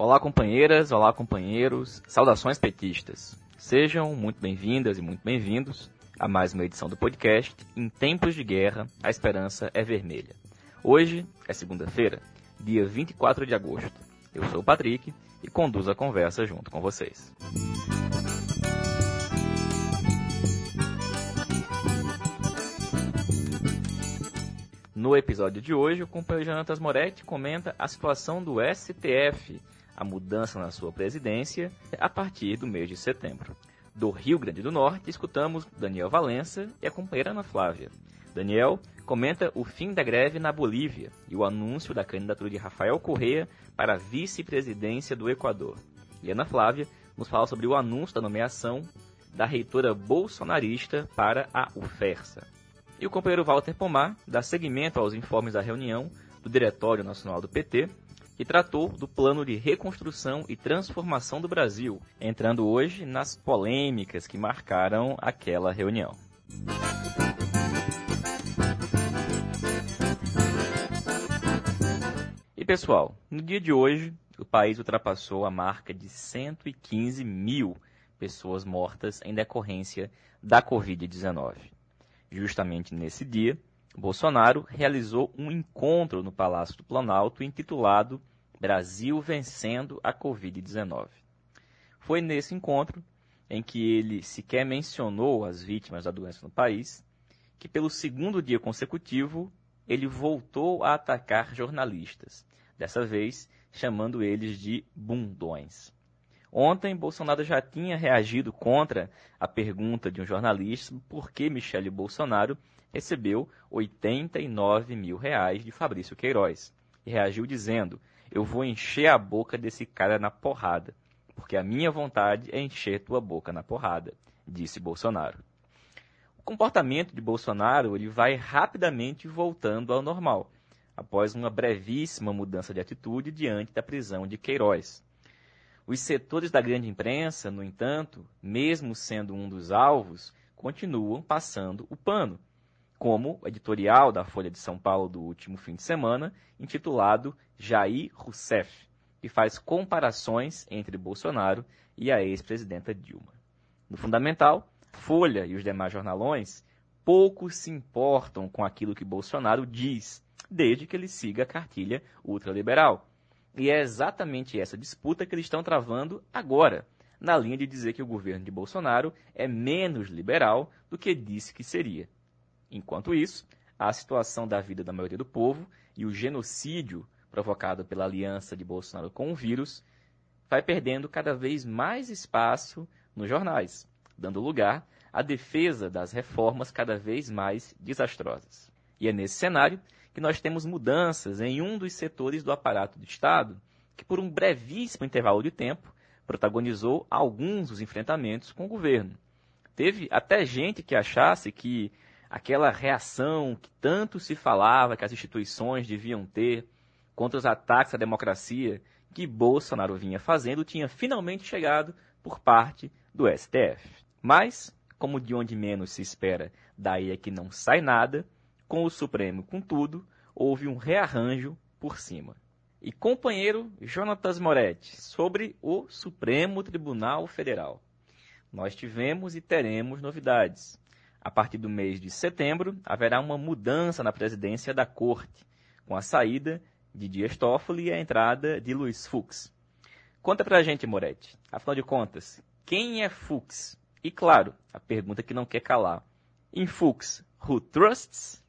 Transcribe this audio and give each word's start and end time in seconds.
Olá, 0.00 0.20
companheiras, 0.20 0.92
olá, 0.92 1.12
companheiros, 1.12 2.00
saudações 2.06 2.56
petistas. 2.56 3.36
Sejam 3.58 4.14
muito 4.14 4.40
bem-vindas 4.40 4.96
e 4.96 5.02
muito 5.02 5.24
bem-vindos 5.24 5.90
a 6.20 6.28
mais 6.28 6.54
uma 6.54 6.64
edição 6.64 6.88
do 6.88 6.96
podcast 6.96 7.56
Em 7.76 7.88
Tempos 7.88 8.32
de 8.36 8.44
Guerra, 8.44 8.86
a 9.02 9.10
Esperança 9.10 9.72
é 9.74 9.82
Vermelha. 9.82 10.36
Hoje 10.84 11.26
é 11.48 11.52
segunda-feira, 11.52 12.22
dia 12.60 12.86
24 12.86 13.44
de 13.44 13.56
agosto. 13.56 14.00
Eu 14.32 14.44
sou 14.50 14.60
o 14.60 14.62
Patrick 14.62 15.12
e 15.42 15.50
conduzo 15.50 15.90
a 15.90 15.96
conversa 15.96 16.46
junto 16.46 16.70
com 16.70 16.80
vocês. 16.80 17.32
No 24.94 25.16
episódio 25.16 25.60
de 25.60 25.74
hoje, 25.74 26.04
o 26.04 26.06
companheiro 26.06 26.50
Jonatas 26.50 26.78
Moretti 26.78 27.24
comenta 27.24 27.74
a 27.76 27.88
situação 27.88 28.40
do 28.40 28.58
STF, 28.60 29.60
a 29.98 30.04
mudança 30.04 30.60
na 30.60 30.70
sua 30.70 30.92
presidência, 30.92 31.72
a 31.98 32.08
partir 32.08 32.56
do 32.56 32.68
mês 32.68 32.88
de 32.88 32.96
setembro. 32.96 33.56
Do 33.92 34.10
Rio 34.10 34.38
Grande 34.38 34.62
do 34.62 34.70
Norte, 34.70 35.10
escutamos 35.10 35.66
Daniel 35.76 36.08
Valença 36.08 36.68
e 36.80 36.86
a 36.86 36.90
companheira 36.90 37.32
Ana 37.32 37.42
Flávia. 37.42 37.90
Daniel 38.32 38.78
comenta 39.04 39.50
o 39.56 39.64
fim 39.64 39.92
da 39.92 40.04
greve 40.04 40.38
na 40.38 40.52
Bolívia 40.52 41.10
e 41.28 41.34
o 41.34 41.44
anúncio 41.44 41.92
da 41.92 42.04
candidatura 42.04 42.48
de 42.48 42.56
Rafael 42.56 42.96
Correa 43.00 43.48
para 43.76 43.94
a 43.94 43.98
vice-presidência 43.98 45.16
do 45.16 45.28
Equador. 45.28 45.76
E 46.22 46.30
Ana 46.30 46.44
Flávia 46.44 46.86
nos 47.16 47.28
fala 47.28 47.48
sobre 47.48 47.66
o 47.66 47.74
anúncio 47.74 48.14
da 48.14 48.20
nomeação 48.20 48.82
da 49.34 49.46
reitora 49.46 49.92
bolsonarista 49.92 51.08
para 51.16 51.48
a 51.52 51.68
UFERSA. 51.74 52.46
E 53.00 53.06
o 53.06 53.10
companheiro 53.10 53.44
Walter 53.44 53.74
Pomar 53.74 54.16
dá 54.28 54.42
seguimento 54.42 55.00
aos 55.00 55.12
informes 55.12 55.54
da 55.54 55.60
reunião 55.60 56.08
do 56.40 56.48
Diretório 56.48 57.02
Nacional 57.02 57.40
do 57.40 57.48
PT, 57.48 57.88
que 58.38 58.44
tratou 58.44 58.88
do 58.88 59.08
plano 59.08 59.44
de 59.44 59.56
reconstrução 59.56 60.44
e 60.48 60.54
transformação 60.54 61.40
do 61.40 61.48
Brasil, 61.48 62.00
entrando 62.20 62.68
hoje 62.68 63.04
nas 63.04 63.36
polêmicas 63.36 64.28
que 64.28 64.38
marcaram 64.38 65.16
aquela 65.20 65.72
reunião. 65.72 66.16
E 72.56 72.64
pessoal, 72.64 73.16
no 73.28 73.42
dia 73.42 73.60
de 73.60 73.72
hoje, 73.72 74.14
o 74.38 74.44
país 74.44 74.78
ultrapassou 74.78 75.44
a 75.44 75.50
marca 75.50 75.92
de 75.92 76.08
115 76.08 77.24
mil 77.24 77.76
pessoas 78.20 78.64
mortas 78.64 79.20
em 79.24 79.34
decorrência 79.34 80.12
da 80.40 80.62
Covid-19. 80.62 81.56
Justamente 82.30 82.94
nesse 82.94 83.24
dia, 83.24 83.58
Bolsonaro 83.96 84.66
realizou 84.68 85.32
um 85.36 85.50
encontro 85.50 86.22
no 86.22 86.30
Palácio 86.30 86.76
do 86.76 86.84
Planalto 86.84 87.42
intitulado 87.42 88.20
Brasil 88.60 89.20
vencendo 89.20 90.00
a 90.02 90.12
Covid-19. 90.12 91.08
Foi 91.98 92.20
nesse 92.20 92.54
encontro 92.54 93.02
em 93.48 93.62
que 93.62 93.96
ele 93.96 94.22
sequer 94.22 94.64
mencionou 94.64 95.44
as 95.44 95.62
vítimas 95.62 96.04
da 96.04 96.10
doença 96.10 96.40
no 96.42 96.50
país, 96.50 97.04
que 97.58 97.68
pelo 97.68 97.88
segundo 97.88 98.42
dia 98.42 98.58
consecutivo 98.58 99.52
ele 99.88 100.06
voltou 100.06 100.84
a 100.84 100.94
atacar 100.94 101.54
jornalistas, 101.54 102.46
dessa 102.76 103.04
vez 103.04 103.48
chamando 103.72 104.22
eles 104.22 104.58
de 104.58 104.84
bundões. 104.94 105.92
Ontem, 106.50 106.96
Bolsonaro 106.96 107.44
já 107.44 107.60
tinha 107.60 107.96
reagido 107.96 108.52
contra 108.52 109.10
a 109.38 109.46
pergunta 109.46 110.10
de 110.10 110.20
um 110.20 110.26
jornalista 110.26 110.94
por 111.08 111.30
que 111.30 111.50
Michele 111.50 111.90
Bolsonaro 111.90 112.56
recebeu 112.92 113.48
89 113.70 114.96
mil 114.96 115.16
reais 115.16 115.64
de 115.64 115.70
Fabrício 115.70 116.16
Queiroz. 116.16 116.74
E 117.04 117.10
reagiu 117.10 117.46
dizendo: 117.46 118.00
Eu 118.30 118.44
vou 118.44 118.64
encher 118.64 119.06
a 119.08 119.18
boca 119.18 119.56
desse 119.56 119.86
cara 119.86 120.18
na 120.18 120.30
porrada, 120.30 120.94
porque 121.34 121.56
a 121.56 121.62
minha 121.62 121.90
vontade 121.90 122.50
é 122.52 122.60
encher 122.60 123.00
tua 123.00 123.20
boca 123.20 123.52
na 123.52 123.62
porrada, 123.62 124.12
disse 124.46 124.80
Bolsonaro. 124.80 125.38
O 126.38 126.42
comportamento 126.42 127.14
de 127.14 127.20
Bolsonaro 127.20 127.94
ele 127.94 128.08
vai 128.08 128.34
rapidamente 128.34 129.28
voltando 129.28 129.92
ao 129.92 130.02
normal, 130.02 130.50
após 130.96 131.34
uma 131.34 131.50
brevíssima 131.50 132.32
mudança 132.32 132.74
de 132.74 132.80
atitude 132.80 133.30
diante 133.30 133.72
da 133.72 133.82
prisão 133.82 134.26
de 134.26 134.36
Queiroz. 134.36 135.02
Os 135.86 136.00
setores 136.00 136.50
da 136.50 136.60
grande 136.60 136.86
imprensa, 136.86 137.50
no 137.50 137.62
entanto, 137.62 138.26
mesmo 138.42 138.94
sendo 138.94 139.34
um 139.34 139.48
dos 139.48 139.72
alvos, 139.72 140.34
continuam 140.54 141.22
passando 141.22 141.86
o 141.88 141.96
pano, 141.96 142.38
como 142.98 143.38
o 143.40 143.48
editorial 143.48 144.10
da 144.10 144.24
Folha 144.24 144.50
de 144.50 144.58
São 144.58 144.76
Paulo 144.76 145.08
do 145.08 145.20
último 145.20 145.56
fim 145.56 145.74
de 145.74 145.82
semana, 145.82 146.34
intitulado 146.58 147.36
Jair 147.56 148.10
Rousseff, 148.14 148.88
que 149.20 149.28
faz 149.28 149.58
comparações 149.58 150.66
entre 150.70 150.98
Bolsonaro 150.98 151.64
e 151.96 152.10
a 152.10 152.22
ex-presidenta 152.22 152.94
Dilma. 152.94 153.32
No 153.88 153.96
fundamental, 153.96 154.68
Folha 154.92 155.46
e 155.46 155.54
os 155.54 155.62
demais 155.62 155.92
jornalões 155.92 156.64
pouco 157.04 157.48
se 157.50 157.70
importam 157.70 158.48
com 158.48 158.64
aquilo 158.64 158.94
que 158.94 159.04
Bolsonaro 159.04 159.64
diz, 159.64 160.22
desde 160.50 160.86
que 160.86 160.96
ele 160.96 161.08
siga 161.08 161.44
a 161.44 161.46
cartilha 161.46 162.02
ultraliberal. 162.24 163.08
E 163.56 163.70
é 163.70 163.80
exatamente 163.80 164.60
essa 164.60 164.76
disputa 164.76 165.24
que 165.24 165.34
eles 165.34 165.46
estão 165.46 165.62
travando 165.62 166.22
agora, 166.32 166.86
na 167.20 167.36
linha 167.36 167.56
de 167.56 167.66
dizer 167.66 167.92
que 167.92 168.02
o 168.02 168.06
governo 168.06 168.44
de 168.44 168.50
Bolsonaro 168.50 169.12
é 169.34 169.48
menos 169.48 170.08
liberal 170.08 170.70
do 170.90 170.98
que 170.98 171.14
disse 171.14 171.54
que 171.54 171.64
seria. 171.64 172.08
Enquanto 172.70 173.14
isso, 173.14 173.46
a 173.78 173.92
situação 173.92 174.46
da 174.46 174.60
vida 174.60 174.82
da 174.82 174.92
maioria 174.92 175.18
do 175.18 175.24
povo 175.24 175.66
e 175.96 176.04
o 176.04 176.12
genocídio 176.12 177.06
provocado 177.30 177.84
pela 177.84 178.04
aliança 178.04 178.56
de 178.56 178.64
Bolsonaro 178.64 179.10
com 179.10 179.30
o 179.30 179.34
vírus 179.34 179.84
vai 180.48 180.62
perdendo 180.62 181.08
cada 181.08 181.34
vez 181.34 181.64
mais 181.64 182.08
espaço 182.08 182.88
nos 183.14 183.28
jornais, 183.28 183.88
dando 184.16 184.40
lugar 184.40 184.86
à 185.12 185.22
defesa 185.22 185.90
das 185.90 186.12
reformas 186.12 186.70
cada 186.70 186.96
vez 186.96 187.28
mais 187.30 187.74
desastrosas. 187.78 188.70
E 189.00 189.08
é 189.08 189.12
nesse 189.12 189.34
cenário 189.34 189.80
que 190.14 190.20
nós 190.20 190.40
temos 190.40 190.64
mudanças 190.64 191.40
em 191.40 191.60
um 191.62 191.78
dos 191.78 191.92
setores 191.92 192.42
do 192.42 192.50
aparato 192.50 192.98
do 192.98 193.04
Estado, 193.04 193.60
que 193.96 194.04
por 194.04 194.18
um 194.18 194.28
brevíssimo 194.28 195.06
intervalo 195.06 195.42
de 195.42 195.50
tempo 195.50 195.94
protagonizou 196.26 197.06
alguns 197.10 197.68
dos 197.68 197.80
enfrentamentos 197.80 198.52
com 198.52 198.64
o 198.64 198.68
governo. 198.68 199.16
Teve 199.74 200.08
até 200.10 200.44
gente 200.44 200.82
que 200.82 200.94
achasse 200.96 201.52
que 201.52 201.92
aquela 202.30 202.70
reação 202.70 203.56
que 203.60 203.70
tanto 203.80 204.20
se 204.20 204.34
falava 204.34 204.96
que 204.96 205.04
as 205.04 205.12
instituições 205.12 205.86
deviam 205.86 206.26
ter 206.26 206.68
contra 207.14 207.38
os 207.38 207.46
ataques 207.46 207.94
à 207.94 207.96
democracia 207.96 208.80
que 209.14 209.26
Bolsonaro 209.26 209.96
vinha 209.96 210.20
fazendo 210.20 210.64
tinha 210.64 210.88
finalmente 210.88 211.44
chegado 211.44 211.94
por 212.22 212.38
parte 212.38 212.92
do 213.14 213.26
STF. 213.28 214.04
Mas, 214.22 214.76
como 214.98 215.20
de 215.20 215.34
onde 215.34 215.56
menos 215.56 215.92
se 215.92 216.02
espera, 216.02 216.52
daí 216.76 217.10
é 217.10 217.16
que 217.16 217.30
não 217.30 217.50
sai 217.50 217.80
nada, 217.80 218.26
com 218.68 218.84
o 218.84 218.90
Supremo, 218.90 219.42
contudo, 219.42 220.06
houve 220.34 220.68
um 220.68 220.76
rearranjo 220.76 221.56
por 221.80 221.98
cima. 221.98 222.36
E 222.80 222.92
companheiro 222.92 223.72
Jonatas 223.80 224.38
Moretti, 224.38 225.00
sobre 225.00 225.56
o 225.60 225.88
Supremo 225.88 226.62
Tribunal 226.62 227.26
Federal. 227.26 227.82
Nós 228.52 228.74
tivemos 228.74 229.34
e 229.34 229.40
teremos 229.40 230.00
novidades. 230.00 230.78
A 231.20 231.30
partir 231.30 231.58
do 231.58 231.68
mês 231.68 232.00
de 232.00 232.10
setembro, 232.10 232.76
haverá 232.84 233.20
uma 233.20 233.36
mudança 233.36 234.02
na 234.02 234.12
presidência 234.12 234.72
da 234.72 234.86
Corte, 234.86 235.46
com 235.86 235.96
a 235.96 236.02
saída 236.02 236.62
de 236.94 237.08
Dias 237.08 237.36
Toffoli 237.36 237.86
e 237.86 237.92
a 237.92 238.00
entrada 238.00 238.60
de 238.60 238.72
Luiz 238.74 239.06
Fux. 239.06 239.52
Conta 240.22 240.44
pra 240.44 240.62
gente, 240.62 240.86
Moretti. 240.86 241.38
Afinal 241.50 241.74
de 241.74 241.82
contas, 241.82 242.42
quem 242.64 243.02
é 243.02 243.08
Fux? 243.08 243.78
E 244.02 244.10
claro, 244.10 244.54
a 244.72 244.78
pergunta 244.78 245.22
que 245.22 245.34
não 245.34 245.44
quer 245.44 245.60
calar. 245.60 246.04
Em 246.52 246.66
Fux, 246.66 247.24
who 247.46 247.60
trusts? 247.60 248.42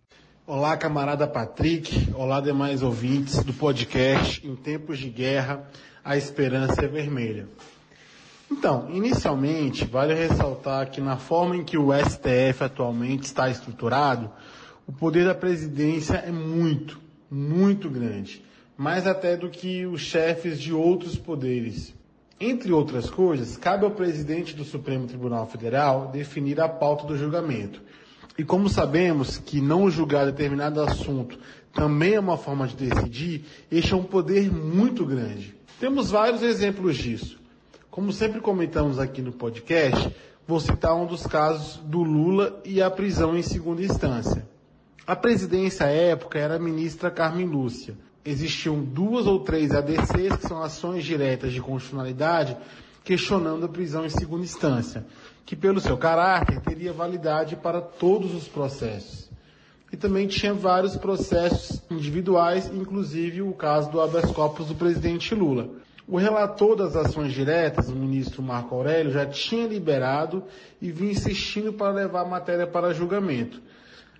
Olá, 0.45 0.75
camarada 0.77 1.27
Patrick. 1.27 2.11
Olá, 2.13 2.41
demais 2.41 2.81
ouvintes 2.81 3.43
do 3.43 3.53
podcast 3.53 4.45
Em 4.45 4.55
Tempos 4.55 4.97
de 4.97 5.09
Guerra, 5.09 5.69
a 6.03 6.17
Esperança 6.17 6.85
é 6.85 6.87
Vermelha. 6.87 7.47
Então, 8.51 8.89
inicialmente, 8.89 9.85
vale 9.85 10.13
ressaltar 10.13 10.89
que 10.89 10.99
na 10.99 11.17
forma 11.17 11.55
em 11.55 11.63
que 11.63 11.77
o 11.77 11.89
STF 11.93 12.63
atualmente 12.63 13.23
está 13.23 13.49
estruturado, 13.49 14.29
o 14.87 14.91
poder 14.91 15.25
da 15.25 15.35
presidência 15.35 16.15
é 16.15 16.31
muito, 16.31 16.99
muito 17.29 17.89
grande, 17.89 18.43
mais 18.75 19.05
até 19.05 19.37
do 19.37 19.49
que 19.49 19.85
os 19.85 20.01
chefes 20.01 20.59
de 20.59 20.73
outros 20.73 21.15
poderes. 21.15 21.93
Entre 22.39 22.71
outras 22.71 23.09
coisas, 23.09 23.57
cabe 23.57 23.85
ao 23.85 23.91
presidente 23.91 24.55
do 24.55 24.63
Supremo 24.63 25.05
Tribunal 25.05 25.45
Federal 25.45 26.07
definir 26.07 26.59
a 26.59 26.67
pauta 26.69 27.05
do 27.05 27.17
julgamento 27.17 27.81
e 28.39 28.43
como 28.45 28.69
sabemos 28.69 29.37
que 29.37 29.59
não 29.59 29.91
julgar 29.91 30.25
determinado 30.25 30.81
assunto 30.81 31.37
também 31.73 32.13
é 32.13 32.19
uma 32.21 32.37
forma 32.37 32.65
de 32.69 32.75
decidir, 32.87 33.43
este 33.69 33.93
é 33.93 33.97
um 33.97 34.03
poder 34.03 34.49
muito 34.49 35.05
grande. 35.05 35.53
Temos 35.77 36.09
vários 36.09 36.41
exemplos 36.41 36.95
disso. 36.95 37.37
Como 37.91 38.13
sempre 38.13 38.39
comentamos 38.39 38.99
aqui 38.99 39.19
no 39.19 39.31
podcast, 39.31 40.15
vou 40.47 40.59
citar 40.59 40.95
um 40.95 41.07
dos 41.07 41.25
casos 41.25 41.77
do 41.77 42.03
Lula 42.03 42.61
e 42.63 42.83
a 42.83 42.89
prisão 42.89 43.35
em 43.35 43.41
segunda 43.41 43.81
instância. 43.81 44.47
A 45.07 45.15
presidência 45.15 45.87
à 45.87 45.89
época 45.89 46.37
era 46.37 46.57
a 46.57 46.59
ministra 46.59 47.09
Carmen 47.09 47.47
Lúcia. 47.47 47.97
existiam 48.23 48.79
duas 48.79 49.25
ou 49.25 49.39
três 49.39 49.71
ADCs, 49.71 50.35
que 50.35 50.47
são 50.47 50.61
ações 50.61 51.03
diretas 51.03 51.51
de 51.51 51.59
constitucionalidade, 51.59 52.55
questionando 53.03 53.65
a 53.65 53.69
prisão 53.69 54.05
em 54.05 54.09
segunda 54.09 54.43
instância, 54.43 55.03
que 55.43 55.55
pelo 55.55 55.79
seu 55.79 55.97
caráter 55.97 56.61
teria 56.61 56.93
validade 56.93 57.55
para 57.55 57.81
todos 57.81 58.35
os 58.35 58.47
processos. 58.47 59.31
E 59.91 59.97
também 59.97 60.27
tinha 60.27 60.53
vários 60.53 60.95
processos 60.95 61.81
individuais, 61.89 62.69
inclusive 62.71 63.41
o 63.41 63.51
caso 63.51 63.89
do 63.89 63.99
habeas 63.99 64.31
corpus 64.31 64.67
do 64.67 64.75
presidente 64.75 65.33
Lula. 65.33 65.69
O 66.11 66.17
relator 66.17 66.75
das 66.75 66.95
ações 66.95 67.33
diretas, 67.33 67.87
o 67.87 67.95
ministro 67.95 68.41
Marco 68.41 68.73
Aurélio, 68.73 69.11
já 69.11 69.27
tinha 69.27 69.67
liberado 69.67 70.43
e 70.81 70.91
vinha 70.91 71.11
insistindo 71.11 71.71
para 71.71 71.93
levar 71.93 72.21
a 72.21 72.27
matéria 72.27 72.65
para 72.65 72.95
julgamento. 72.95 73.61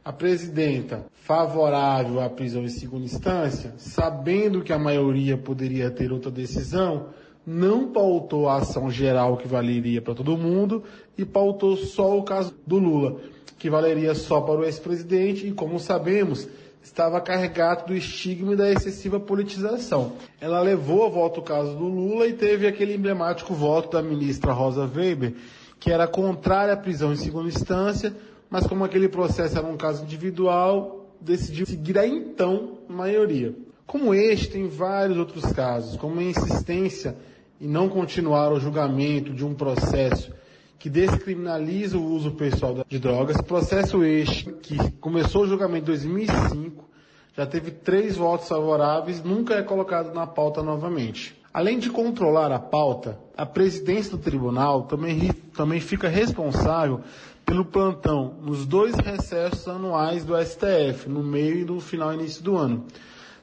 A 0.06 0.14
presidenta, 0.14 1.08
favorável 1.12 2.22
à 2.22 2.30
prisão 2.30 2.64
em 2.64 2.70
segunda 2.70 3.06
instância, 3.06 3.74
sabendo 3.78 4.62
que 4.62 4.72
a 4.72 4.78
maioria 4.78 5.36
poderia 5.36 5.90
ter 5.90 6.12
outra 6.12 6.30
decisão, 6.30 7.08
não 7.44 7.92
pautou 7.92 8.48
a 8.48 8.58
ação 8.58 8.92
geral 8.92 9.36
que 9.38 9.48
valeria 9.48 10.00
para 10.00 10.14
todo 10.14 10.38
mundo 10.38 10.84
e 11.18 11.26
pautou 11.26 11.76
só 11.76 12.16
o 12.16 12.22
caso 12.22 12.54
do 12.68 12.78
Lula, 12.78 13.20
que 13.58 13.68
valeria 13.68 14.14
só 14.14 14.42
para 14.42 14.60
o 14.60 14.64
ex-presidente 14.64 15.48
e, 15.48 15.52
como 15.52 15.80
sabemos, 15.80 16.48
estava 16.82 17.20
carregado 17.22 17.88
do 17.88 17.96
estigma 17.96 18.56
da 18.56 18.72
excessiva 18.72 19.20
politização. 19.20 20.14
Ela 20.40 20.62
levou 20.62 21.06
a 21.06 21.10
voto 21.10 21.40
o 21.40 21.44
caso 21.44 21.76
do 21.76 21.86
Lula 21.86 22.28
e 22.28 22.34
teve 22.34 22.68
aquele 22.68 22.96
emblemático 22.96 23.54
voto 23.54 23.92
da 23.92 24.02
ministra 24.02 24.54
Rosa 24.54 24.90
Weber, 24.94 25.36
que 25.80 25.92
era 25.92 26.08
contrária 26.08 26.74
à 26.74 26.78
prisão 26.78 27.14
em 27.14 27.18
segunda 27.18 27.50
instância, 27.50 28.14
mas 28.50 28.66
como 28.66 28.84
aquele 28.84 29.08
processo 29.08 29.58
era 29.58 29.68
um 29.68 29.78
caso 29.78 30.04
individual, 30.04 31.06
decidiu 31.22 31.66
seguir 31.66 31.98
a 31.98 32.08
então 32.08 32.80
maioria. 32.88 33.54
Como 33.86 34.14
este, 34.14 34.52
tem 34.52 34.68
vários 34.68 35.18
outros 35.18 35.52
casos, 35.52 35.98
como 35.98 36.20
a 36.20 36.24
insistência 36.24 37.16
em 37.60 37.68
não 37.68 37.90
continuar 37.90 38.52
o 38.52 38.60
julgamento 38.60 39.34
de 39.34 39.44
um 39.44 39.54
processo 39.54 40.32
que 40.80 40.90
descriminaliza 40.90 41.98
o 41.98 42.06
uso 42.06 42.32
pessoal 42.32 42.86
de 42.88 43.00
drogas. 43.00 43.40
Processo 43.42 44.02
este, 44.04 44.50
que 44.54 44.92
começou 44.94 45.44
o 45.44 45.48
julgamento 45.48 45.84
em 45.84 45.86
2005, 45.86 46.90
já 47.36 47.46
teve 47.46 47.70
três 47.70 48.16
votos 48.16 48.48
favoráveis, 48.48 49.22
nunca 49.22 49.56
é 49.56 49.62
colocado 49.62 50.14
na 50.14 50.26
pauta 50.26 50.64
novamente. 50.64 51.38
Além 51.54 51.80
de 51.80 51.90
controlar 51.90 52.52
a 52.52 52.60
pauta, 52.60 53.20
a 53.36 53.46
presidência 53.46 54.12
do 54.12 54.18
tribunal 54.18 54.84
também, 54.84 55.32
também 55.56 55.82
fica 55.82 56.08
responsável 56.08 57.02
pelo 57.46 57.66
plantão 57.66 58.36
nos 58.42 58.66
dois 58.66 58.96
recessos 58.96 59.68
anuais 59.68 60.24
do 60.24 60.34
STF, 60.38 61.10
no 61.10 61.24
meio 61.24 61.60
e 61.60 61.66
no 61.66 61.82
final 61.82 62.14
início 62.14 62.44
do 62.44 62.56
ano. 62.56 62.86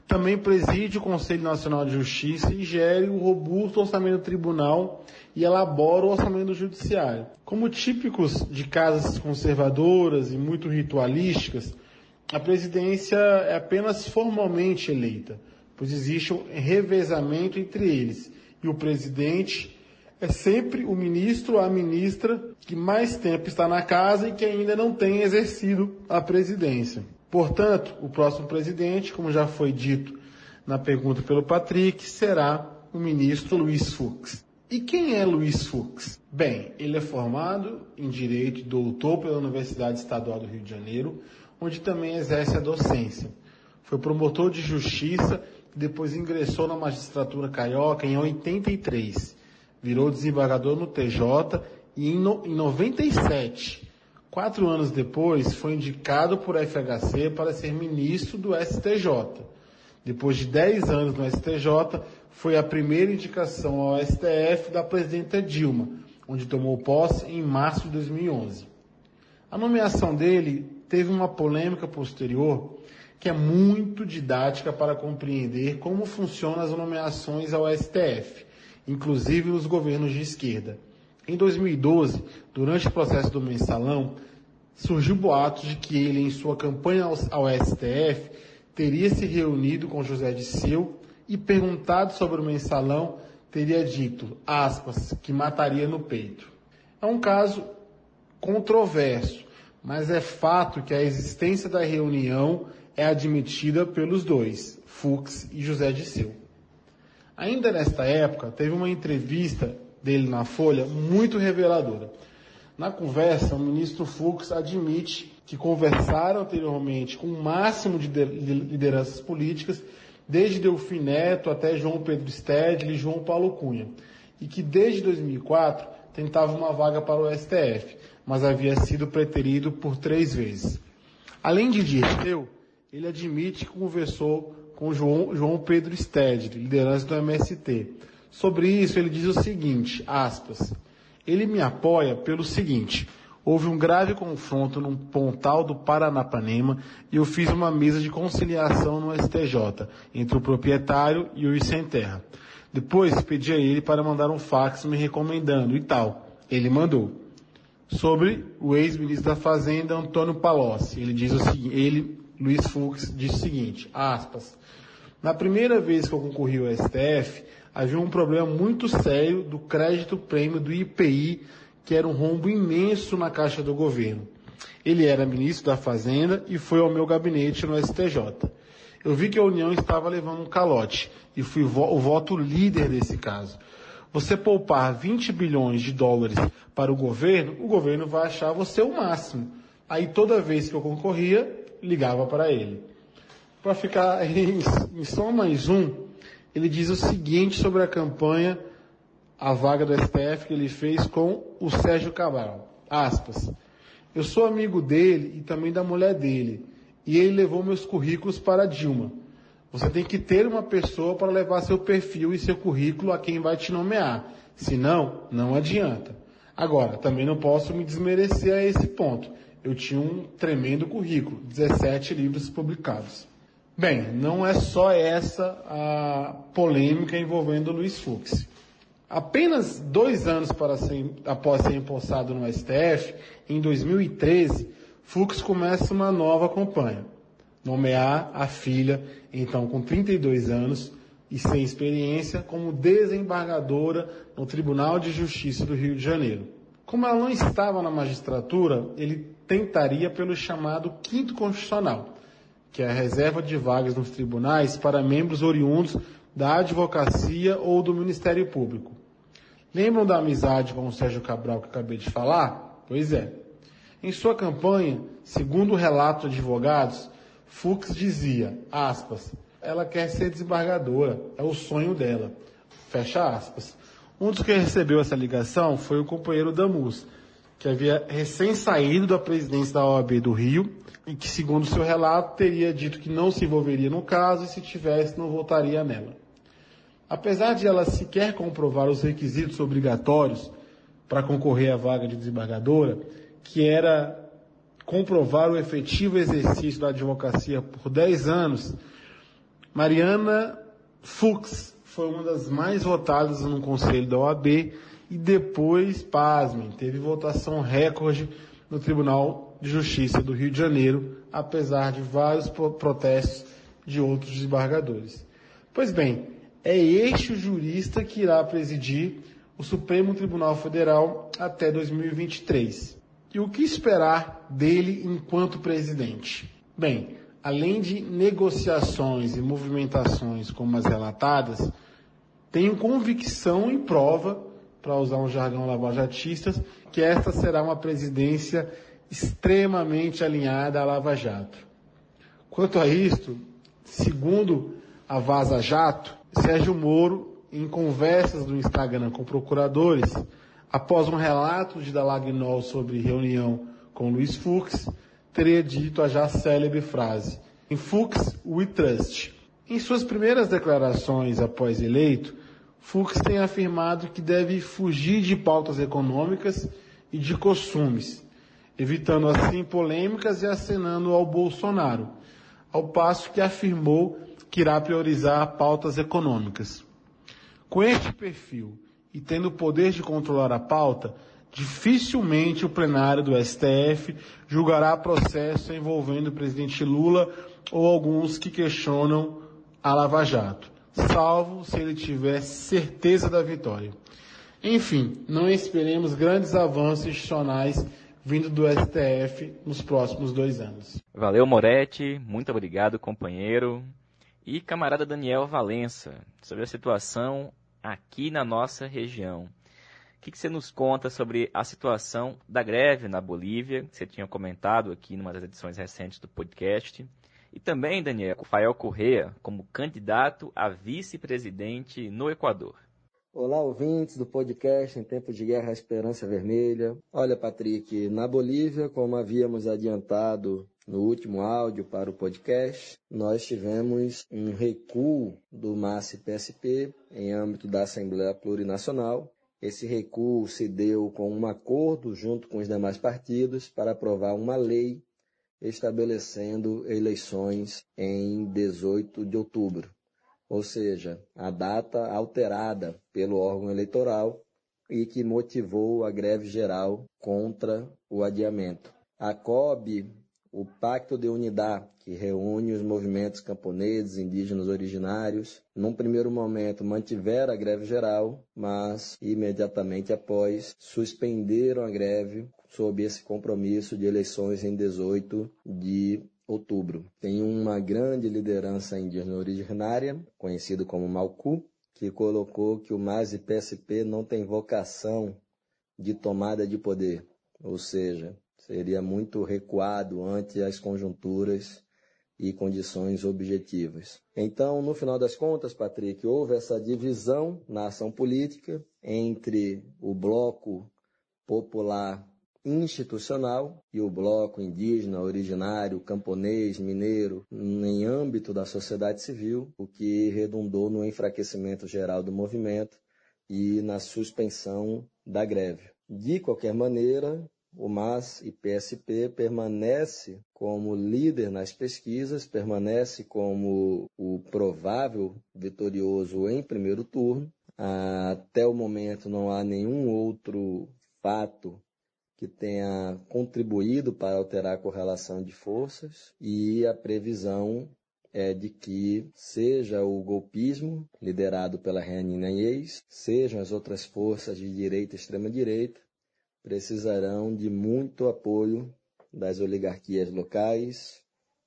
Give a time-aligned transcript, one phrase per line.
[0.07, 5.05] Também preside o Conselho Nacional de Justiça e gere o robusto orçamento do tribunal
[5.35, 7.27] e elabora o orçamento do judiciário.
[7.45, 11.75] Como típicos de casas conservadoras e muito ritualísticas,
[12.33, 15.41] a presidência é apenas formalmente eleita,
[15.77, 18.33] pois existe um revezamento entre eles,
[18.63, 19.77] e o presidente
[20.21, 24.45] é sempre o ministro ou a ministra que mais tempo está na casa e que
[24.45, 27.05] ainda não tem exercido a presidência.
[27.37, 30.19] Portanto, o próximo presidente, como já foi dito
[30.67, 34.43] na pergunta pelo Patrick, será o ministro Luiz Fux.
[34.71, 36.19] E quem é Luiz Fux?
[36.33, 41.21] Bem, ele é formado em Direito e doutor pela Universidade Estadual do Rio de Janeiro,
[41.61, 43.31] onde também exerce a docência.
[43.83, 45.45] Foi promotor de justiça
[45.77, 49.37] e depois ingressou na magistratura carioca em 83.
[49.83, 51.61] Virou desembargador no TJ
[51.95, 53.86] e em, no, em 97,
[54.37, 59.43] quatro anos depois, foi indicado por FHC para ser ministro do STJ.
[60.05, 62.03] Depois de 10 anos no STJ,
[62.33, 65.89] foi a primeira indicação ao STF da presidenta Dilma,
[66.29, 68.67] onde tomou posse em março de 2011.
[69.51, 72.77] A nomeação dele teve uma polêmica posterior
[73.19, 78.45] que é muito didática para compreender como funcionam as nomeações ao STF,
[78.87, 80.79] inclusive nos governos de esquerda.
[81.29, 82.23] Em 2012,
[82.55, 84.15] durante o processo do mensalão,
[84.77, 88.31] surgiu boatos de que ele, em sua campanha ao, STF,
[88.75, 93.19] teria se reunido com José Disseu e perguntado sobre o mensalão,
[93.51, 96.53] teria dito, aspas, que mataria no peito.
[97.03, 97.65] É um caso
[98.41, 99.45] controverso,
[99.83, 105.91] mas é fato que a existência da reunião é admitida pelos dois, Fux e José
[105.91, 106.35] Disseu.
[107.37, 109.77] Ainda nesta época, teve uma entrevista
[110.07, 112.09] dele na Folha muito reveladora.
[112.79, 119.83] Na conversa, o ministro Fux admite que conversaram anteriormente com o máximo de lideranças políticas
[120.29, 123.89] desde Delfim Neto até João Pedro Stedley e João Paulo Cunha,
[124.41, 129.97] e que desde 2004 tentava uma vaga para o STF, mas havia sido preterido por
[129.97, 130.81] três vezes.
[131.43, 132.49] Além de Dirceu,
[132.93, 137.87] ele admite que conversou com João, Pedro Stedley, liderança do MST.
[138.37, 140.75] Sobre isso, ele diz o seguinte, aspas,
[141.27, 143.09] ele me apoia pelo seguinte,
[143.43, 146.77] houve um grave confronto num pontal do Paranapanema
[147.11, 151.83] e eu fiz uma mesa de conciliação no STJ entre o proprietário e o sem
[151.85, 152.23] terra.
[152.71, 156.29] Depois pedi a ele para mandar um fax me recomendando e tal.
[156.51, 157.13] Ele mandou.
[157.89, 161.01] Sobre o ex-ministro da Fazenda, Antônio Palocci.
[161.01, 164.59] Ele diz o seguinte, ele, Luiz Fux, diz o seguinte, aspas,
[165.23, 167.43] na primeira vez que eu concorri ao STF,
[167.77, 171.43] havia um problema muito sério do crédito prêmio do IPI
[171.85, 174.27] que era um rombo imenso na caixa do governo.
[174.83, 178.49] Ele era ministro da Fazenda e foi ao meu gabinete no STJ.
[179.05, 183.19] Eu vi que a União estava levando um calote e fui o voto líder desse
[183.19, 183.59] caso.
[184.11, 186.39] Você poupar 20 bilhões de dólares
[186.75, 189.53] para o governo, o governo vai achar você o máximo.
[189.87, 192.81] Aí toda vez que eu concorria, ligava para ele.
[193.63, 194.61] Para ficar em,
[194.95, 196.06] em só mais um,
[196.57, 198.59] ele diz o seguinte sobre a campanha
[199.39, 202.69] a vaga do STF que ele fez com o Sérgio Cabral.
[202.89, 203.51] Aspas.
[204.15, 206.65] Eu sou amigo dele e também da mulher dele,
[207.07, 209.13] e ele levou meus currículos para Dilma.
[209.71, 213.39] Você tem que ter uma pessoa para levar seu perfil e seu currículo a quem
[213.39, 214.33] vai te nomear.
[214.55, 216.17] Senão, não adianta.
[216.57, 219.31] Agora, também não posso me desmerecer a esse ponto.
[219.63, 223.29] Eu tinha um tremendo currículo, 17 livros publicados.
[223.79, 228.49] Bem, não é só essa a polêmica envolvendo o Luiz Fux.
[229.07, 233.15] Apenas dois anos ser, após ser empossado no STF,
[233.47, 234.71] em 2013,
[235.05, 237.05] Fux começa uma nova campanha.
[237.63, 240.91] Nomear a filha, então com 32 anos
[241.31, 246.49] e sem experiência, como desembargadora no Tribunal de Justiça do Rio de Janeiro.
[246.87, 252.16] Como ela não estava na magistratura, ele tentaria pelo chamado quinto constitucional,
[252.77, 255.97] que é a reserva de vagas nos tribunais para membros oriundos
[256.35, 258.93] da advocacia ou do Ministério Público.
[259.75, 262.83] Lembram da amizade com o Sérgio Cabral que acabei de falar?
[262.87, 263.33] Pois é.
[264.03, 267.09] Em sua campanha, segundo o relato de advogados,
[267.47, 272.31] Fux dizia, aspas, ela quer ser desembargadora, é o sonho dela.
[272.91, 273.75] Fecha aspas.
[274.21, 277.07] Um dos que recebeu essa ligação foi o companheiro Damus,
[277.59, 280.71] que havia recém saído da presidência da OAB do Rio
[281.07, 284.61] e que, segundo seu relato, teria dito que não se envolveria no caso e se
[284.61, 286.17] tivesse não votaria nela.
[287.09, 290.51] Apesar de ela sequer comprovar os requisitos obrigatórios
[291.09, 292.99] para concorrer à vaga de desembargadora,
[293.45, 294.29] que era
[294.85, 298.75] comprovar o efetivo exercício da advocacia por 10 anos,
[299.73, 300.59] Mariana
[301.03, 304.73] Fux foi uma das mais votadas no conselho da OAB
[305.11, 308.29] e depois, pasmem, teve votação recorde
[308.71, 313.45] no Tribunal de Justiça do Rio de Janeiro, apesar de vários protestos
[313.87, 315.25] de outros desembargadores.
[315.73, 316.29] Pois bem,
[316.65, 319.21] é este o jurista que irá presidir
[319.57, 322.97] o Supremo Tribunal Federal até 2023.
[323.33, 326.53] E o que esperar dele enquanto presidente?
[326.77, 331.71] Bem, além de negociações e movimentações como as relatadas,
[332.51, 334.43] tenho convicção em prova
[334.87, 336.55] para usar um jargão lavajatista,
[336.93, 338.73] que esta será uma presidência
[339.11, 341.59] extremamente alinhada à Lava Jato.
[342.49, 343.37] Quanto a isto,
[343.85, 344.77] segundo
[345.09, 350.15] a Vaza Jato, Sérgio Moro, em conversas do Instagram com procuradores,
[350.71, 354.89] após um relato de Dalagnol sobre reunião com Luiz Fux,
[355.33, 359.35] teria dito a já célebre frase: Em Fux, we trust.
[359.69, 362.46] Em suas primeiras declarações após eleito,
[362.87, 366.69] Fux tem afirmado que deve fugir de pautas econômicas
[367.13, 368.25] e de costumes,
[368.79, 372.09] evitando assim polêmicas e acenando ao Bolsonaro,
[372.73, 376.85] ao passo que afirmou que irá priorizar pautas econômicas.
[377.69, 378.79] Com este perfil
[379.13, 381.13] e tendo o poder de controlar a pauta,
[381.51, 384.15] dificilmente o plenário do STF
[384.47, 387.35] julgará processo envolvendo o presidente Lula
[387.73, 389.43] ou alguns que questionam
[389.83, 393.93] a Lava Jato salvo se ele tiver certeza da vitória.
[394.63, 397.87] Enfim, não esperemos grandes avanços institucionais
[398.25, 401.01] vindo do STF nos próximos dois anos.
[401.15, 402.21] Valeu, Moretti.
[402.27, 403.85] Muito obrigado, companheiro.
[404.45, 409.49] E camarada Daniel Valença, sobre a situação aqui na nossa região.
[410.17, 414.91] O que, você nos conta sobre a situação da greve na Bolívia, você tinha comentado
[414.91, 417.07] aqui em uma das edições recentes do podcast?
[417.57, 422.77] E também, Daniel, Rafael Correa como candidato a vice-presidente no Equador.
[423.33, 426.99] Olá, ouvintes do podcast Em Tempo de Guerra Esperança Vermelha.
[427.11, 434.27] Olha, Patrick, na Bolívia, como havíamos adiantado no último áudio para o podcast, nós tivemos
[434.31, 439.33] um recuo do MAS-PSP em âmbito da Assembleia Plurinacional.
[439.63, 444.57] Esse recuo se deu com um acordo junto com os demais partidos para aprovar uma
[444.57, 445.03] lei
[445.61, 449.91] estabelecendo eleições em 18 de outubro,
[450.49, 454.41] ou seja, a data alterada pelo órgão eleitoral
[454.89, 458.93] e que motivou a greve geral contra o adiamento.
[459.19, 460.09] A COB,
[460.53, 467.53] o Pacto de Unidade, que reúne os movimentos camponeses, indígenas originários, num primeiro momento mantiveram
[467.53, 474.77] a greve geral, mas imediatamente após suspenderam a greve sob esse compromisso de eleições em
[474.77, 477.11] 18 de outubro.
[477.19, 481.65] Tem uma grande liderança indígena originária, conhecido como Malcu,
[481.95, 485.35] que colocou que o MAS e PSP não tem vocação
[485.99, 487.27] de tomada de poder,
[487.59, 491.83] ou seja, seria muito recuado ante as conjunturas
[492.39, 494.21] e condições objetivas.
[494.37, 500.93] Então, no final das contas, Patrick, houve essa divisão na ação política entre o bloco
[501.47, 502.23] popular
[502.67, 510.31] institucional e o bloco indígena, originário, camponês, mineiro, em âmbito da sociedade civil, o que
[510.31, 512.99] redundou no enfraquecimento geral do movimento
[513.49, 515.91] e na suspensão da greve.
[516.09, 524.41] De qualquer maneira, o MAS e PSP permanece como líder nas pesquisas, permanece como o
[524.51, 527.49] provável vitorioso em primeiro turno.
[527.79, 530.89] Até o momento não há nenhum outro
[531.23, 531.81] fato
[532.37, 537.89] que tenha contribuído para alterar a correlação de forças e a previsão
[538.33, 544.71] é de que seja o golpismo liderado pela Renina Inês, sejam as outras forças de
[544.75, 545.99] direita e extrema-direita,
[546.63, 548.95] precisarão de muito apoio
[549.33, 551.23] das oligarquias locais,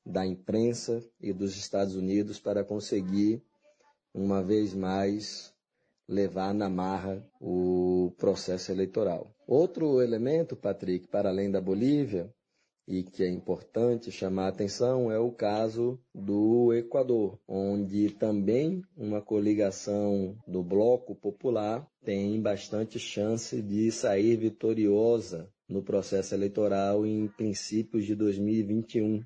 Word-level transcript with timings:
da 0.06 0.26
imprensa 0.26 1.04
e 1.20 1.34
dos 1.34 1.58
Estados 1.58 1.96
Unidos 1.96 2.40
para 2.40 2.64
conseguir, 2.64 3.44
uma 4.14 4.44
vez 4.44 4.74
mais, 4.74 5.52
levar 6.10 6.56
na 6.56 6.68
marra 6.68 7.24
o 7.40 8.12
processo 8.18 8.72
eleitoral. 8.72 9.32
Outro 9.48 10.02
elemento, 10.02 10.56
Patrick, 10.56 11.08
para 11.08 11.30
além 11.30 11.52
da 11.52 11.62
Bolívia, 11.62 12.34
e 12.88 13.04
que 13.04 13.24
é 13.24 13.30
importante 13.30 14.12
chamar 14.12 14.46
a 14.46 14.50
atenção 14.50 15.12
é 15.12 15.20
o 15.20 15.32
caso 15.32 16.00
do 16.14 16.74
Equador, 16.74 17.40
onde 17.48 18.10
também 18.10 18.82
uma 18.98 19.22
coligação 19.22 20.36
do 20.48 20.64
Bloco 20.64 21.14
Popular 21.14 21.88
tem 22.04 22.42
bastante 22.42 22.98
chance 22.98 23.62
de 23.62 23.92
sair 23.92 24.38
vitoriosa 24.38 25.48
no 25.70 25.84
processo 25.84 26.34
eleitoral 26.34 27.06
em 27.06 27.28
princípios 27.28 28.06
de 28.06 28.16
2021. 28.16 29.24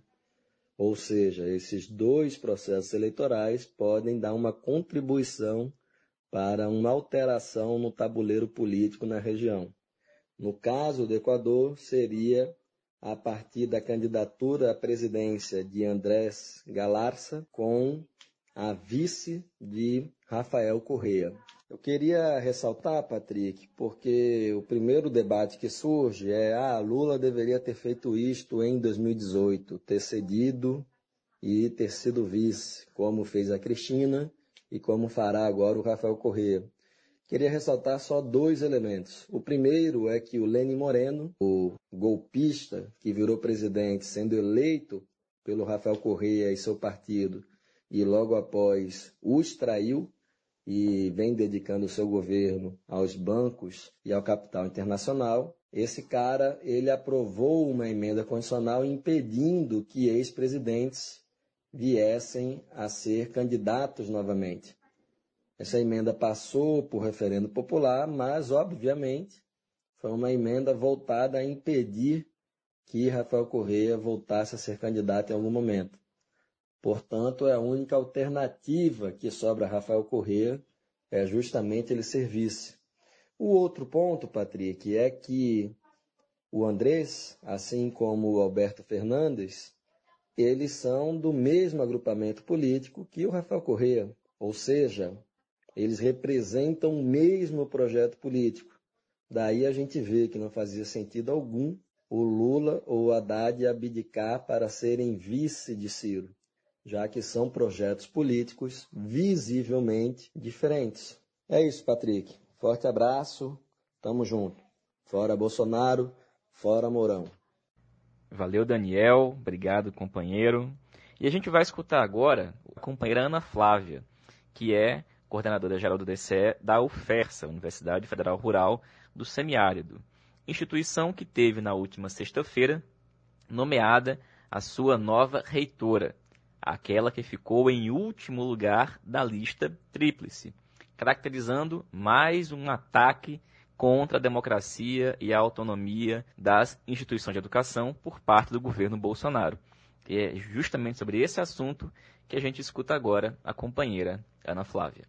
Ou 0.78 0.94
seja, 0.98 1.48
esses 1.48 1.88
dois 1.88 2.38
processos 2.38 2.94
eleitorais 2.94 3.66
podem 3.66 4.20
dar 4.20 4.34
uma 4.34 4.52
contribuição 4.52 5.72
para 6.34 6.68
uma 6.68 6.90
alteração 6.90 7.78
no 7.78 7.92
tabuleiro 7.92 8.48
político 8.48 9.06
na 9.06 9.20
região. 9.20 9.72
No 10.36 10.52
caso 10.52 11.06
do 11.06 11.14
Equador, 11.14 11.78
seria 11.78 12.52
a 13.00 13.16
partir 13.16 13.68
da 13.68 13.80
candidatura 13.80 14.72
à 14.72 14.74
presidência 14.74 15.64
de 15.64 15.86
Andrés 15.86 16.64
Galarça 16.66 17.48
com 17.52 18.04
a 18.56 18.74
vice 18.74 19.46
de 19.62 20.12
Rafael 20.26 20.82
Correa. 20.82 21.36
Eu 21.70 21.78
queria 21.78 22.40
ressaltar, 22.40 23.04
Patrick, 23.04 23.68
porque 23.76 24.56
o 24.56 24.64
primeiro 24.64 25.12
debate 25.12 25.60
que 25.60 25.70
surge 25.70 26.32
é: 26.32 26.56
ah, 26.56 26.80
Lula 26.80 27.20
deveria 27.20 27.60
ter 27.60 27.76
feito 27.76 28.18
isto 28.18 28.64
em 28.64 28.80
2018, 28.80 29.78
ter 29.78 30.00
cedido 30.00 30.84
e 31.44 31.70
ter 31.70 31.92
sido 31.92 32.26
vice, 32.26 32.88
como 32.92 33.24
fez 33.24 33.52
a 33.52 33.60
Cristina 33.60 34.34
e 34.74 34.80
como 34.80 35.08
fará 35.08 35.46
agora 35.46 35.78
o 35.78 35.84
Rafael 35.84 36.18
Correa. 36.18 36.68
Queria 37.28 37.48
ressaltar 37.48 38.00
só 38.00 38.20
dois 38.20 38.64
elementos. 38.64 39.24
O 39.30 39.40
primeiro 39.40 40.10
é 40.10 40.20
que 40.20 40.40
o 40.40 40.48
Lênin 40.48 40.76
Moreno, 40.76 41.32
o 41.40 41.76
golpista 41.92 42.92
que 43.00 43.14
virou 43.14 43.38
presidente, 43.38 44.04
sendo 44.04 44.36
eleito 44.36 45.08
pelo 45.44 45.64
Rafael 45.64 45.96
Correia 45.98 46.52
e 46.52 46.58
seu 46.58 46.76
partido, 46.76 47.44
e 47.90 48.04
logo 48.04 48.34
após 48.34 49.14
o 49.22 49.40
extraiu 49.40 50.12
e 50.66 51.12
vem 51.12 51.36
dedicando 51.36 51.86
o 51.86 51.90
seu 51.90 52.08
governo 52.08 52.76
aos 52.88 53.16
bancos 53.16 53.92
e 54.04 54.12
ao 54.12 54.24
capital 54.24 54.66
internacional. 54.66 55.56
Esse 55.72 56.02
cara, 56.02 56.60
ele 56.64 56.90
aprovou 56.90 57.70
uma 57.70 57.88
emenda 57.88 58.24
constitucional 58.24 58.84
impedindo 58.84 59.86
que 59.86 60.08
ex-presidentes 60.10 61.23
viessem 61.74 62.64
a 62.72 62.88
ser 62.88 63.32
candidatos 63.32 64.08
novamente. 64.08 64.78
Essa 65.58 65.80
emenda 65.80 66.14
passou 66.14 66.84
por 66.84 67.00
referendo 67.00 67.50
popular, 67.50 68.08
mas, 68.08 68.52
obviamente, 68.52 69.44
foi 69.98 70.12
uma 70.12 70.32
emenda 70.32 70.74
voltada 70.74 71.40
a 71.40 71.44
impedir 71.44 72.28
que 72.86 73.10
Rafael 73.10 73.48
Correia 73.48 73.98
voltasse 73.98 74.54
a 74.54 74.58
ser 74.58 74.78
candidato 74.78 75.32
em 75.32 75.34
algum 75.34 75.50
momento. 75.50 75.98
Portanto, 76.82 77.48
é 77.48 77.54
a 77.54 77.60
única 77.60 77.96
alternativa 77.96 79.12
que 79.12 79.32
sobra 79.32 79.66
a 79.66 79.70
Rafael 79.70 80.04
Correia 80.04 80.62
é 81.10 81.26
justamente 81.26 81.94
ele 81.94 82.04
ser 82.04 82.28
vice. 82.28 82.76
O 83.40 83.48
outro 83.48 83.86
ponto, 83.86 84.28
Patrick, 84.28 84.96
é 84.96 85.10
que 85.10 85.76
o 86.52 86.66
Andrés, 86.66 87.38
assim 87.42 87.90
como 87.90 88.34
o 88.34 88.42
Alberto 88.42 88.84
Fernandes, 88.84 89.73
eles 90.38 90.72
são 90.72 91.18
do 91.18 91.32
mesmo 91.32 91.82
agrupamento 91.82 92.44
político 92.44 93.08
que 93.12 93.26
o 93.26 93.30
Rafael 93.30 93.62
Correia, 93.62 94.16
ou 94.40 94.54
seja, 94.54 95.18
eles 95.76 96.00
representam 96.00 97.00
o 97.00 97.04
mesmo 97.04 97.66
projeto 97.66 98.18
político. 98.18 98.80
Daí 99.30 99.66
a 99.66 99.72
gente 99.72 100.00
vê 100.00 100.28
que 100.28 100.38
não 100.38 100.50
fazia 100.50 100.86
sentido 100.86 101.32
algum 101.32 101.78
o 102.10 102.22
Lula 102.22 102.84
ou 102.86 103.06
o 103.06 103.12
Haddad 103.12 103.66
abdicar 103.66 104.46
para 104.46 104.70
serem 104.70 105.16
vice 105.16 105.76
de 105.76 105.90
Ciro, 105.90 106.30
já 106.86 107.08
que 107.08 107.22
são 107.22 107.50
projetos 107.50 108.06
políticos 108.06 108.88
visivelmente 108.92 110.30
diferentes. 110.36 111.20
É 111.50 111.62
isso, 111.62 111.84
Patrick. 111.84 112.36
Forte 112.60 112.86
abraço, 112.86 113.58
tamo 114.00 114.24
junto. 114.24 114.64
Fora 115.06 115.36
Bolsonaro, 115.36 116.14
fora 116.52 116.90
Mourão. 116.90 117.26
Valeu, 118.36 118.66
Daniel. 118.66 119.38
Obrigado, 119.40 119.92
companheiro. 119.92 120.76
E 121.20 121.28
a 121.28 121.30
gente 121.30 121.52
vai 121.52 121.62
escutar 121.62 122.02
agora 122.02 122.52
a 122.76 122.80
companheira 122.80 123.28
Ana 123.28 123.40
Flávia, 123.40 124.04
que 124.56 124.74
é 124.74 125.06
coordenadora 125.30 125.78
geral 125.78 126.00
do 126.00 126.06
DCE 126.06 126.56
da 126.60 126.82
UFERSA, 126.82 127.48
Universidade 127.48 128.08
Federal 128.08 128.36
Rural 128.36 128.82
do 129.16 129.24
Semiárido, 129.24 130.02
instituição 130.48 131.14
que 131.14 131.26
teve 131.26 131.62
na 131.62 131.76
última 131.76 132.10
sexta-feira 132.10 132.84
nomeada 133.48 134.20
a 134.50 134.60
sua 134.60 134.98
nova 134.98 135.44
reitora, 135.46 136.16
aquela 136.60 137.12
que 137.12 137.22
ficou 137.22 137.70
em 137.70 137.92
último 137.92 138.44
lugar 138.44 139.00
da 139.04 139.24
lista 139.24 139.78
tríplice, 139.92 140.56
caracterizando 140.98 141.86
mais 141.92 142.52
um 142.52 142.68
ataque 142.68 143.40
contra 143.84 144.18
a 144.18 144.22
democracia 144.22 145.18
e 145.20 145.34
a 145.34 145.40
autonomia 145.40 146.26
das 146.38 146.80
instituições 146.88 147.34
de 147.34 147.40
educação 147.40 147.94
por 147.94 148.18
parte 148.22 148.54
do 148.54 148.62
governo 148.62 148.96
Bolsonaro. 148.96 149.60
E 150.08 150.18
é 150.18 150.34
justamente 150.38 150.98
sobre 150.98 151.22
esse 151.22 151.42
assunto 151.42 151.92
que 152.26 152.38
a 152.38 152.40
gente 152.40 152.62
escuta 152.62 152.96
agora 152.96 153.38
a 153.44 153.54
companheira 153.54 154.24
Ana 154.46 154.64
Flávia 154.64 155.06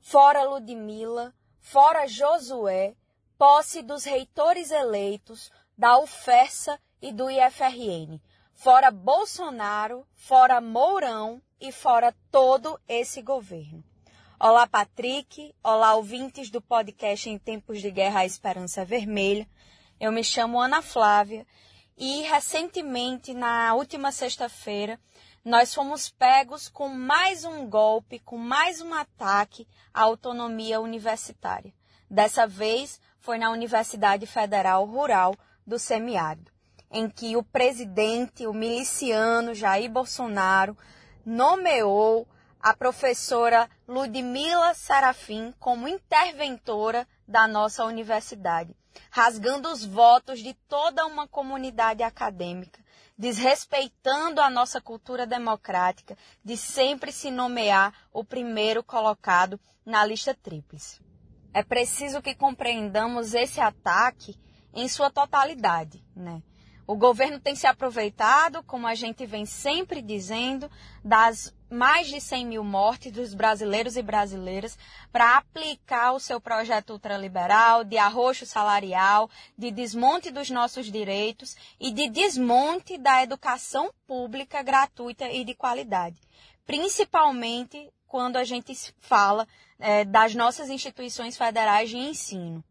fora 0.00 0.44
Ludmila, 0.44 1.34
fora 1.58 2.06
Josué, 2.06 2.94
posse 3.36 3.82
dos 3.82 4.04
reitores 4.04 4.70
eleitos 4.70 5.50
da 5.76 5.98
UFERSA 5.98 6.78
e 7.02 7.12
do 7.12 7.28
IFRN, 7.28 8.20
fora 8.54 8.92
Bolsonaro, 8.92 10.06
fora 10.14 10.60
Mourão 10.60 11.42
e 11.60 11.72
fora 11.72 12.14
todo 12.30 12.80
esse 12.86 13.20
governo. 13.20 13.87
Olá, 14.40 14.68
Patrick. 14.68 15.52
Olá, 15.64 15.96
ouvintes 15.96 16.48
do 16.48 16.62
podcast 16.62 17.28
Em 17.28 17.36
Tempos 17.36 17.82
de 17.82 17.90
Guerra 17.90 18.20
a 18.20 18.24
Esperança 18.24 18.84
Vermelha. 18.84 19.48
Eu 19.98 20.12
me 20.12 20.22
chamo 20.22 20.60
Ana 20.60 20.80
Flávia 20.80 21.44
e 21.96 22.22
recentemente, 22.22 23.34
na 23.34 23.74
última 23.74 24.12
sexta-feira, 24.12 24.96
nós 25.44 25.74
fomos 25.74 26.08
pegos 26.08 26.68
com 26.68 26.88
mais 26.88 27.44
um 27.44 27.68
golpe, 27.68 28.20
com 28.20 28.38
mais 28.38 28.80
um 28.80 28.94
ataque 28.94 29.66
à 29.92 30.02
autonomia 30.02 30.80
universitária. 30.80 31.74
Dessa 32.08 32.46
vez 32.46 33.00
foi 33.18 33.38
na 33.38 33.50
Universidade 33.50 34.24
Federal 34.24 34.84
Rural 34.84 35.34
do 35.66 35.80
Semiárido, 35.80 36.52
em 36.92 37.10
que 37.10 37.36
o 37.36 37.42
presidente, 37.42 38.46
o 38.46 38.54
miliciano 38.54 39.52
Jair 39.52 39.90
Bolsonaro, 39.90 40.78
nomeou 41.26 42.24
a 42.60 42.74
professora 42.74 43.68
Ludmila 43.86 44.74
Sarafim 44.74 45.52
como 45.58 45.88
interventora 45.88 47.06
da 47.26 47.46
nossa 47.46 47.84
universidade, 47.84 48.74
rasgando 49.10 49.70
os 49.70 49.84
votos 49.84 50.40
de 50.40 50.54
toda 50.68 51.06
uma 51.06 51.28
comunidade 51.28 52.02
acadêmica 52.02 52.80
desrespeitando 53.18 54.40
a 54.40 54.48
nossa 54.48 54.80
cultura 54.80 55.26
democrática 55.26 56.16
de 56.44 56.56
sempre 56.56 57.10
se 57.10 57.32
nomear 57.32 57.92
o 58.12 58.24
primeiro 58.24 58.82
colocado 58.82 59.58
na 59.84 60.04
lista 60.06 60.32
tríplice. 60.32 61.00
É 61.52 61.64
preciso 61.64 62.22
que 62.22 62.36
compreendamos 62.36 63.34
esse 63.34 63.60
ataque 63.60 64.38
em 64.72 64.88
sua 64.88 65.10
totalidade, 65.10 66.04
né? 66.14 66.40
O 66.88 66.96
governo 66.96 67.38
tem 67.38 67.54
se 67.54 67.66
aproveitado, 67.66 68.62
como 68.62 68.86
a 68.86 68.94
gente 68.94 69.26
vem 69.26 69.44
sempre 69.44 70.00
dizendo, 70.00 70.70
das 71.04 71.54
mais 71.68 72.08
de 72.08 72.18
100 72.18 72.46
mil 72.46 72.64
mortes 72.64 73.12
dos 73.12 73.34
brasileiros 73.34 73.94
e 73.94 74.02
brasileiras 74.02 74.78
para 75.12 75.36
aplicar 75.36 76.12
o 76.12 76.18
seu 76.18 76.40
projeto 76.40 76.94
ultraliberal 76.94 77.84
de 77.84 77.98
arroxo 77.98 78.46
salarial, 78.46 79.28
de 79.54 79.70
desmonte 79.70 80.30
dos 80.30 80.48
nossos 80.48 80.90
direitos 80.90 81.58
e 81.78 81.90
de 81.90 82.08
desmonte 82.08 82.96
da 82.96 83.22
educação 83.22 83.92
pública 84.06 84.62
gratuita 84.62 85.30
e 85.30 85.44
de 85.44 85.54
qualidade. 85.54 86.16
Principalmente 86.64 87.92
quando 88.06 88.38
a 88.38 88.44
gente 88.44 88.74
fala 88.98 89.46
é, 89.78 90.06
das 90.06 90.34
nossas 90.34 90.70
instituições 90.70 91.36
federais 91.36 91.90
de 91.90 91.98
ensino. 91.98 92.64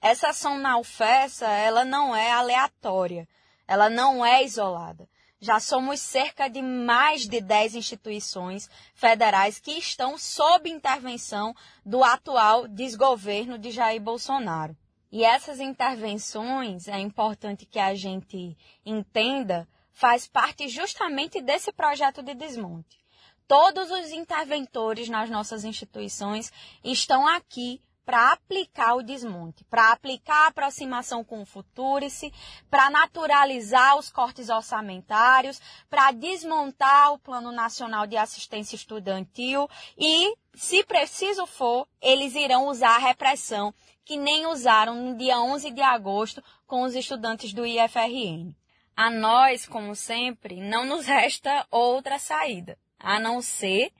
Essa 0.00 0.30
ação 0.30 0.58
na 0.58 0.78
UFESA, 0.78 1.46
ela 1.48 1.84
não 1.84 2.16
é 2.16 2.32
aleatória, 2.32 3.28
ela 3.66 3.88
não 3.88 4.24
é 4.24 4.44
isolada. 4.44 5.08
Já 5.40 5.58
somos 5.58 6.00
cerca 6.00 6.48
de 6.48 6.62
mais 6.62 7.26
de 7.26 7.40
10 7.40 7.74
instituições 7.74 8.70
federais 8.94 9.58
que 9.58 9.72
estão 9.72 10.16
sob 10.16 10.70
intervenção 10.70 11.52
do 11.84 12.04
atual 12.04 12.68
desgoverno 12.68 13.58
de 13.58 13.72
Jair 13.72 14.00
Bolsonaro. 14.00 14.76
E 15.10 15.24
essas 15.24 15.58
intervenções, 15.60 16.86
é 16.86 16.98
importante 16.98 17.66
que 17.66 17.78
a 17.78 17.94
gente 17.94 18.56
entenda, 18.86 19.68
faz 19.90 20.26
parte 20.26 20.68
justamente 20.68 21.40
desse 21.42 21.72
projeto 21.72 22.22
de 22.22 22.34
desmonte. 22.34 23.02
Todos 23.48 23.90
os 23.90 24.10
interventores 24.10 25.08
nas 25.08 25.28
nossas 25.28 25.64
instituições 25.64 26.52
estão 26.84 27.26
aqui 27.26 27.82
para 28.04 28.32
aplicar 28.32 28.94
o 28.94 29.02
desmonte, 29.02 29.64
para 29.64 29.92
aplicar 29.92 30.44
a 30.44 30.46
aproximação 30.48 31.22
com 31.22 31.42
o 31.42 31.46
Futurice, 31.46 32.32
para 32.70 32.90
naturalizar 32.90 33.96
os 33.96 34.10
cortes 34.10 34.48
orçamentários, 34.48 35.60
para 35.88 36.10
desmontar 36.12 37.12
o 37.12 37.18
Plano 37.18 37.52
Nacional 37.52 38.06
de 38.06 38.16
Assistência 38.16 38.76
Estudantil 38.76 39.68
e, 39.96 40.34
se 40.54 40.84
preciso 40.84 41.46
for, 41.46 41.86
eles 42.00 42.34
irão 42.34 42.66
usar 42.66 42.96
a 42.96 43.06
repressão 43.06 43.72
que 44.04 44.16
nem 44.16 44.46
usaram 44.46 44.94
no 44.94 45.16
dia 45.16 45.40
11 45.40 45.70
de 45.70 45.80
agosto 45.80 46.42
com 46.66 46.82
os 46.82 46.94
estudantes 46.94 47.52
do 47.52 47.64
IFRN. 47.64 48.54
A 48.96 49.10
nós, 49.10 49.66
como 49.66 49.94
sempre, 49.94 50.60
não 50.60 50.84
nos 50.84 51.06
resta 51.06 51.66
outra 51.70 52.18
saída, 52.18 52.76
a 52.98 53.18
não 53.18 53.40
ser 53.40 53.92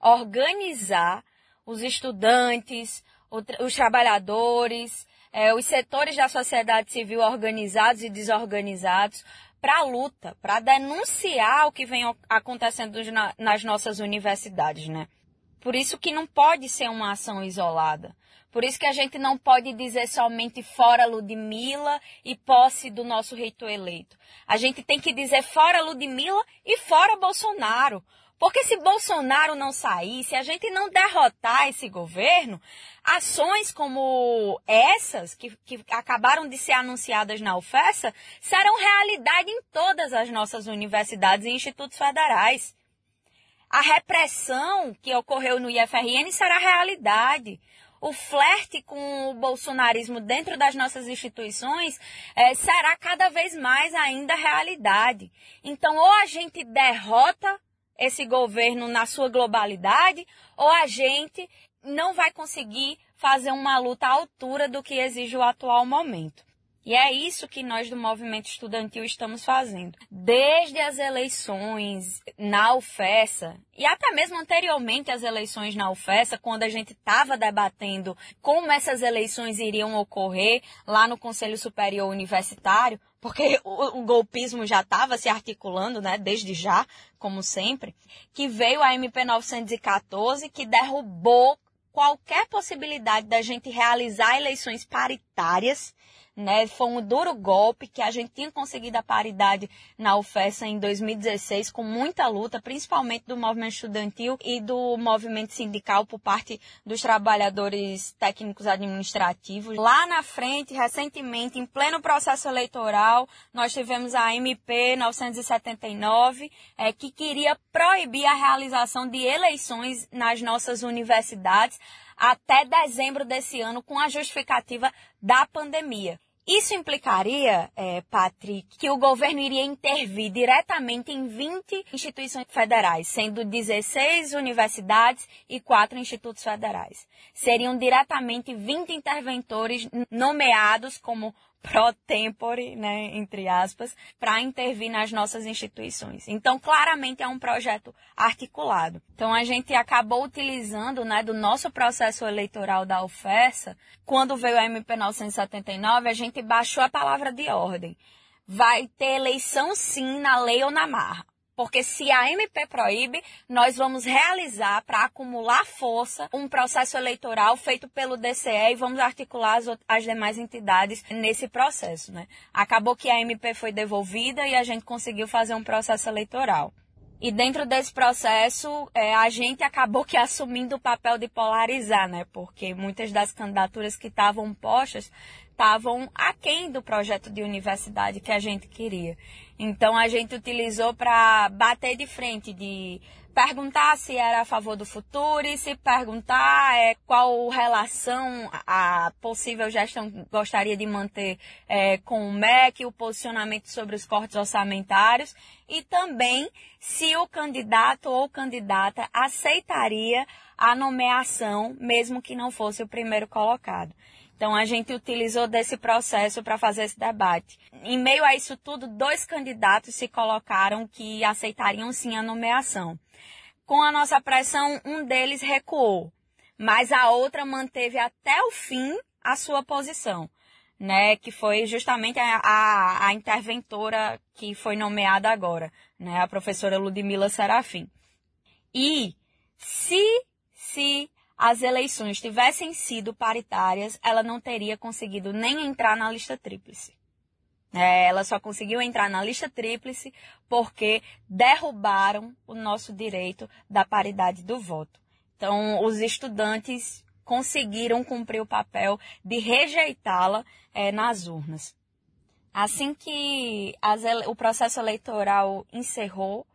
organizar 0.00 1.24
os 1.64 1.82
estudantes, 1.82 3.02
os 3.30 3.74
trabalhadores, 3.74 5.06
é, 5.32 5.54
os 5.54 5.64
setores 5.64 6.16
da 6.16 6.28
sociedade 6.28 6.92
civil 6.92 7.20
organizados 7.20 8.02
e 8.02 8.10
desorganizados 8.10 9.24
para 9.60 9.80
a 9.80 9.84
luta, 9.84 10.36
para 10.40 10.60
denunciar 10.60 11.66
o 11.66 11.72
que 11.72 11.84
vem 11.84 12.04
acontecendo 12.28 12.98
nas 13.38 13.64
nossas 13.64 13.98
universidades, 13.98 14.88
né? 14.88 15.08
Por 15.60 15.74
isso 15.74 15.98
que 15.98 16.12
não 16.12 16.26
pode 16.26 16.68
ser 16.68 16.88
uma 16.88 17.10
ação 17.10 17.42
isolada. 17.42 18.14
Por 18.52 18.64
isso 18.64 18.78
que 18.78 18.86
a 18.86 18.92
gente 18.92 19.18
não 19.18 19.36
pode 19.36 19.72
dizer 19.74 20.06
somente 20.06 20.62
fora 20.62 21.04
Ludmilla 21.04 22.00
e 22.24 22.36
posse 22.36 22.88
do 22.88 23.04
nosso 23.04 23.34
reitor 23.34 23.68
eleito. 23.68 24.16
A 24.46 24.56
gente 24.56 24.82
tem 24.82 24.98
que 24.98 25.12
dizer 25.12 25.42
fora 25.42 25.82
Ludmilla 25.82 26.42
e 26.64 26.78
fora 26.78 27.16
Bolsonaro. 27.16 28.02
Porque 28.38 28.64
se 28.64 28.76
Bolsonaro 28.76 29.54
não 29.54 29.72
sair, 29.72 30.22
se 30.22 30.36
a 30.36 30.42
gente 30.42 30.70
não 30.70 30.90
derrotar 30.90 31.68
esse 31.68 31.88
governo, 31.88 32.60
ações 33.02 33.72
como 33.72 34.60
essas, 34.66 35.34
que, 35.34 35.56
que 35.64 35.82
acabaram 35.90 36.46
de 36.46 36.58
ser 36.58 36.72
anunciadas 36.72 37.40
na 37.40 37.56
UFESA, 37.56 38.12
serão 38.40 38.78
realidade 38.78 39.50
em 39.50 39.62
todas 39.72 40.12
as 40.12 40.28
nossas 40.30 40.66
universidades 40.66 41.46
e 41.46 41.50
institutos 41.50 41.96
federais. 41.96 42.76
A 43.70 43.80
repressão 43.80 44.94
que 45.00 45.14
ocorreu 45.14 45.58
no 45.58 45.70
IFRN 45.70 46.30
será 46.30 46.58
realidade. 46.58 47.58
O 48.00 48.12
flerte 48.12 48.82
com 48.82 49.30
o 49.30 49.34
bolsonarismo 49.34 50.20
dentro 50.20 50.58
das 50.58 50.74
nossas 50.74 51.08
instituições 51.08 51.98
é, 52.36 52.54
será 52.54 52.96
cada 52.98 53.30
vez 53.30 53.56
mais 53.56 53.94
ainda 53.94 54.34
realidade. 54.34 55.32
Então, 55.64 55.96
ou 55.96 56.12
a 56.20 56.26
gente 56.26 56.62
derrota 56.62 57.58
esse 57.98 58.24
governo 58.24 58.88
na 58.88 59.06
sua 59.06 59.28
globalidade, 59.28 60.26
ou 60.56 60.68
a 60.68 60.86
gente 60.86 61.48
não 61.82 62.14
vai 62.14 62.30
conseguir 62.30 62.98
fazer 63.16 63.50
uma 63.50 63.78
luta 63.78 64.06
à 64.06 64.10
altura 64.10 64.68
do 64.68 64.82
que 64.82 64.94
exige 64.94 65.36
o 65.36 65.42
atual 65.42 65.86
momento. 65.86 66.44
E 66.86 66.94
é 66.94 67.10
isso 67.10 67.48
que 67.48 67.64
nós 67.64 67.90
do 67.90 67.96
movimento 67.96 68.46
estudantil 68.46 69.02
estamos 69.02 69.44
fazendo. 69.44 69.98
Desde 70.08 70.78
as 70.78 71.00
eleições 71.00 72.20
na 72.38 72.76
UFESA, 72.76 73.56
e 73.76 73.84
até 73.84 74.12
mesmo 74.12 74.38
anteriormente 74.38 75.10
às 75.10 75.24
eleições 75.24 75.74
na 75.74 75.90
UFESA, 75.90 76.38
quando 76.38 76.62
a 76.62 76.68
gente 76.68 76.92
estava 76.92 77.36
debatendo 77.36 78.16
como 78.40 78.70
essas 78.70 79.02
eleições 79.02 79.58
iriam 79.58 79.96
ocorrer 79.96 80.62
lá 80.86 81.08
no 81.08 81.18
Conselho 81.18 81.58
Superior 81.58 82.08
Universitário, 82.08 83.00
porque 83.26 83.60
o, 83.64 83.98
o 83.98 84.04
golpismo 84.04 84.64
já 84.64 84.82
estava 84.82 85.18
se 85.18 85.28
articulando, 85.28 86.00
né, 86.00 86.16
desde 86.16 86.54
já, 86.54 86.86
como 87.18 87.42
sempre, 87.42 87.92
que 88.32 88.46
veio 88.46 88.80
a 88.80 88.94
MP 88.94 89.24
914, 89.24 90.48
que 90.48 90.64
derrubou 90.64 91.58
qualquer 91.90 92.46
possibilidade 92.46 93.26
da 93.26 93.42
gente 93.42 93.68
realizar 93.68 94.36
eleições 94.36 94.84
paritárias 94.84 95.92
né? 96.36 96.66
Foi 96.66 96.88
um 96.88 97.00
duro 97.00 97.34
golpe 97.34 97.86
que 97.86 98.02
a 98.02 98.10
gente 98.10 98.30
tinha 98.30 98.52
conseguido 98.52 98.98
a 98.98 99.02
paridade 99.02 99.70
na 99.96 100.16
UFESA 100.16 100.66
em 100.66 100.78
2016 100.78 101.70
com 101.70 101.82
muita 101.82 102.28
luta, 102.28 102.60
principalmente 102.60 103.24
do 103.26 103.36
movimento 103.36 103.72
estudantil 103.72 104.36
e 104.44 104.60
do 104.60 104.98
movimento 104.98 105.54
sindical 105.54 106.04
por 106.04 106.20
parte 106.20 106.60
dos 106.84 107.00
trabalhadores 107.00 108.12
técnicos 108.18 108.66
administrativos. 108.66 109.76
Lá 109.78 110.06
na 110.06 110.22
frente, 110.22 110.74
recentemente, 110.74 111.58
em 111.58 111.64
pleno 111.64 112.02
processo 112.02 112.48
eleitoral, 112.48 113.26
nós 113.54 113.72
tivemos 113.72 114.14
a 114.14 114.34
MP 114.34 114.94
979, 114.96 116.52
é, 116.76 116.92
que 116.92 117.10
queria 117.10 117.58
proibir 117.72 118.26
a 118.26 118.34
realização 118.34 119.08
de 119.08 119.22
eleições 119.24 120.06
nas 120.12 120.42
nossas 120.42 120.82
universidades 120.82 121.78
até 122.16 122.64
dezembro 122.64 123.24
desse 123.24 123.60
ano 123.60 123.82
com 123.82 123.98
a 123.98 124.08
justificativa 124.08 124.92
da 125.20 125.46
pandemia. 125.46 126.18
Isso 126.46 126.74
implicaria, 126.74 127.72
é, 127.74 128.02
Patrick, 128.02 128.78
que 128.78 128.88
o 128.88 128.96
governo 128.96 129.40
iria 129.40 129.64
intervir 129.64 130.30
diretamente 130.30 131.10
em 131.10 131.26
20 131.26 131.84
instituições 131.92 132.46
federais, 132.48 133.08
sendo 133.08 133.44
16 133.44 134.32
universidades 134.32 135.28
e 135.48 135.58
4 135.58 135.98
institutos 135.98 136.44
federais. 136.44 137.08
Seriam 137.34 137.76
diretamente 137.76 138.54
20 138.54 138.92
interventores 138.92 139.88
nomeados 140.08 140.98
como 140.98 141.34
pro 141.70 141.92
tempore, 142.06 142.76
né, 142.76 143.16
entre 143.16 143.48
aspas, 143.48 143.96
para 144.20 144.40
intervir 144.40 144.90
nas 144.90 145.10
nossas 145.10 145.44
instituições. 145.44 146.28
Então, 146.28 146.58
claramente 146.58 147.22
é 147.22 147.28
um 147.28 147.38
projeto 147.38 147.92
articulado. 148.16 149.02
Então, 149.14 149.34
a 149.34 149.42
gente 149.42 149.74
acabou 149.74 150.24
utilizando, 150.24 151.04
né, 151.04 151.22
do 151.24 151.34
nosso 151.34 151.70
processo 151.70 152.24
eleitoral 152.24 152.86
da 152.86 153.04
UFESA, 153.04 153.76
quando 154.04 154.36
veio 154.36 154.58
a 154.58 154.64
MP 154.64 154.94
979, 154.94 156.08
a 156.08 156.14
gente 156.14 156.40
baixou 156.40 156.84
a 156.84 156.88
palavra 156.88 157.32
de 157.32 157.48
ordem. 157.50 157.96
Vai 158.46 158.86
ter 158.96 159.16
eleição 159.16 159.74
sim 159.74 160.20
na 160.20 160.38
lei 160.40 160.62
ou 160.62 160.70
na 160.70 160.86
marra. 160.86 161.26
Porque 161.56 161.82
se 161.82 162.10
a 162.10 162.30
MP 162.30 162.66
proíbe, 162.66 163.22
nós 163.48 163.76
vamos 163.76 164.04
realizar 164.04 164.82
para 164.82 165.06
acumular 165.06 165.64
força 165.64 166.28
um 166.32 166.46
processo 166.46 166.98
eleitoral 166.98 167.56
feito 167.56 167.88
pelo 167.88 168.18
DCE 168.18 168.72
e 168.72 168.74
vamos 168.74 169.00
articular 169.00 169.56
as, 169.56 169.66
as 169.88 170.04
demais 170.04 170.36
entidades 170.36 171.02
nesse 171.10 171.48
processo. 171.48 172.12
Né? 172.12 172.28
Acabou 172.52 172.94
que 172.94 173.08
a 173.08 173.18
MP 173.20 173.54
foi 173.54 173.72
devolvida 173.72 174.46
e 174.46 174.54
a 174.54 174.62
gente 174.62 174.84
conseguiu 174.84 175.26
fazer 175.26 175.54
um 175.54 175.64
processo 175.64 176.10
eleitoral. 176.10 176.74
E 177.18 177.32
dentro 177.32 177.64
desse 177.64 177.92
processo, 177.92 178.90
é, 178.94 179.14
a 179.14 179.30
gente 179.30 179.62
acabou 179.64 180.04
que 180.04 180.16
assumindo 180.18 180.76
o 180.76 180.80
papel 180.80 181.16
de 181.16 181.28
polarizar, 181.28 182.08
né? 182.08 182.26
Porque 182.32 182.74
muitas 182.74 183.10
das 183.10 183.32
candidaturas 183.32 183.96
que 183.96 184.08
estavam 184.08 184.52
postas 184.52 185.10
estavam 185.56 186.10
aquém 186.14 186.70
do 186.70 186.82
projeto 186.82 187.30
de 187.30 187.42
universidade 187.42 188.20
que 188.20 188.30
a 188.30 188.38
gente 188.38 188.68
queria. 188.68 189.16
Então 189.58 189.96
a 189.96 190.06
gente 190.06 190.34
utilizou 190.34 190.92
para 190.92 191.48
bater 191.48 191.96
de 191.96 192.06
frente, 192.06 192.52
de 192.52 193.00
perguntar 193.34 193.96
se 193.96 194.16
era 194.16 194.42
a 194.42 194.44
favor 194.44 194.76
do 194.76 194.84
futuro 194.84 195.46
e 195.46 195.56
se 195.56 195.74
perguntar 195.76 196.74
é, 196.76 196.94
qual 197.06 197.48
relação 197.48 198.50
a 198.66 199.12
possível 199.20 199.70
gestão 199.70 200.10
gostaria 200.30 200.76
de 200.76 200.86
manter 200.86 201.38
é, 201.66 201.98
com 201.98 202.28
o 202.28 202.32
MEC, 202.32 202.84
o 202.84 202.92
posicionamento 202.92 203.66
sobre 203.68 203.96
os 203.96 204.06
cortes 204.06 204.36
orçamentários 204.36 205.34
e 205.68 205.82
também 205.82 206.50
se 206.78 207.16
o 207.16 207.26
candidato 207.26 208.10
ou 208.10 208.28
candidata 208.28 209.08
aceitaria 209.12 210.26
a 210.56 210.74
nomeação, 210.74 211.76
mesmo 211.78 212.22
que 212.22 212.34
não 212.34 212.50
fosse 212.50 212.82
o 212.82 212.88
primeiro 212.88 213.26
colocado. 213.26 213.94
Então 214.36 214.54
a 214.54 214.66
gente 214.66 214.92
utilizou 214.92 215.48
desse 215.48 215.78
processo 215.78 216.42
para 216.42 216.58
fazer 216.58 216.84
esse 216.84 216.98
debate. 216.98 217.58
Em 217.82 217.98
meio 217.98 218.22
a 218.22 218.34
isso 218.34 218.54
tudo, 218.56 218.86
dois 218.86 219.24
candidatos 219.24 219.94
se 219.94 220.06
colocaram 220.06 220.86
que 220.86 221.24
aceitariam 221.24 221.90
sim 221.90 222.16
a 222.16 222.22
nomeação. 222.22 222.98
Com 223.64 223.82
a 223.82 223.90
nossa 223.90 224.20
pressão, 224.20 224.80
um 224.84 225.04
deles 225.04 225.40
recuou, 225.40 226.12
mas 226.58 226.92
a 226.92 227.10
outra 227.10 227.44
manteve 227.46 227.98
até 227.98 228.40
o 228.42 228.50
fim 228.50 228.96
a 229.24 229.34
sua 229.34 229.62
posição, 229.64 230.30
né? 230.78 231.16
Que 231.16 231.32
foi 231.32 231.66
justamente 231.66 232.18
a, 232.18 232.36
a, 232.36 233.06
a 233.06 233.14
interventora 233.14 234.20
que 234.34 234.54
foi 234.54 234.76
nomeada 234.76 235.30
agora, 235.30 235.72
né? 235.98 236.20
A 236.20 236.28
professora 236.28 236.78
Ludmila 236.78 237.28
Serafim. 237.28 237.90
E 238.72 239.16
se, 239.56 240.24
se 240.52 241.10
as 241.36 241.62
eleições 241.62 242.20
tivessem 242.20 242.72
sido 242.72 243.12
paritárias, 243.12 243.98
ela 244.02 244.22
não 244.22 244.40
teria 244.40 244.76
conseguido 244.76 245.32
nem 245.32 245.66
entrar 245.66 245.96
na 245.96 246.10
lista 246.10 246.36
tríplice. 246.36 246.96
É, 247.74 248.06
ela 248.06 248.24
só 248.24 248.40
conseguiu 248.40 248.80
entrar 248.80 249.10
na 249.10 249.22
lista 249.22 249.50
tríplice 249.50 250.14
porque 250.48 251.02
derrubaram 251.28 252.34
o 252.46 252.54
nosso 252.54 252.92
direito 252.92 253.50
da 253.68 253.84
paridade 253.84 254.42
do 254.42 254.58
voto. 254.58 254.98
Então, 255.36 255.84
os 255.84 255.98
estudantes 255.98 257.04
conseguiram 257.22 258.02
cumprir 258.02 258.40
o 258.40 258.46
papel 258.46 258.98
de 259.22 259.38
rejeitá-la 259.38 260.44
é, 260.72 260.90
nas 260.90 261.26
urnas. 261.26 261.76
Assim 262.54 262.94
que 262.94 263.74
as, 263.82 264.02
o 264.26 264.34
processo 264.34 264.80
eleitoral 264.80 265.66
encerrou, 265.70 266.46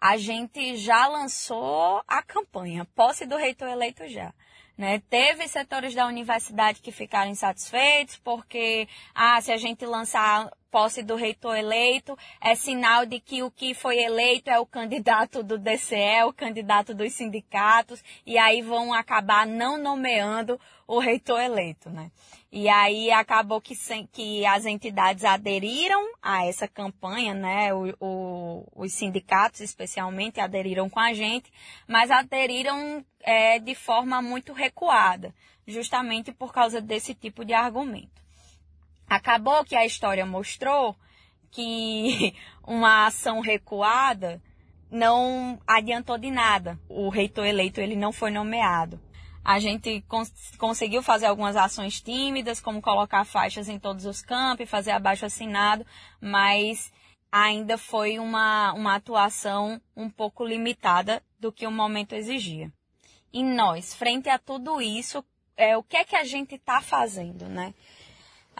a 0.00 0.16
gente 0.16 0.76
já 0.76 1.06
lançou 1.08 2.02
a 2.06 2.22
campanha, 2.22 2.86
posse 2.94 3.26
do 3.26 3.36
reitor 3.36 3.68
eleito 3.68 4.06
já. 4.08 4.32
Né? 4.76 5.02
Teve 5.10 5.48
setores 5.48 5.92
da 5.92 6.06
universidade 6.06 6.80
que 6.80 6.92
ficaram 6.92 7.30
insatisfeitos 7.30 8.16
porque, 8.18 8.88
ah, 9.12 9.40
se 9.40 9.50
a 9.50 9.56
gente 9.56 9.84
lançar 9.84 10.48
posse 10.70 11.02
do 11.02 11.14
reitor 11.14 11.56
eleito, 11.56 12.16
é 12.40 12.54
sinal 12.54 13.06
de 13.06 13.20
que 13.20 13.42
o 13.42 13.50
que 13.50 13.74
foi 13.74 13.98
eleito 13.98 14.50
é 14.50 14.58
o 14.58 14.66
candidato 14.66 15.42
do 15.42 15.58
DCE, 15.58 16.24
o 16.26 16.32
candidato 16.32 16.94
dos 16.94 17.12
sindicatos, 17.12 18.02
e 18.24 18.38
aí 18.38 18.62
vão 18.62 18.92
acabar 18.92 19.46
não 19.46 19.78
nomeando 19.78 20.60
o 20.86 20.98
reitor 20.98 21.40
eleito, 21.40 21.90
né? 21.90 22.10
E 22.50 22.66
aí 22.68 23.10
acabou 23.10 23.60
que, 23.60 23.74
que 24.10 24.46
as 24.46 24.64
entidades 24.64 25.22
aderiram 25.22 26.12
a 26.22 26.46
essa 26.46 26.66
campanha, 26.66 27.34
né? 27.34 27.74
O, 27.74 27.94
o, 28.00 28.64
os 28.74 28.94
sindicatos 28.94 29.60
especialmente 29.60 30.40
aderiram 30.40 30.88
com 30.88 30.98
a 30.98 31.12
gente, 31.12 31.52
mas 31.86 32.10
aderiram 32.10 33.04
é, 33.20 33.58
de 33.58 33.74
forma 33.74 34.22
muito 34.22 34.54
recuada, 34.54 35.34
justamente 35.66 36.32
por 36.32 36.52
causa 36.52 36.80
desse 36.80 37.14
tipo 37.14 37.44
de 37.44 37.52
argumento. 37.52 38.27
Acabou 39.08 39.64
que 39.64 39.74
a 39.74 39.86
história 39.86 40.26
mostrou 40.26 40.94
que 41.50 42.34
uma 42.66 43.06
ação 43.06 43.40
recuada 43.40 44.42
não 44.90 45.58
adiantou 45.66 46.18
de 46.18 46.30
nada. 46.30 46.78
O 46.88 47.08
reitor 47.08 47.46
eleito 47.46 47.80
ele 47.80 47.96
não 47.96 48.12
foi 48.12 48.30
nomeado. 48.30 49.00
A 49.44 49.58
gente 49.58 50.02
cons 50.08 50.30
conseguiu 50.58 51.02
fazer 51.02 51.26
algumas 51.26 51.56
ações 51.56 52.00
tímidas, 52.00 52.60
como 52.60 52.82
colocar 52.82 53.24
faixas 53.24 53.68
em 53.68 53.78
todos 53.78 54.04
os 54.04 54.20
campos, 54.20 54.68
fazer 54.68 54.90
abaixo 54.90 55.24
assinado, 55.24 55.86
mas 56.20 56.92
ainda 57.32 57.78
foi 57.78 58.18
uma, 58.18 58.72
uma 58.74 58.94
atuação 58.94 59.80
um 59.96 60.10
pouco 60.10 60.44
limitada 60.44 61.22
do 61.40 61.50
que 61.50 61.66
o 61.66 61.70
momento 61.70 62.14
exigia. 62.14 62.70
E 63.32 63.42
nós, 63.42 63.94
frente 63.94 64.28
a 64.28 64.38
tudo 64.38 64.80
isso, 64.80 65.24
é, 65.56 65.76
o 65.76 65.82
que 65.82 65.96
é 65.96 66.04
que 66.04 66.16
a 66.16 66.24
gente 66.24 66.54
está 66.54 66.80
fazendo, 66.80 67.46
né? 67.46 67.74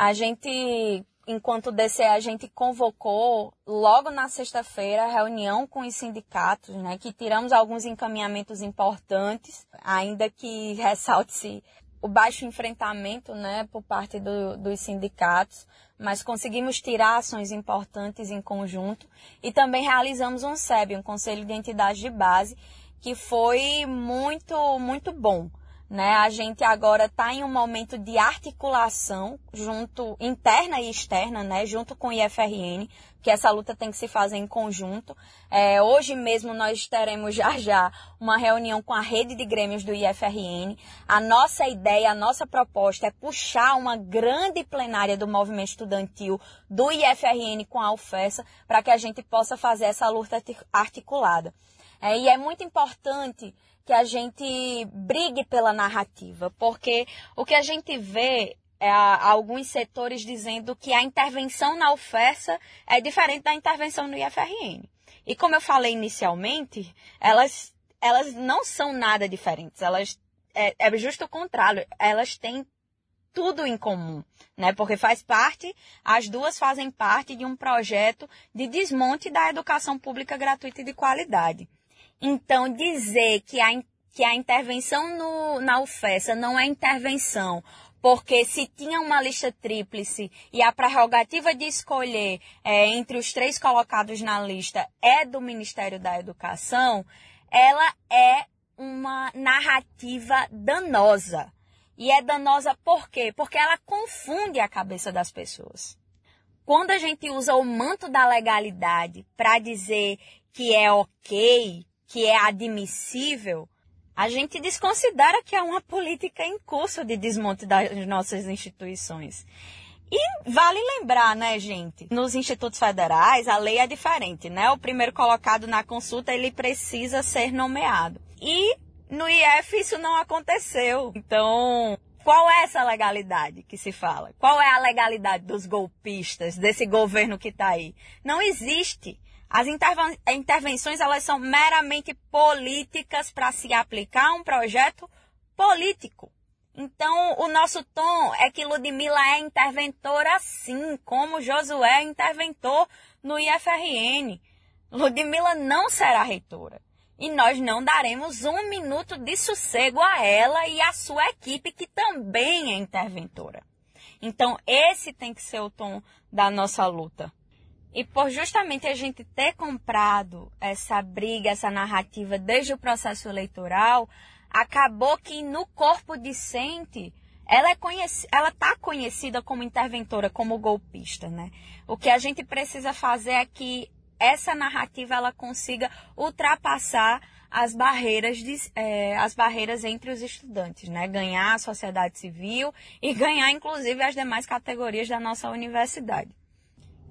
A 0.00 0.12
gente, 0.12 1.04
enquanto 1.26 1.72
DCE, 1.72 2.04
a 2.04 2.20
gente 2.20 2.46
convocou 2.46 3.52
logo 3.66 4.10
na 4.12 4.28
sexta-feira 4.28 5.08
reunião 5.08 5.66
com 5.66 5.80
os 5.80 5.92
sindicatos, 5.92 6.76
né, 6.76 6.96
que 6.96 7.12
tiramos 7.12 7.50
alguns 7.50 7.84
encaminhamentos 7.84 8.62
importantes, 8.62 9.66
ainda 9.82 10.30
que 10.30 10.74
ressalte-se 10.80 11.64
o 12.00 12.06
baixo 12.06 12.44
enfrentamento, 12.44 13.34
né, 13.34 13.66
por 13.72 13.82
parte 13.82 14.20
do, 14.20 14.56
dos 14.56 14.78
sindicatos, 14.78 15.66
mas 15.98 16.22
conseguimos 16.22 16.80
tirar 16.80 17.16
ações 17.16 17.50
importantes 17.50 18.30
em 18.30 18.40
conjunto 18.40 19.08
e 19.42 19.50
também 19.50 19.82
realizamos 19.82 20.44
um 20.44 20.54
SEB, 20.54 20.96
um 20.96 21.02
Conselho 21.02 21.44
de 21.44 21.52
Entidades 21.52 22.00
de 22.00 22.08
Base, 22.08 22.56
que 23.00 23.16
foi 23.16 23.84
muito, 23.84 24.78
muito 24.78 25.10
bom. 25.10 25.50
Né? 25.88 26.16
A 26.16 26.28
gente 26.28 26.62
agora 26.62 27.06
está 27.06 27.32
em 27.32 27.42
um 27.42 27.50
momento 27.50 27.96
de 27.96 28.18
articulação 28.18 29.38
junto 29.54 30.16
interna 30.20 30.78
e 30.80 30.90
externa, 30.90 31.42
né? 31.42 31.64
junto 31.64 31.96
com 31.96 32.08
o 32.08 32.12
IFRN, 32.12 32.86
que 33.22 33.30
essa 33.30 33.50
luta 33.50 33.74
tem 33.74 33.90
que 33.90 33.96
se 33.96 34.06
fazer 34.06 34.36
em 34.36 34.46
conjunto. 34.46 35.16
É, 35.50 35.80
hoje 35.82 36.14
mesmo 36.14 36.52
nós 36.52 36.86
teremos 36.86 37.34
já 37.34 37.58
já 37.58 37.90
uma 38.20 38.36
reunião 38.36 38.82
com 38.82 38.92
a 38.92 39.00
rede 39.00 39.34
de 39.34 39.46
grêmios 39.46 39.82
do 39.82 39.94
IFRN. 39.94 40.76
A 41.06 41.20
nossa 41.20 41.66
ideia, 41.66 42.10
a 42.10 42.14
nossa 42.14 42.46
proposta 42.46 43.06
é 43.06 43.10
puxar 43.10 43.74
uma 43.74 43.96
grande 43.96 44.64
plenária 44.64 45.16
do 45.16 45.26
movimento 45.26 45.70
estudantil 45.70 46.38
do 46.68 46.92
IFRN 46.92 47.64
com 47.66 47.80
a 47.80 47.92
UFESA 47.92 48.44
para 48.66 48.82
que 48.82 48.90
a 48.90 48.96
gente 48.98 49.22
possa 49.22 49.56
fazer 49.56 49.86
essa 49.86 50.06
luta 50.10 50.42
articulada. 50.70 51.54
É, 52.00 52.16
e 52.16 52.28
é 52.28 52.36
muito 52.36 52.62
importante 52.62 53.54
que 53.88 53.92
a 53.94 54.04
gente 54.04 54.84
brigue 54.92 55.46
pela 55.46 55.72
narrativa, 55.72 56.50
porque 56.58 57.06
o 57.34 57.42
que 57.42 57.54
a 57.54 57.62
gente 57.62 57.96
vê 57.96 58.54
é 58.78 58.90
alguns 58.90 59.68
setores 59.68 60.20
dizendo 60.20 60.76
que 60.76 60.92
a 60.92 61.02
intervenção 61.02 61.74
na 61.74 61.90
oferta 61.90 62.60
é 62.86 63.00
diferente 63.00 63.44
da 63.44 63.54
intervenção 63.54 64.06
no 64.06 64.14
IFRN. 64.14 64.86
E 65.26 65.34
como 65.34 65.54
eu 65.54 65.60
falei 65.62 65.94
inicialmente, 65.94 66.94
elas, 67.18 67.74
elas 67.98 68.34
não 68.34 68.62
são 68.62 68.92
nada 68.92 69.26
diferentes. 69.26 69.80
Elas 69.80 70.20
é, 70.54 70.74
é 70.78 70.98
justo 70.98 71.24
o 71.24 71.28
contrário. 71.28 71.86
Elas 71.98 72.36
têm 72.36 72.66
tudo 73.32 73.64
em 73.64 73.78
comum, 73.78 74.22
né? 74.54 74.74
Porque 74.74 74.98
faz 74.98 75.22
parte, 75.22 75.74
as 76.04 76.28
duas 76.28 76.58
fazem 76.58 76.90
parte 76.90 77.34
de 77.34 77.46
um 77.46 77.56
projeto 77.56 78.28
de 78.54 78.66
desmonte 78.66 79.30
da 79.30 79.48
educação 79.48 79.98
pública 79.98 80.36
gratuita 80.36 80.82
e 80.82 80.84
de 80.84 80.92
qualidade. 80.92 81.66
Então, 82.20 82.68
dizer 82.68 83.40
que 83.42 83.60
a, 83.60 83.82
que 84.12 84.24
a 84.24 84.34
intervenção 84.34 85.16
no, 85.16 85.60
na 85.60 85.80
UFESA 85.80 86.34
não 86.34 86.58
é 86.58 86.64
intervenção, 86.66 87.62
porque 88.00 88.44
se 88.44 88.66
tinha 88.66 89.00
uma 89.00 89.20
lista 89.22 89.52
tríplice 89.52 90.30
e 90.52 90.62
a 90.62 90.72
prerrogativa 90.72 91.54
de 91.54 91.64
escolher 91.64 92.40
é, 92.64 92.86
entre 92.86 93.18
os 93.18 93.32
três 93.32 93.58
colocados 93.58 94.20
na 94.20 94.40
lista 94.40 94.88
é 95.02 95.24
do 95.24 95.40
Ministério 95.40 95.98
da 95.98 96.18
Educação, 96.18 97.04
ela 97.50 97.94
é 98.10 98.46
uma 98.76 99.30
narrativa 99.34 100.46
danosa. 100.50 101.52
E 101.96 102.12
é 102.12 102.22
danosa 102.22 102.76
por 102.84 103.10
quê? 103.10 103.32
Porque 103.34 103.58
ela 103.58 103.76
confunde 103.78 104.60
a 104.60 104.68
cabeça 104.68 105.10
das 105.10 105.32
pessoas. 105.32 105.98
Quando 106.64 106.92
a 106.92 106.98
gente 106.98 107.28
usa 107.30 107.56
o 107.56 107.64
manto 107.64 108.08
da 108.08 108.28
legalidade 108.28 109.26
para 109.36 109.58
dizer 109.58 110.18
que 110.52 110.74
é 110.74 110.92
ok, 110.92 111.84
que 112.08 112.24
é 112.24 112.36
admissível, 112.36 113.68
a 114.16 114.28
gente 114.28 114.58
desconsidera 114.58 115.42
que 115.44 115.54
é 115.54 115.62
uma 115.62 115.80
política 115.80 116.42
em 116.42 116.58
curso 116.58 117.04
de 117.04 117.16
desmonte 117.16 117.66
das 117.66 118.04
nossas 118.06 118.46
instituições. 118.46 119.46
E 120.10 120.50
vale 120.50 120.80
lembrar, 120.96 121.36
né, 121.36 121.58
gente? 121.58 122.08
Nos 122.10 122.34
institutos 122.34 122.78
federais, 122.78 123.46
a 123.46 123.58
lei 123.58 123.78
é 123.78 123.86
diferente, 123.86 124.48
né? 124.48 124.70
O 124.70 124.78
primeiro 124.78 125.12
colocado 125.12 125.66
na 125.66 125.84
consulta, 125.84 126.32
ele 126.32 126.50
precisa 126.50 127.22
ser 127.22 127.52
nomeado. 127.52 128.18
E 128.40 128.74
no 129.10 129.28
IF 129.28 129.76
isso 129.76 129.98
não 129.98 130.16
aconteceu. 130.16 131.12
Então, 131.14 131.98
qual 132.24 132.50
é 132.50 132.62
essa 132.62 132.82
legalidade 132.84 133.62
que 133.62 133.76
se 133.76 133.92
fala? 133.92 134.32
Qual 134.38 134.60
é 134.60 134.70
a 134.70 134.80
legalidade 134.80 135.44
dos 135.44 135.66
golpistas, 135.66 136.56
desse 136.56 136.86
governo 136.86 137.38
que 137.38 137.48
está 137.48 137.68
aí? 137.68 137.94
Não 138.24 138.40
existe. 138.40 139.20
As 139.50 139.66
intervenções 139.66 141.00
elas 141.00 141.22
são 141.22 141.38
meramente 141.38 142.12
políticas 142.30 143.30
para 143.30 143.50
se 143.50 143.72
aplicar 143.72 144.32
um 144.34 144.44
projeto 144.44 145.08
político. 145.56 146.30
Então, 146.74 147.34
o 147.38 147.48
nosso 147.48 147.82
tom 147.82 148.34
é 148.36 148.50
que 148.50 148.64
Ludmilla 148.64 149.20
é 149.34 149.40
interventora 149.40 150.38
sim, 150.38 150.96
como 151.04 151.40
Josué 151.40 152.04
é 152.04 152.14
no 153.22 153.38
IFRN. 153.38 154.40
Ludmilla 154.92 155.56
não 155.56 155.90
será 155.90 156.22
reitora. 156.22 156.80
E 157.18 157.28
nós 157.30 157.58
não 157.58 157.82
daremos 157.82 158.44
um 158.44 158.68
minuto 158.68 159.18
de 159.18 159.36
sossego 159.36 160.00
a 160.00 160.24
ela 160.24 160.68
e 160.68 160.80
a 160.80 160.92
sua 160.92 161.28
equipe, 161.30 161.72
que 161.72 161.88
também 161.88 162.74
é 162.74 162.76
interventora. 162.76 163.60
Então, 164.22 164.56
esse 164.64 165.12
tem 165.12 165.34
que 165.34 165.42
ser 165.42 165.58
o 165.58 165.70
tom 165.70 166.00
da 166.32 166.48
nossa 166.48 166.86
luta. 166.86 167.32
E 167.98 168.04
por 168.04 168.30
justamente 168.30 168.86
a 168.86 168.94
gente 168.94 169.24
ter 169.24 169.54
comprado 169.54 170.52
essa 170.60 171.02
briga, 171.02 171.50
essa 171.50 171.68
narrativa 171.68 172.38
desde 172.38 172.72
o 172.72 172.78
processo 172.78 173.28
eleitoral, 173.28 174.08
acabou 174.48 175.18
que 175.18 175.42
no 175.42 175.66
corpo 175.66 176.16
discente 176.16 177.12
ela 177.44 177.70
é 177.70 177.74
conhecida, 177.74 178.28
ela 178.32 178.50
está 178.50 178.76
conhecida 178.76 179.42
como 179.42 179.64
interventora, 179.64 180.30
como 180.30 180.58
golpista, 180.58 181.28
né? 181.28 181.50
O 181.88 181.96
que 181.96 182.08
a 182.08 182.18
gente 182.18 182.44
precisa 182.44 182.92
fazer 182.92 183.32
é 183.32 183.44
que 183.44 183.90
essa 184.16 184.54
narrativa 184.54 185.16
ela 185.16 185.32
consiga 185.32 185.90
ultrapassar 186.16 187.20
as 187.50 187.74
barreiras, 187.74 188.38
de, 188.38 188.60
é, 188.76 189.16
as 189.16 189.34
barreiras 189.34 189.82
entre 189.82 190.12
os 190.12 190.22
estudantes, 190.22 190.88
né? 190.88 191.08
Ganhar 191.08 191.52
a 191.52 191.58
sociedade 191.58 192.16
civil 192.16 192.72
e 193.02 193.12
ganhar, 193.12 193.50
inclusive, 193.50 194.00
as 194.04 194.14
demais 194.14 194.46
categorias 194.46 195.08
da 195.08 195.18
nossa 195.18 195.50
universidade. 195.50 196.30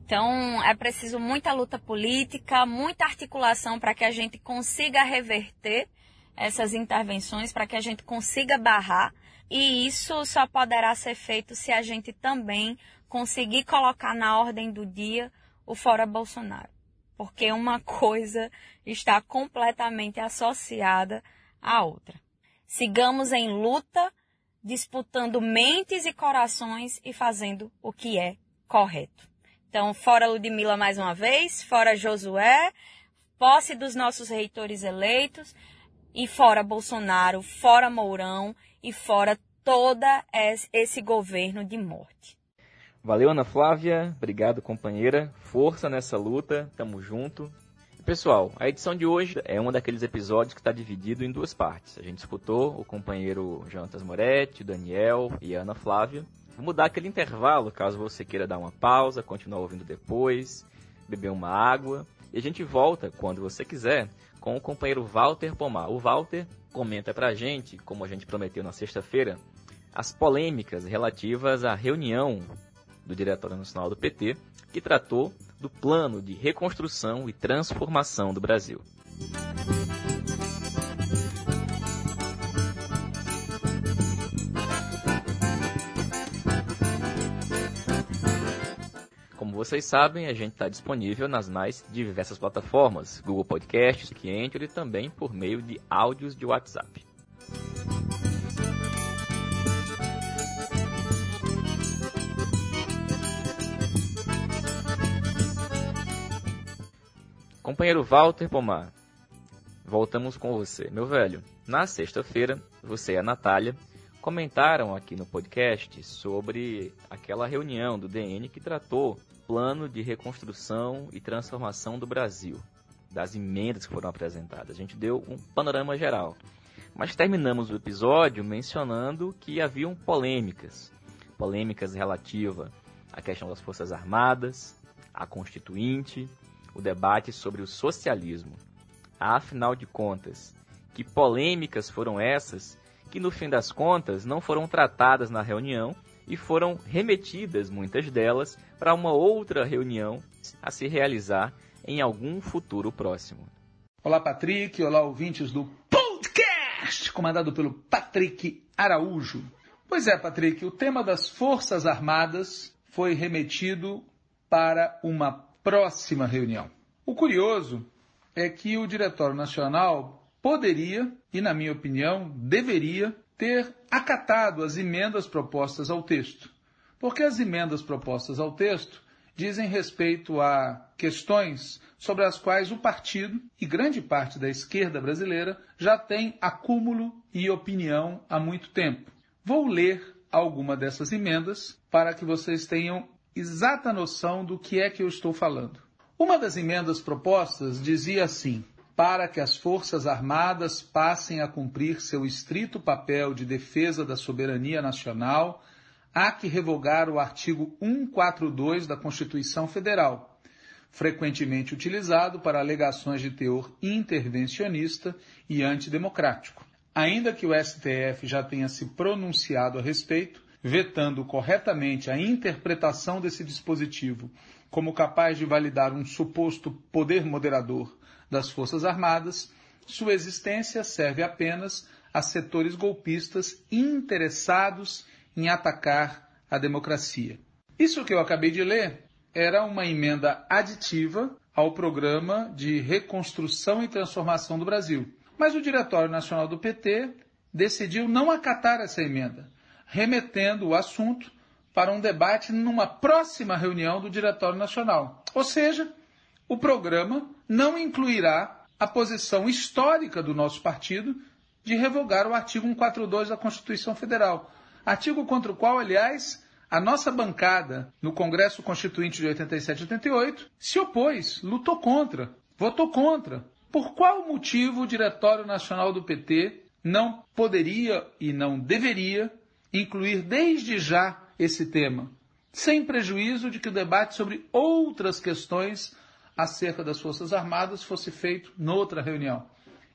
Então, 0.07 0.63
é 0.63 0.73
preciso 0.73 1.19
muita 1.19 1.51
luta 1.51 1.77
política, 1.77 2.65
muita 2.65 3.03
articulação 3.03 3.77
para 3.77 3.93
que 3.93 4.05
a 4.05 4.09
gente 4.09 4.39
consiga 4.39 5.03
reverter 5.03 5.89
essas 6.33 6.73
intervenções, 6.73 7.51
para 7.51 7.67
que 7.67 7.75
a 7.75 7.81
gente 7.81 8.03
consiga 8.03 8.57
barrar. 8.57 9.13
E 9.49 9.85
isso 9.85 10.23
só 10.23 10.47
poderá 10.47 10.95
ser 10.95 11.13
feito 11.13 11.53
se 11.55 11.73
a 11.73 11.81
gente 11.81 12.13
também 12.13 12.79
conseguir 13.09 13.65
colocar 13.65 14.15
na 14.15 14.39
ordem 14.39 14.71
do 14.71 14.85
dia 14.85 15.29
o 15.65 15.75
fora 15.75 16.05
Bolsonaro. 16.05 16.69
Porque 17.17 17.51
uma 17.51 17.77
coisa 17.83 18.49
está 18.85 19.21
completamente 19.21 20.21
associada 20.21 21.21
à 21.61 21.83
outra. 21.83 22.17
Sigamos 22.65 23.33
em 23.33 23.49
luta, 23.49 24.09
disputando 24.63 25.41
mentes 25.41 26.05
e 26.05 26.13
corações 26.13 26.97
e 27.03 27.11
fazendo 27.11 27.69
o 27.81 27.91
que 27.91 28.17
é 28.17 28.37
correto. 28.69 29.27
Então, 29.69 29.93
fora 29.93 30.27
Ludmilla 30.27 30.77
mais 30.77 30.97
uma 30.97 31.13
vez, 31.13 31.61
fora 31.63 31.95
Josué, 31.95 32.71
posse 33.37 33.75
dos 33.75 33.95
nossos 33.95 34.29
reitores 34.29 34.83
eleitos, 34.83 35.53
e 36.15 36.25
fora 36.25 36.63
Bolsonaro, 36.63 37.41
fora 37.43 37.89
Mourão 37.89 38.55
e 38.81 38.91
fora 38.91 39.37
toda 39.63 40.23
esse 40.73 41.01
governo 41.01 41.63
de 41.63 41.77
morte. 41.77 42.37
Valeu, 43.03 43.29
Ana 43.29 43.45
Flávia. 43.45 44.15
Obrigado, 44.17 44.61
companheira. 44.61 45.31
Força 45.35 45.87
nessa 45.89 46.17
luta. 46.17 46.71
Tamo 46.75 47.01
junto. 47.01 47.51
Pessoal, 48.03 48.51
a 48.57 48.67
edição 48.67 48.95
de 48.95 49.05
hoje 49.05 49.35
é 49.45 49.61
um 49.61 49.71
daqueles 49.71 50.01
episódios 50.01 50.53
que 50.53 50.59
está 50.59 50.71
dividido 50.71 51.23
em 51.23 51.31
duas 51.31 51.53
partes. 51.53 51.97
A 51.99 52.01
gente 52.01 52.19
escutou 52.19 52.79
o 52.79 52.83
companheiro 52.83 53.63
Jonatas 53.69 54.01
Moretti, 54.01 54.63
Daniel 54.63 55.31
e 55.41 55.53
Ana 55.53 55.75
Flávia. 55.75 56.25
Vamos 56.57 56.75
dar 56.75 56.85
aquele 56.85 57.07
intervalo, 57.07 57.71
caso 57.71 57.99
você 57.99 58.25
queira 58.25 58.47
dar 58.47 58.57
uma 58.57 58.71
pausa, 58.71 59.21
continuar 59.21 59.59
ouvindo 59.59 59.85
depois, 59.85 60.65
beber 61.07 61.31
uma 61.31 61.49
água. 61.49 62.05
E 62.33 62.39
a 62.39 62.41
gente 62.41 62.63
volta, 62.63 63.11
quando 63.15 63.39
você 63.39 63.63
quiser, 63.63 64.09
com 64.41 64.57
o 64.57 64.59
companheiro 64.61 65.03
Walter 65.03 65.55
Pomar. 65.55 65.87
O 65.87 65.99
Walter 65.99 66.47
comenta 66.73 67.13
pra 67.13 67.35
gente, 67.35 67.77
como 67.77 68.03
a 68.03 68.07
gente 68.07 68.25
prometeu 68.25 68.63
na 68.63 68.71
sexta-feira, 68.71 69.37
as 69.93 70.11
polêmicas 70.11 70.83
relativas 70.83 71.63
à 71.63 71.75
reunião 71.75 72.41
do 73.05 73.15
Diretório 73.15 73.55
Nacional 73.55 73.89
do 73.89 73.95
PT, 73.95 74.35
que 74.73 74.81
tratou 74.81 75.31
do 75.59 75.69
plano 75.69 76.21
de 76.21 76.33
reconstrução 76.33 77.29
e 77.29 77.33
transformação 77.33 78.33
do 78.33 78.41
Brasil. 78.41 78.81
Como 89.57 89.65
vocês 89.65 89.85
sabem, 89.85 90.27
a 90.27 90.35
gente 90.35 90.51
está 90.51 90.69
disponível 90.69 91.27
nas 91.27 91.49
mais 91.49 91.83
diversas 91.91 92.37
plataformas, 92.37 93.19
Google 93.25 93.43
Podcasts, 93.43 94.11
Anchor 94.11 94.61
e 94.61 94.67
também 94.67 95.09
por 95.09 95.33
meio 95.33 95.63
de 95.63 95.81
áudios 95.89 96.35
de 96.35 96.45
WhatsApp. 96.45 97.03
Companheiro 107.63 108.03
Walter 108.03 108.47
Pomar, 108.47 108.93
voltamos 109.83 110.37
com 110.37 110.53
você. 110.53 110.87
Meu 110.91 111.07
velho, 111.07 111.43
na 111.67 111.87
sexta-feira, 111.87 112.61
você 112.83 113.13
e 113.13 113.17
a 113.17 113.23
Natália 113.23 113.75
comentaram 114.27 114.93
aqui 114.93 115.15
no 115.15 115.25
podcast 115.25 116.03
sobre 116.03 116.93
aquela 117.09 117.47
reunião 117.47 117.97
do 117.97 118.09
DN 118.09 118.49
que 118.49 118.59
tratou 118.59 119.17
plano 119.47 119.87
de 119.87 120.01
reconstrução 120.01 121.07
e 121.13 121.21
transformação 121.21 121.97
do 121.97 122.05
Brasil, 122.05 122.59
das 123.09 123.35
emendas 123.35 123.87
que 123.87 123.93
foram 123.93 124.09
apresentadas. 124.09 124.71
A 124.71 124.73
gente 124.73 124.97
deu 124.97 125.23
um 125.29 125.37
panorama 125.55 125.97
geral. 125.97 126.35
Mas 126.93 127.15
terminamos 127.15 127.69
o 127.69 127.75
episódio 127.77 128.43
mencionando 128.43 129.33
que 129.39 129.61
haviam 129.61 129.95
polêmicas. 129.95 130.91
Polêmicas 131.37 131.93
relativas 131.93 132.69
à 133.13 133.21
questão 133.21 133.47
das 133.47 133.61
Forças 133.61 133.93
Armadas, 133.93 134.77
à 135.13 135.25
Constituinte, 135.25 136.27
o 136.75 136.81
debate 136.81 137.31
sobre 137.31 137.61
o 137.61 137.65
socialismo. 137.65 138.57
Afinal 139.17 139.73
de 139.73 139.85
contas, 139.85 140.53
que 140.93 141.05
polêmicas 141.05 141.89
foram 141.89 142.19
essas 142.19 142.77
que, 143.07 143.19
no 143.19 143.31
fim 143.31 143.49
das 143.49 143.71
contas, 143.71 144.25
não 144.25 144.41
foram 144.41 144.67
tratadas 144.67 145.29
na 145.29 145.41
reunião 145.41 145.95
e 146.27 146.35
foram 146.35 146.75
remetidas, 146.75 147.69
muitas 147.69 148.11
delas, 148.11 148.57
para 148.77 148.93
uma 148.93 149.11
outra 149.11 149.63
reunião 149.63 150.21
a 150.61 150.69
se 150.69 150.87
realizar 150.87 151.53
em 151.87 152.01
algum 152.01 152.41
futuro 152.41 152.91
próximo? 152.91 153.47
Olá, 154.03 154.19
Patrick. 154.19 154.83
Olá, 154.83 155.01
ouvintes 155.01 155.51
do 155.51 155.65
podcast, 155.89 157.11
comandado 157.11 157.53
pelo 157.53 157.73
Patrick 157.73 158.61
Araújo. 158.77 159.43
Pois 159.87 160.05
é, 160.05 160.17
Patrick, 160.17 160.65
o 160.65 160.71
tema 160.71 161.03
das 161.03 161.29
Forças 161.29 161.85
Armadas 161.85 162.75
foi 162.91 163.13
remetido 163.13 164.03
para 164.49 164.99
uma 165.01 165.31
próxima 165.63 166.25
reunião. 166.25 166.69
O 167.05 167.15
curioso 167.15 167.85
é 168.35 168.49
que 168.49 168.77
o 168.77 168.85
Diretório 168.85 169.35
Nacional 169.35 170.26
poderia, 170.47 171.11
e 171.33 171.41
na 171.41 171.53
minha 171.53 171.73
opinião, 171.73 172.31
deveria, 172.33 173.13
ter 173.37 173.75
acatado 173.91 174.63
as 174.63 174.77
emendas 174.77 175.27
propostas 175.27 175.89
ao 175.89 176.01
texto. 176.01 176.49
Porque 176.97 177.21
as 177.21 177.37
emendas 177.37 177.81
propostas 177.81 178.39
ao 178.39 178.53
texto 178.53 179.03
dizem 179.35 179.67
respeito 179.67 180.39
a 180.39 180.89
questões 180.97 181.81
sobre 181.97 182.23
as 182.23 182.39
quais 182.39 182.71
o 182.71 182.77
partido 182.77 183.41
e 183.59 183.65
grande 183.65 184.01
parte 184.01 184.39
da 184.39 184.47
esquerda 184.47 185.01
brasileira 185.01 185.59
já 185.77 185.97
tem 185.97 186.37
acúmulo 186.39 187.11
e 187.33 187.49
opinião 187.49 188.23
há 188.29 188.39
muito 188.39 188.69
tempo. 188.69 189.11
Vou 189.43 189.67
ler 189.67 190.15
alguma 190.31 190.77
dessas 190.77 191.11
emendas 191.11 191.77
para 191.91 192.13
que 192.13 192.23
vocês 192.23 192.65
tenham 192.65 193.09
exata 193.35 193.91
noção 193.91 194.45
do 194.45 194.57
que 194.57 194.79
é 194.79 194.89
que 194.89 195.03
eu 195.03 195.09
estou 195.09 195.33
falando. 195.33 195.81
Uma 196.17 196.39
das 196.39 196.55
emendas 196.55 197.01
propostas 197.01 197.83
dizia 197.83 198.23
assim: 198.23 198.63
para 198.97 199.27
que 199.27 199.39
as 199.39 199.55
Forças 199.55 200.07
Armadas 200.07 200.81
passem 200.81 201.39
a 201.39 201.47
cumprir 201.47 202.01
seu 202.01 202.25
estrito 202.25 202.79
papel 202.79 203.31
de 203.31 203.45
defesa 203.45 204.03
da 204.03 204.15
soberania 204.15 204.81
nacional, 204.81 205.63
há 206.11 206.31
que 206.31 206.47
revogar 206.47 207.07
o 207.07 207.19
artigo 207.19 207.77
142 207.79 208.87
da 208.87 208.97
Constituição 208.97 209.67
Federal, 209.67 210.41
frequentemente 210.89 211.75
utilizado 211.75 212.39
para 212.39 212.59
alegações 212.59 213.21
de 213.21 213.29
teor 213.29 213.71
intervencionista 213.83 215.15
e 215.47 215.61
antidemocrático. 215.61 216.65
Ainda 216.95 217.31
que 217.31 217.45
o 217.45 217.53
STF 217.53 218.25
já 218.25 218.41
tenha 218.41 218.67
se 218.67 218.83
pronunciado 218.95 219.77
a 219.77 219.81
respeito, 219.83 220.41
vetando 220.63 221.23
corretamente 221.23 222.09
a 222.09 222.19
interpretação 222.19 223.21
desse 223.21 223.43
dispositivo 223.43 224.31
como 224.71 224.91
capaz 224.91 225.37
de 225.37 225.45
validar 225.45 225.93
um 225.93 226.03
suposto 226.03 226.71
poder 226.91 227.23
moderador 227.23 227.95
das 228.29 228.49
Forças 228.49 228.83
Armadas, 228.83 229.51
sua 229.85 230.13
existência 230.13 230.83
serve 230.83 231.23
apenas 231.23 231.87
a 232.13 232.21
setores 232.21 232.75
golpistas 232.75 233.63
interessados 233.71 235.05
em 235.35 235.49
atacar 235.49 236.29
a 236.49 236.57
democracia. 236.57 237.39
Isso 237.77 238.03
que 238.03 238.13
eu 238.13 238.19
acabei 238.19 238.51
de 238.51 238.63
ler 238.63 239.03
era 239.33 239.63
uma 239.63 239.85
emenda 239.85 240.45
aditiva 240.49 241.35
ao 241.53 241.73
programa 241.73 242.51
de 242.55 242.79
reconstrução 242.79 243.83
e 243.83 243.87
transformação 243.87 244.57
do 244.57 244.65
Brasil. 244.65 245.11
Mas 245.37 245.53
o 245.55 245.61
Diretório 245.61 246.09
Nacional 246.09 246.47
do 246.47 246.57
PT 246.57 247.13
decidiu 247.53 248.07
não 248.07 248.31
acatar 248.31 248.81
essa 248.81 249.01
emenda, 249.01 249.47
remetendo 249.85 250.67
o 250.67 250.75
assunto 250.75 251.31
para 251.73 251.91
um 251.91 252.01
debate 252.01 252.51
numa 252.51 252.87
próxima 252.87 253.55
reunião 253.55 254.01
do 254.01 254.09
Diretório 254.09 254.57
Nacional. 254.57 255.23
Ou 255.35 255.43
seja, 255.43 255.93
o 256.47 256.57
programa 256.57 257.29
não 257.47 257.77
incluirá 257.77 258.65
a 258.79 258.85
posição 258.85 259.49
histórica 259.49 260.21
do 260.21 260.33
nosso 260.33 260.61
partido 260.61 261.15
de 261.63 261.75
revogar 261.75 262.27
o 262.27 262.33
artigo 262.33 262.65
142 262.67 263.29
da 263.29 263.37
Constituição 263.37 263.95
Federal. 263.95 264.51
Artigo 264.85 265.25
contra 265.25 265.51
o 265.51 265.55
qual, 265.55 265.79
aliás, 265.79 266.43
a 266.69 266.79
nossa 266.79 267.11
bancada 267.11 267.93
no 268.01 268.13
Congresso 268.13 268.61
Constituinte 268.61 269.21
de 269.21 269.27
87 269.27 269.79
e 269.79 269.83
88 269.83 270.51
se 270.59 270.79
opôs, 270.79 271.41
lutou 271.41 271.77
contra, 271.77 272.31
votou 272.57 272.91
contra. 272.91 273.45
Por 273.71 273.95
qual 273.95 274.27
motivo 274.27 274.81
o 274.81 274.87
Diretório 274.87 275.45
Nacional 275.45 275.91
do 275.91 276.03
PT 276.03 276.63
não 276.83 277.23
poderia 277.35 278.05
e 278.19 278.31
não 278.31 278.59
deveria 278.59 279.31
incluir 279.73 280.21
desde 280.21 280.79
já 280.79 281.21
esse 281.37 281.65
tema, 281.65 282.09
sem 282.51 282.85
prejuízo 282.85 283.51
de 283.51 283.59
que 283.59 283.69
o 283.69 283.73
debate 283.73 284.15
sobre 284.15 284.47
outras 284.51 285.19
questões 285.19 285.95
acerca 286.37 286.83
das 286.83 286.99
Forças 286.99 287.33
Armadas 287.33 287.83
fosse 287.83 288.11
feito 288.11 288.53
noutra 288.57 289.01
reunião. 289.01 289.45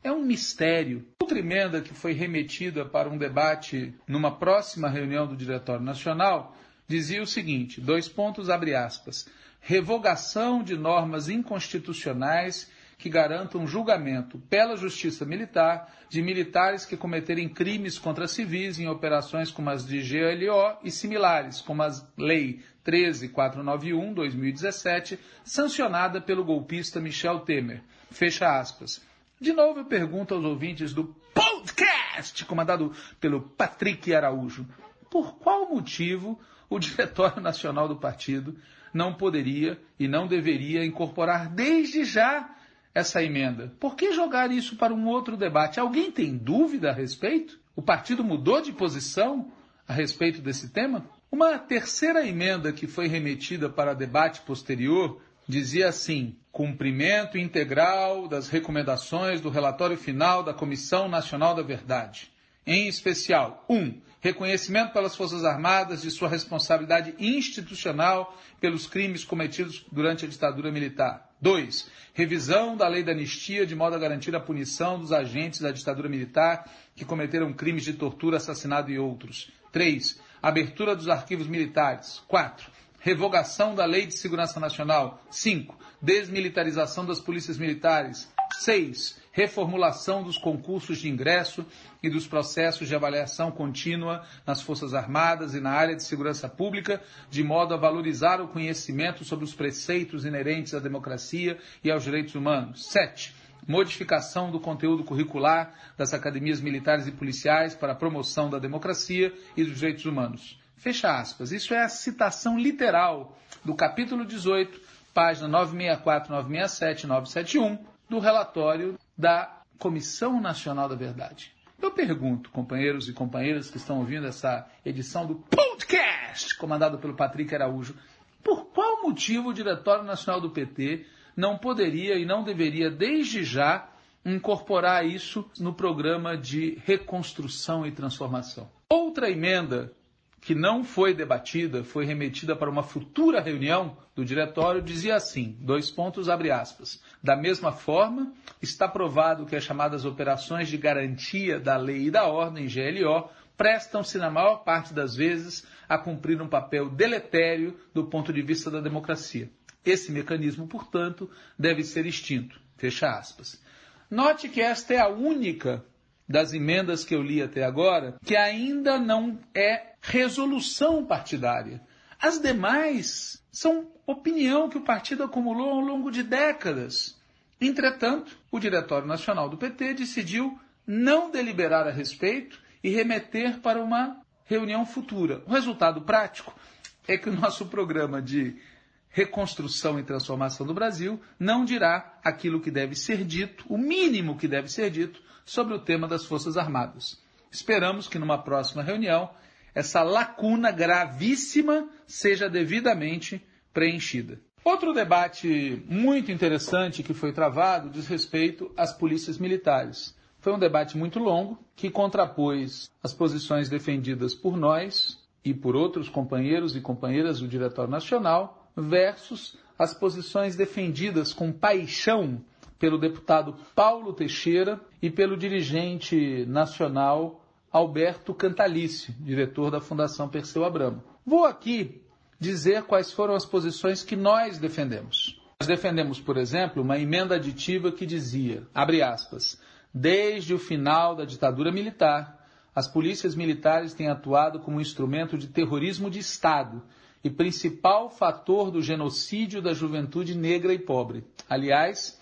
É 0.03 0.11
um 0.11 0.23
mistério. 0.23 1.07
Outra 1.21 1.39
emenda 1.39 1.81
que 1.81 1.95
foi 1.95 2.13
remetida 2.13 2.85
para 2.85 3.09
um 3.09 3.17
debate 3.17 3.95
numa 4.09 4.37
próxima 4.37 4.89
reunião 4.89 5.27
do 5.27 5.37
Diretório 5.37 5.85
Nacional 5.85 6.57
dizia 6.89 7.23
o 7.23 7.27
seguinte: 7.27 7.81
dois 7.81 8.09
pontos, 8.09 8.51
abre 8.51 8.75
aspas. 8.75 9.29
Revogação 9.61 10.63
de 10.63 10.77
normas 10.77 11.29
inconstitucionais 11.29 12.69
que 13.03 13.11
garantam 13.11 13.67
julgamento 13.67 14.39
pela 14.49 14.77
Justiça 14.77 15.25
Militar 15.25 15.93
de 16.09 16.23
militares 16.23 16.87
que 16.87 16.97
cometerem 16.97 17.49
crimes 17.49 17.99
contra 17.99 18.29
civis 18.29 18.79
em 18.79 18.87
operações 18.87 19.51
como 19.51 19.71
as 19.71 19.85
de 19.85 19.99
GLO 19.99 20.79
e 20.85 20.91
similares, 20.93 21.61
como 21.61 21.83
a 21.83 21.91
Lei 22.17 22.61
13491-2017, 22.87 25.19
sancionada 25.43 26.21
pelo 26.21 26.45
golpista 26.45 27.01
Michel 27.01 27.41
Temer. 27.41 27.83
Fecha 28.13 28.57
aspas. 28.57 29.05
De 29.41 29.53
novo 29.53 29.81
eu 29.81 29.85
pergunto 29.85 30.35
aos 30.35 30.45
ouvintes 30.45 30.95
do 30.95 31.13
podcast, 31.35 32.45
comandado 32.45 32.93
pelo 33.19 33.43
Patrick 33.43 34.15
Araújo, 34.15 34.65
por 35.11 35.39
qual 35.39 35.69
motivo 35.69 36.39
o 36.71 36.79
Diretório 36.79 37.43
Nacional 37.43 37.89
do 37.89 37.97
Partido 37.97 38.57
não 38.95 39.13
poderia 39.13 39.77
e 39.99 40.07
não 40.07 40.29
deveria 40.29 40.85
incorporar 40.85 41.49
desde 41.49 42.05
já 42.05 42.49
essa 42.95 43.23
emenda? 43.23 43.73
Por 43.81 43.97
que 43.97 44.13
jogar 44.13 44.51
isso 44.51 44.77
para 44.77 44.93
um 44.93 45.07
outro 45.07 45.37
debate? 45.37 45.81
Alguém 45.81 46.11
tem 46.11 46.37
dúvida 46.37 46.91
a 46.91 46.95
respeito? 46.95 47.59
O 47.75 47.83
partido 47.83 48.23
mudou 48.23 48.61
de 48.61 48.73
posição 48.73 49.51
a 49.89 49.93
respeito 49.93 50.41
desse 50.41 50.69
tema? 50.69 51.07
Uma 51.31 51.59
terceira 51.59 52.27
emenda 52.27 52.73
que 52.73 52.87
foi 52.87 53.09
remetida 53.09 53.71
para 53.71 53.95
debate 53.95 54.43
posterior 54.43 55.21
dizia 55.49 55.89
assim: 55.89 56.37
cumprimento 56.51 57.39
integral 57.39 58.29
das 58.29 58.49
recomendações 58.49 59.41
do 59.41 59.49
relatório 59.49 59.97
final 59.97 60.43
da 60.43 60.53
Comissão 60.53 61.09
Nacional 61.09 61.55
da 61.55 61.63
Verdade. 61.63 62.31
Em 62.67 62.87
especial, 62.87 63.65
1. 63.69 63.77
Um, 63.77 64.01
reconhecimento 64.21 64.93
pelas 64.93 65.17
Forças 65.17 65.45
Armadas 65.45 66.03
de 66.03 66.11
sua 66.11 66.29
responsabilidade 66.29 67.15
institucional 67.19 68.39
pelos 68.61 68.87
crimes 68.87 69.25
cometidos 69.25 69.85
durante 69.91 70.25
a 70.25 70.29
ditadura 70.29 70.71
militar. 70.71 71.32
2. 71.43 71.91
Revisão 72.15 72.77
da 72.77 72.87
lei 72.87 73.03
da 73.03 73.11
anistia 73.11 73.67
de 73.67 73.75
modo 73.75 73.97
a 73.97 73.99
garantir 73.99 74.35
a 74.37 74.41
punição 74.41 74.99
dos 74.99 75.13
agentes 75.13 75.61
da 75.61 75.73
ditadura 75.73 76.09
militar 76.09 76.71
que 76.95 77.05
cometeram 77.05 77.53
crimes 77.53 77.83
de 77.83 77.95
tortura, 77.95 78.37
assassinato 78.37 78.91
e 78.93 78.99
outros. 78.99 79.51
3. 79.73 80.21
Abertura 80.41 80.95
dos 80.95 81.09
arquivos 81.09 81.49
militares. 81.49 82.23
4. 82.29 82.71
Revogação 83.01 83.75
da 83.75 83.85
Lei 83.85 84.07
de 84.07 84.17
Segurança 84.17 84.61
Nacional. 84.61 85.21
5. 85.31 85.77
Desmilitarização 86.01 87.05
das 87.05 87.19
polícias 87.19 87.59
militares. 87.59 88.31
6 88.61 89.22
reformulação 89.33 90.23
dos 90.23 90.37
concursos 90.37 90.99
de 90.99 91.09
ingresso 91.09 91.67
e 92.03 92.11
dos 92.11 92.27
processos 92.27 92.87
de 92.87 92.95
avaliação 92.95 93.51
contínua 93.51 94.25
nas 94.47 94.61
Forças 94.61 94.95
Armadas 94.95 95.55
e 95.55 95.61
na 95.61 95.71
área 95.71 95.97
de 95.97 96.05
segurança 96.05 96.49
pública, 96.49 97.03
de 97.31 97.43
modo 97.43 97.75
a 97.75 97.79
valorizar 97.79 98.41
o 98.41 98.49
conhecimento 98.49 99.25
sobre 99.25 99.45
os 99.45 99.55
preceitos 99.55 100.25
inerentes 100.25 100.75
à 100.75 100.79
democracia 100.79 101.59
e 101.83 101.91
aos 101.91 102.05
direitos 102.05 102.35
humanos. 102.35 102.87
7 102.87 103.43
modificação 103.67 104.51
do 104.51 104.59
conteúdo 104.59 105.05
curricular 105.05 105.73
das 105.97 106.13
academias 106.13 106.61
militares 106.61 107.07
e 107.07 107.13
policiais 107.13 107.77
para 107.77 107.93
a 107.93 107.97
promoção 107.97 108.51
da 108.51 108.59
democracia 108.59 109.33
e 109.57 109.63
dos 109.63 109.79
direitos 109.79 110.05
humanos. 110.05 110.59
Fecha 110.77 111.17
aspas. 111.17 111.53
Isso 111.53 111.73
é 111.73 111.83
a 111.83 111.89
citação 111.89 112.59
literal 112.59 113.39
do 113.65 113.75
capítulo 113.75 114.25
18, 114.25 114.81
página 115.15 115.47
964, 115.47 116.33
967, 116.33 117.07
971 117.07 117.93
do 118.11 118.19
relatório 118.19 118.99
da 119.23 119.63
Comissão 119.79 120.41
Nacional 120.41 120.89
da 120.89 120.97
Verdade. 120.97 121.53
Eu 121.81 121.93
pergunto, 121.93 122.51
companheiros 122.51 123.09
e 123.09 123.13
companheiras 123.13 123.71
que 123.71 123.77
estão 123.77 124.01
ouvindo 124.01 124.27
essa 124.27 124.69
edição 124.85 125.25
do 125.25 125.37
podcast, 125.37 126.57
comandado 126.57 126.99
pelo 126.99 127.15
Patrick 127.15 127.55
Araújo, 127.55 127.95
por 128.43 128.67
qual 128.67 129.01
motivo 129.03 129.51
o 129.51 129.55
Diretório 129.55 130.03
Nacional 130.03 130.41
do 130.41 130.51
PT 130.51 131.07
não 131.37 131.57
poderia 131.57 132.19
e 132.19 132.27
não 132.27 132.43
deveria, 132.43 132.91
desde 132.91 133.45
já, 133.45 133.89
incorporar 134.25 135.07
isso 135.07 135.49
no 135.61 135.73
programa 135.73 136.37
de 136.37 136.83
reconstrução 136.85 137.87
e 137.87 137.93
transformação? 137.93 138.69
Outra 138.89 139.31
emenda 139.31 139.93
que 140.43 140.57
não 140.57 140.83
foi 140.83 141.15
debatida, 141.15 141.85
foi 141.85 142.05
remetida 142.05 142.57
para 142.57 142.69
uma 142.69 142.83
futura 142.83 143.41
reunião 143.41 143.97
do 144.13 144.25
diretório, 144.25 144.83
dizia 144.83 145.15
assim, 145.15 145.57
dois 145.61 145.89
pontos, 145.89 146.29
abre 146.29 146.51
aspas. 146.51 147.01
Da 147.23 147.37
mesma 147.37 147.71
forma, 147.71 148.35
está 148.61 148.89
provado 148.89 149.47
que 149.47 149.55
as 149.55 149.63
chamadas 149.63 150.05
operações 150.05 150.69
de 150.69 150.77
garantia 150.77 151.61
da 151.61 151.77
lei 151.77 152.09
e 152.09 152.11
da 152.11 152.27
ordem, 152.27 152.67
GLO, 152.67 153.31
prestam-se 153.57 154.19
na 154.19 154.33
maior 154.33 154.65
parte 154.65 154.93
das 154.93 155.15
vezes 155.15 155.65
a 155.89 155.97
cumprir 155.97 156.43
um 156.43 156.49
papel 156.49 156.91
deletério 156.91 157.79
do 157.95 158.07
ponto 158.07 158.33
de 158.33 158.43
vista 158.43 158.69
da 158.69 158.81
democracia. 158.81 159.49
Esse 159.87 160.11
mecanismo, 160.11 160.67
portanto, 160.67 161.31
deve 161.57 161.85
ser 161.85 162.05
extinto. 162.05 162.61
Fecha 162.77 163.11
aspas. 163.11 163.63
Note 164.11 164.49
que 164.49 164.61
esta 164.61 164.93
é 164.93 164.99
a 164.99 165.09
única 165.09 165.85
das 166.33 166.55
emendas 166.55 167.05
que 167.05 167.15
eu 167.15 167.23
li 167.23 167.43
até 167.43 167.63
agora 167.63 168.17
que 168.25 168.35
ainda 168.35 168.99
não 168.99 169.39
é 169.55 169.93
resolução 170.01 171.05
partidária. 171.05 171.81
As 172.19 172.41
demais 172.41 173.41
são 173.53 173.87
opinião 174.07 174.69
que 174.69 174.79
o 174.79 174.85
partido 174.85 175.23
acumulou 175.23 175.69
ao 175.71 175.81
longo 175.81 176.11
de 176.11 176.23
décadas. 176.23 177.21
Entretanto, 177.61 178.37
o 178.51 178.59
Diretório 178.59 179.07
Nacional 179.07 179.49
do 179.49 179.59
PT 179.59 179.95
decidiu 179.95 180.59
não 180.87 181.31
deliberar 181.31 181.87
a 181.87 181.91
respeito 181.93 182.59
e 182.83 182.89
remeter 182.89 183.59
para 183.61 183.81
uma 183.83 184.17
reunião 184.47 184.87
futura. 184.87 185.43
O 185.47 185.53
resultado 185.53 186.01
prático 186.01 186.55
é 187.07 187.19
que 187.19 187.29
o 187.29 187.33
nosso 187.39 187.67
programa 187.67 188.23
de 188.23 188.57
reconstrução 189.13 190.01
e 190.01 190.03
transformação 190.03 190.67
do 190.67 190.75
Brasil 190.75 191.21
não 191.39 191.65
dirá 191.65 192.19
aquilo 192.25 192.61
que 192.61 192.71
deve 192.71 192.95
ser 192.95 193.25
dito, 193.25 193.65
o 193.69 193.79
mínimo 193.79 194.37
que 194.37 194.49
deve 194.49 194.69
ser 194.69 194.91
dito, 194.91 195.21
sobre 195.45 195.75
o 195.75 195.79
tema 195.79 196.09
das 196.09 196.25
Forças 196.25 196.57
Armadas. 196.57 197.21
Esperamos 197.51 198.09
que 198.09 198.19
numa 198.19 198.43
próxima 198.43 198.83
reunião 198.83 199.31
essa 199.75 200.03
lacuna 200.03 200.71
gravíssima 200.71 201.89
seja 202.07 202.49
devidamente 202.49 203.45
preenchida. 203.73 204.41
Outro 204.65 204.93
debate 204.93 205.83
muito 205.89 206.31
interessante 206.31 207.03
que 207.03 207.13
foi 207.13 207.33
travado 207.33 207.91
diz 207.91 208.07
respeito 208.07 208.73
às 208.77 208.93
polícias 208.93 209.39
militares. 209.39 210.17
Foi 210.39 210.53
um 210.53 210.59
debate 210.59 210.97
muito 210.97 211.19
longo 211.19 211.59
que 211.75 211.91
contrapôs 211.91 212.91
as 213.03 213.13
posições 213.13 213.69
defendidas 213.69 214.35
por 214.35 214.57
nós 214.57 215.19
e 215.45 215.53
por 215.53 215.75
outros 215.75 216.09
companheiros 216.09 216.77
e 216.77 216.81
companheiras 216.81 217.41
do 217.41 217.49
Diretório 217.49 217.91
Nacional 217.91 218.62
versus 218.77 219.57
as 219.79 219.95
posições 219.95 220.57
defendidas 220.57 221.33
com 221.33 221.53
paixão 221.53 222.43
pelo 222.79 222.99
deputado 222.99 223.55
Paulo 223.75 224.13
Teixeira 224.13 224.81
e 225.01 225.11
pelo 225.11 225.37
dirigente 225.37 226.45
nacional 226.47 227.45
Alberto 227.71 228.35
Cantalice, 228.35 229.13
diretor 229.21 229.71
da 229.71 229.81
Fundação 229.81 230.29
Perseu 230.29 230.65
Abramo. 230.65 231.03
Vou 231.25 231.45
aqui 231.45 232.03
dizer 232.39 232.83
quais 232.83 233.13
foram 233.13 233.35
as 233.35 233.47
posições 233.47 234.03
que 234.03 234.17
nós 234.17 234.59
defendemos. 234.59 235.41
Nós 235.61 235.69
defendemos, 235.69 236.21
por 236.21 236.37
exemplo, 236.37 236.83
uma 236.83 236.99
emenda 236.99 237.37
aditiva 237.37 237.93
que 237.93 238.05
dizia, 238.05 238.67
abre 238.75 239.01
aspas, 239.01 239.61
desde 239.95 240.53
o 240.53 240.59
final 240.59 241.15
da 241.15 241.25
ditadura 241.25 241.71
militar, 241.71 242.45
as 242.75 242.89
polícias 242.89 243.37
militares 243.37 243.95
têm 243.95 244.09
atuado 244.09 244.59
como 244.59 244.81
instrumento 244.81 245.39
de 245.39 245.47
terrorismo 245.47 246.11
de 246.11 246.19
Estado 246.19 246.83
e 247.25 247.31
principal 247.31 248.11
fator 248.11 248.71
do 248.71 248.83
genocídio 248.83 249.63
da 249.63 249.73
juventude 249.73 250.37
negra 250.37 250.75
e 250.75 250.79
pobre. 250.79 251.25
Aliás, 251.49 252.21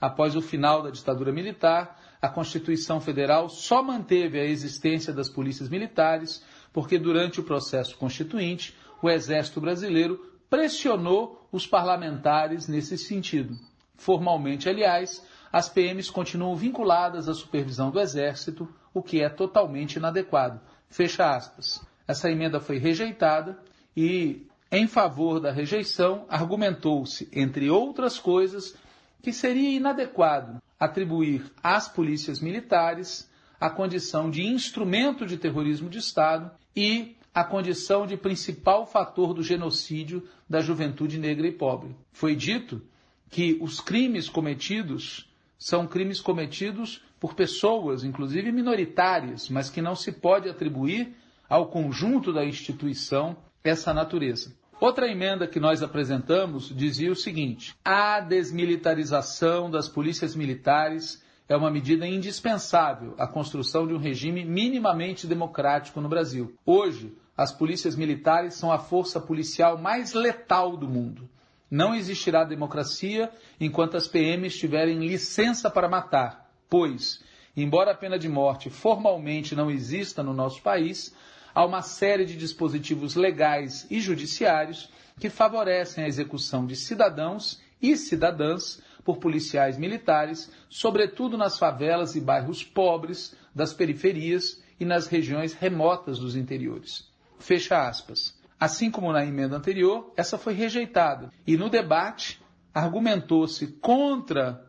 após 0.00 0.36
o 0.36 0.42
final 0.42 0.82
da 0.82 0.90
ditadura 0.90 1.32
militar, 1.32 1.98
a 2.20 2.28
Constituição 2.28 3.00
Federal 3.00 3.48
só 3.48 3.82
manteve 3.82 4.38
a 4.38 4.44
existência 4.44 5.12
das 5.12 5.28
polícias 5.28 5.68
militares 5.68 6.44
porque, 6.72 6.98
durante 6.98 7.40
o 7.40 7.44
processo 7.44 7.96
constituinte, 7.96 8.76
o 9.02 9.10
Exército 9.10 9.60
Brasileiro 9.60 10.32
pressionou 10.48 11.48
os 11.50 11.66
parlamentares 11.66 12.68
nesse 12.68 12.96
sentido. 12.96 13.56
Formalmente, 13.96 14.68
aliás, 14.68 15.26
as 15.52 15.68
PMs 15.68 16.10
continuam 16.10 16.54
vinculadas 16.54 17.28
à 17.28 17.34
supervisão 17.34 17.90
do 17.90 18.00
Exército, 18.00 18.68
o 18.94 19.02
que 19.02 19.22
é 19.22 19.28
totalmente 19.28 19.96
inadequado. 19.96 20.60
Fecha 20.88 21.34
aspas. 21.34 21.84
Essa 22.06 22.30
emenda 22.30 22.60
foi 22.60 22.78
rejeitada 22.78 23.58
e, 23.96 24.46
em 24.70 24.86
favor 24.86 25.40
da 25.40 25.52
rejeição, 25.52 26.24
argumentou-se, 26.28 27.28
entre 27.32 27.68
outras 27.68 28.18
coisas, 28.18 28.74
que 29.22 29.32
seria 29.32 29.70
inadequado 29.70 30.62
atribuir 30.78 31.44
às 31.62 31.88
polícias 31.88 32.40
militares 32.40 33.30
a 33.60 33.70
condição 33.70 34.28
de 34.30 34.42
instrumento 34.42 35.24
de 35.24 35.36
terrorismo 35.36 35.88
de 35.88 35.98
Estado 35.98 36.50
e 36.74 37.16
a 37.34 37.44
condição 37.44 38.06
de 38.06 38.16
principal 38.16 38.86
fator 38.86 39.32
do 39.32 39.42
genocídio 39.42 40.26
da 40.48 40.60
juventude 40.60 41.18
negra 41.18 41.46
e 41.46 41.52
pobre. 41.52 41.94
Foi 42.12 42.34
dito 42.34 42.82
que 43.30 43.56
os 43.60 43.80
crimes 43.80 44.28
cometidos 44.28 45.30
são 45.56 45.86
crimes 45.86 46.20
cometidos 46.20 47.00
por 47.20 47.34
pessoas, 47.34 48.02
inclusive 48.02 48.50
minoritárias, 48.50 49.48
mas 49.48 49.70
que 49.70 49.80
não 49.80 49.94
se 49.94 50.10
pode 50.10 50.48
atribuir 50.48 51.14
ao 51.48 51.68
conjunto 51.68 52.32
da 52.32 52.44
instituição 52.44 53.36
essa 53.64 53.92
natureza. 53.92 54.54
Outra 54.80 55.08
emenda 55.08 55.46
que 55.46 55.60
nós 55.60 55.82
apresentamos 55.82 56.68
dizia 56.74 57.12
o 57.12 57.16
seguinte: 57.16 57.74
a 57.84 58.20
desmilitarização 58.20 59.70
das 59.70 59.88
polícias 59.88 60.34
militares 60.34 61.22
é 61.48 61.56
uma 61.56 61.70
medida 61.70 62.06
indispensável 62.06 63.14
à 63.18 63.26
construção 63.26 63.86
de 63.86 63.94
um 63.94 63.98
regime 63.98 64.44
minimamente 64.44 65.26
democrático 65.26 66.00
no 66.00 66.08
Brasil. 66.08 66.54
Hoje, 66.66 67.16
as 67.36 67.52
polícias 67.52 67.96
militares 67.96 68.54
são 68.54 68.72
a 68.72 68.78
força 68.78 69.20
policial 69.20 69.78
mais 69.78 70.14
letal 70.14 70.76
do 70.76 70.88
mundo. 70.88 71.28
Não 71.70 71.94
existirá 71.94 72.44
democracia 72.44 73.30
enquanto 73.60 73.96
as 73.96 74.06
PMs 74.06 74.58
tiverem 74.58 74.98
licença 74.98 75.70
para 75.70 75.88
matar, 75.88 76.50
pois, 76.68 77.22
embora 77.56 77.92
a 77.92 77.96
pena 77.96 78.18
de 78.18 78.28
morte 78.28 78.68
formalmente 78.68 79.54
não 79.54 79.70
exista 79.70 80.22
no 80.22 80.34
nosso 80.34 80.60
país, 80.60 81.14
há 81.54 81.64
uma 81.64 81.82
série 81.82 82.24
de 82.24 82.36
dispositivos 82.36 83.14
legais 83.14 83.86
e 83.90 84.00
judiciários 84.00 84.90
que 85.18 85.28
favorecem 85.28 86.04
a 86.04 86.08
execução 86.08 86.66
de 86.66 86.76
cidadãos 86.76 87.60
e 87.80 87.96
cidadãs 87.96 88.80
por 89.04 89.18
policiais 89.18 89.76
militares, 89.76 90.50
sobretudo 90.68 91.36
nas 91.36 91.58
favelas 91.58 92.14
e 92.14 92.20
bairros 92.20 92.62
pobres 92.62 93.36
das 93.54 93.72
periferias 93.72 94.62
e 94.78 94.84
nas 94.84 95.06
regiões 95.06 95.52
remotas 95.52 96.18
dos 96.18 96.36
interiores. 96.36 97.10
Fecha 97.38 97.88
aspas. 97.88 98.40
Assim 98.58 98.90
como 98.90 99.12
na 99.12 99.24
emenda 99.24 99.56
anterior, 99.56 100.12
essa 100.16 100.38
foi 100.38 100.54
rejeitada. 100.54 101.32
E 101.44 101.56
no 101.56 101.68
debate, 101.68 102.40
argumentou-se 102.72 103.66
contra 103.80 104.64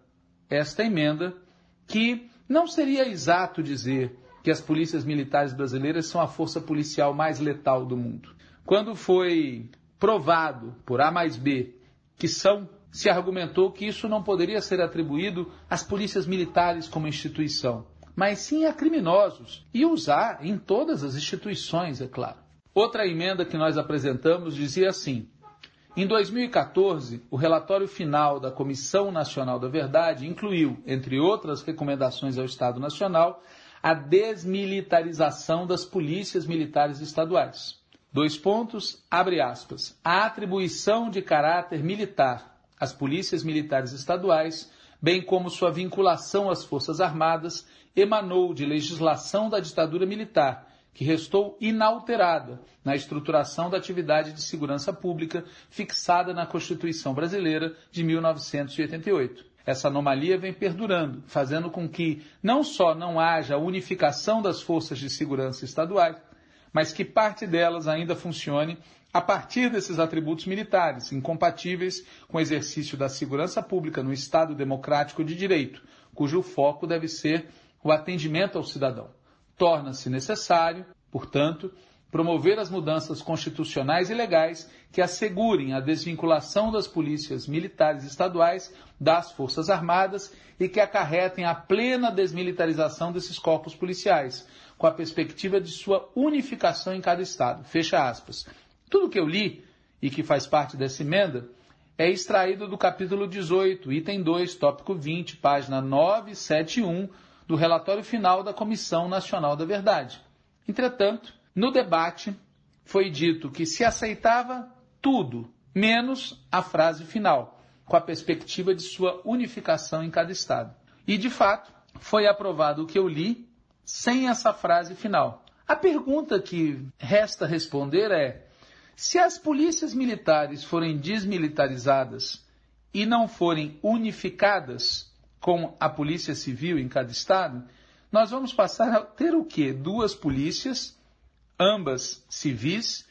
esta 0.50 0.84
emenda 0.84 1.36
que 1.88 2.28
não 2.50 2.68
seria 2.68 3.08
exato 3.08 3.62
dizer 3.62 4.18
que 4.44 4.52
as 4.52 4.60
polícias 4.60 5.06
militares 5.06 5.54
brasileiras 5.54 6.08
são 6.08 6.20
a 6.20 6.28
força 6.28 6.60
policial 6.60 7.14
mais 7.14 7.40
letal 7.40 7.86
do 7.86 7.96
mundo. 7.96 8.30
Quando 8.66 8.94
foi 8.94 9.70
provado 9.98 10.76
por 10.86 11.00
A 11.00 11.10
mais 11.10 11.38
B 11.38 11.76
que 12.18 12.28
são, 12.28 12.68
se 12.92 13.10
argumentou 13.10 13.72
que 13.72 13.86
isso 13.86 14.08
não 14.08 14.22
poderia 14.22 14.62
ser 14.62 14.82
atribuído 14.82 15.50
às 15.70 15.84
polícias 15.84 16.28
militares 16.28 16.88
como 16.88 17.08
instituição, 17.08 17.88
mas 18.16 18.40
sim 18.40 18.66
a 18.66 18.74
criminosos 18.74 19.66
e 19.74 19.86
usar 19.86 20.46
em 20.46 20.58
todas 20.58 21.04
as 21.04 21.16
instituições, 21.16 22.02
é 22.02 22.08
claro. 22.08 22.38
Outra 22.74 23.08
emenda 23.08 23.46
que 23.46 23.58
nós 23.58 23.78
apresentamos 23.78 24.56
dizia 24.56 24.90
assim: 24.90 25.28
em 25.96 26.08
2014, 26.08 27.22
o 27.30 27.36
relatório 27.36 27.88
final 27.88 28.40
da 28.40 28.52
Comissão 28.52 29.12
Nacional 29.12 29.60
da 29.60 29.68
Verdade 29.68 30.28
incluiu, 30.28 30.82
entre 30.86 31.20
outras 31.20 31.62
recomendações 31.62 32.38
ao 32.38 32.46
Estado 32.46 32.80
Nacional, 32.80 33.42
a 33.84 33.94
desmilitarização 33.94 35.68
das 35.68 35.84
polícias 35.84 36.48
militares 36.48 37.02
estaduais. 37.02 37.78
Dois 38.14 38.38
pontos, 38.38 39.04
abre 39.12 39.42
aspas. 39.42 40.00
A 40.02 40.26
atribuição 40.26 41.10
de 41.10 41.22
caráter 41.22 41.84
militar 41.84 42.58
às 42.80 42.94
polícias 42.94 43.44
militares 43.44 43.92
estaduais, 43.92 44.72
bem 45.02 45.22
como 45.22 45.50
sua 45.50 45.70
vinculação 45.70 46.50
às 46.50 46.64
Forças 46.64 47.02
Armadas, 47.02 47.68
emanou 47.94 48.54
de 48.54 48.66
legislação 48.66 49.50
da 49.50 49.60
ditadura 49.60 50.06
militar, 50.06 50.66
que 50.94 51.04
restou 51.04 51.58
inalterada 51.60 52.62
na 52.86 52.96
estruturação 52.96 53.70
da 53.70 53.78
atividade 53.78 54.32
de 54.32 54.42
segurança 54.42 54.94
pública 54.94 55.44
fixada 55.70 56.34
na 56.34 56.46
Constituição 56.46 57.14
Brasileira 57.14 57.76
de 57.92 58.02
1988. 58.02 59.53
Essa 59.66 59.88
anomalia 59.88 60.38
vem 60.38 60.54
perdurando, 60.54 61.24
fazendo 61.26 61.70
com 61.70 61.88
que 61.88 62.22
não 62.42 62.64
só 62.64 62.94
não 62.94 63.20
haja 63.20 63.58
unificação 63.58 64.42
das 64.42 64.62
forças 64.62 65.00
de 65.00 65.10
segurança 65.10 65.64
estaduais, 65.64 66.18
mas 66.74 66.92
que 66.92 67.06
parte 67.06 67.48
delas 67.48 67.88
ainda 67.88 68.16
funcione 68.16 68.78
a 69.14 69.22
partir 69.22 69.70
desses 69.70 70.00
atributos 70.00 70.48
militares, 70.48 71.12
incompatíveis 71.12 72.06
com 72.28 72.38
o 72.38 72.42
exercício 72.42 72.98
da 72.98 73.08
segurança 73.08 73.62
pública 73.62 74.02
no 74.02 74.12
Estado 74.12 74.56
democrático 74.56 75.24
de 75.24 75.36
direito, 75.36 75.84
cujo 76.16 76.42
foco 76.42 76.88
deve 76.88 77.08
ser 77.08 77.48
o 77.84 77.92
atendimento 77.92 78.58
ao 78.58 78.64
cidadão. 78.64 79.12
Torna-se 79.56 80.10
necessário, 80.10 80.84
portanto, 81.12 81.72
promover 82.14 82.60
as 82.60 82.70
mudanças 82.70 83.24
constitucionais 83.24 84.12
e 84.12 84.14
legais 84.14 84.70
que 84.92 85.02
assegurem 85.02 85.74
a 85.74 85.80
desvinculação 85.80 86.72
das 86.72 86.88
polícias 86.88 87.48
militares 87.48 88.04
estaduais 88.04 88.72
das 89.00 89.32
Forças 89.32 89.68
Armadas 89.68 90.32
e 90.60 90.70
que 90.70 90.80
acarretem 90.80 91.44
a 91.44 91.56
plena 91.56 92.12
desmilitarização 92.12 93.12
desses 93.12 93.40
corpos 93.40 93.74
policiais, 93.74 94.48
com 94.78 94.86
a 94.86 94.92
perspectiva 94.92 95.60
de 95.60 95.72
sua 95.72 96.08
unificação 96.16 96.94
em 96.94 97.02
cada 97.02 97.24
estado. 97.24 97.64
Fecha 97.64 98.08
aspas. 98.08 98.46
Tudo 98.92 99.10
que 99.10 99.20
eu 99.20 99.28
li 99.28 99.66
e 100.00 100.12
que 100.12 100.22
faz 100.22 100.46
parte 100.46 100.78
dessa 100.78 101.02
emenda 101.02 101.50
é 101.98 102.08
extraído 102.12 102.68
do 102.68 102.78
capítulo 102.78 103.28
18, 103.28 103.92
item 103.92 104.22
2, 104.22 104.54
tópico 104.54 104.94
20, 104.94 105.38
página 105.38 105.82
971 105.82 107.10
do 107.48 107.56
relatório 107.56 108.04
final 108.04 108.44
da 108.44 108.54
Comissão 108.54 109.10
Nacional 109.10 109.56
da 109.56 109.66
Verdade. 109.66 110.22
Entretanto, 110.68 111.42
no 111.56 111.72
debate, 111.72 112.36
foi 112.84 113.10
dito 113.10 113.52
que 113.52 113.66
se 113.66 113.84
aceitava 113.84 114.72
tudo, 115.02 115.54
menos 115.74 116.44
a 116.52 116.62
frase 116.62 117.06
final, 117.06 117.62
com 117.86 117.96
a 117.96 118.02
perspectiva 118.02 118.74
de 118.74 118.84
sua 118.84 119.22
unificação 119.26 120.04
em 120.04 120.10
cada 120.10 120.32
estado. 120.32 120.76
E, 121.08 121.18
de 121.18 121.30
fato, 121.30 121.72
foi 122.00 122.28
aprovado 122.28 122.84
o 122.84 122.88
que 122.88 122.98
eu 122.98 123.08
li 123.08 123.48
sem 123.86 124.30
essa 124.30 124.54
frase 124.54 124.96
final. 124.96 125.44
A 125.68 125.76
pergunta 125.76 126.42
que 126.42 126.86
resta 126.98 127.46
responder 127.46 128.12
é: 128.12 128.48
se 128.96 129.20
as 129.20 129.38
polícias 129.38 129.94
militares 129.94 130.64
forem 130.64 130.98
desmilitarizadas 130.98 132.46
e 132.94 133.06
não 133.06 133.28
forem 133.28 133.80
unificadas 133.82 135.12
com 135.40 135.76
a 135.80 135.90
polícia 135.90 136.36
civil 136.36 136.78
em 136.78 136.88
cada 136.88 137.12
estado, 137.12 137.64
nós 138.12 138.32
vamos 138.32 138.54
passar 138.54 138.94
a 138.94 139.02
ter 139.02 139.34
o 139.36 139.44
quê? 139.44 139.74
Duas 139.74 140.16
polícias 140.16 140.98
ambas 141.64 142.26
civis, 142.30 143.08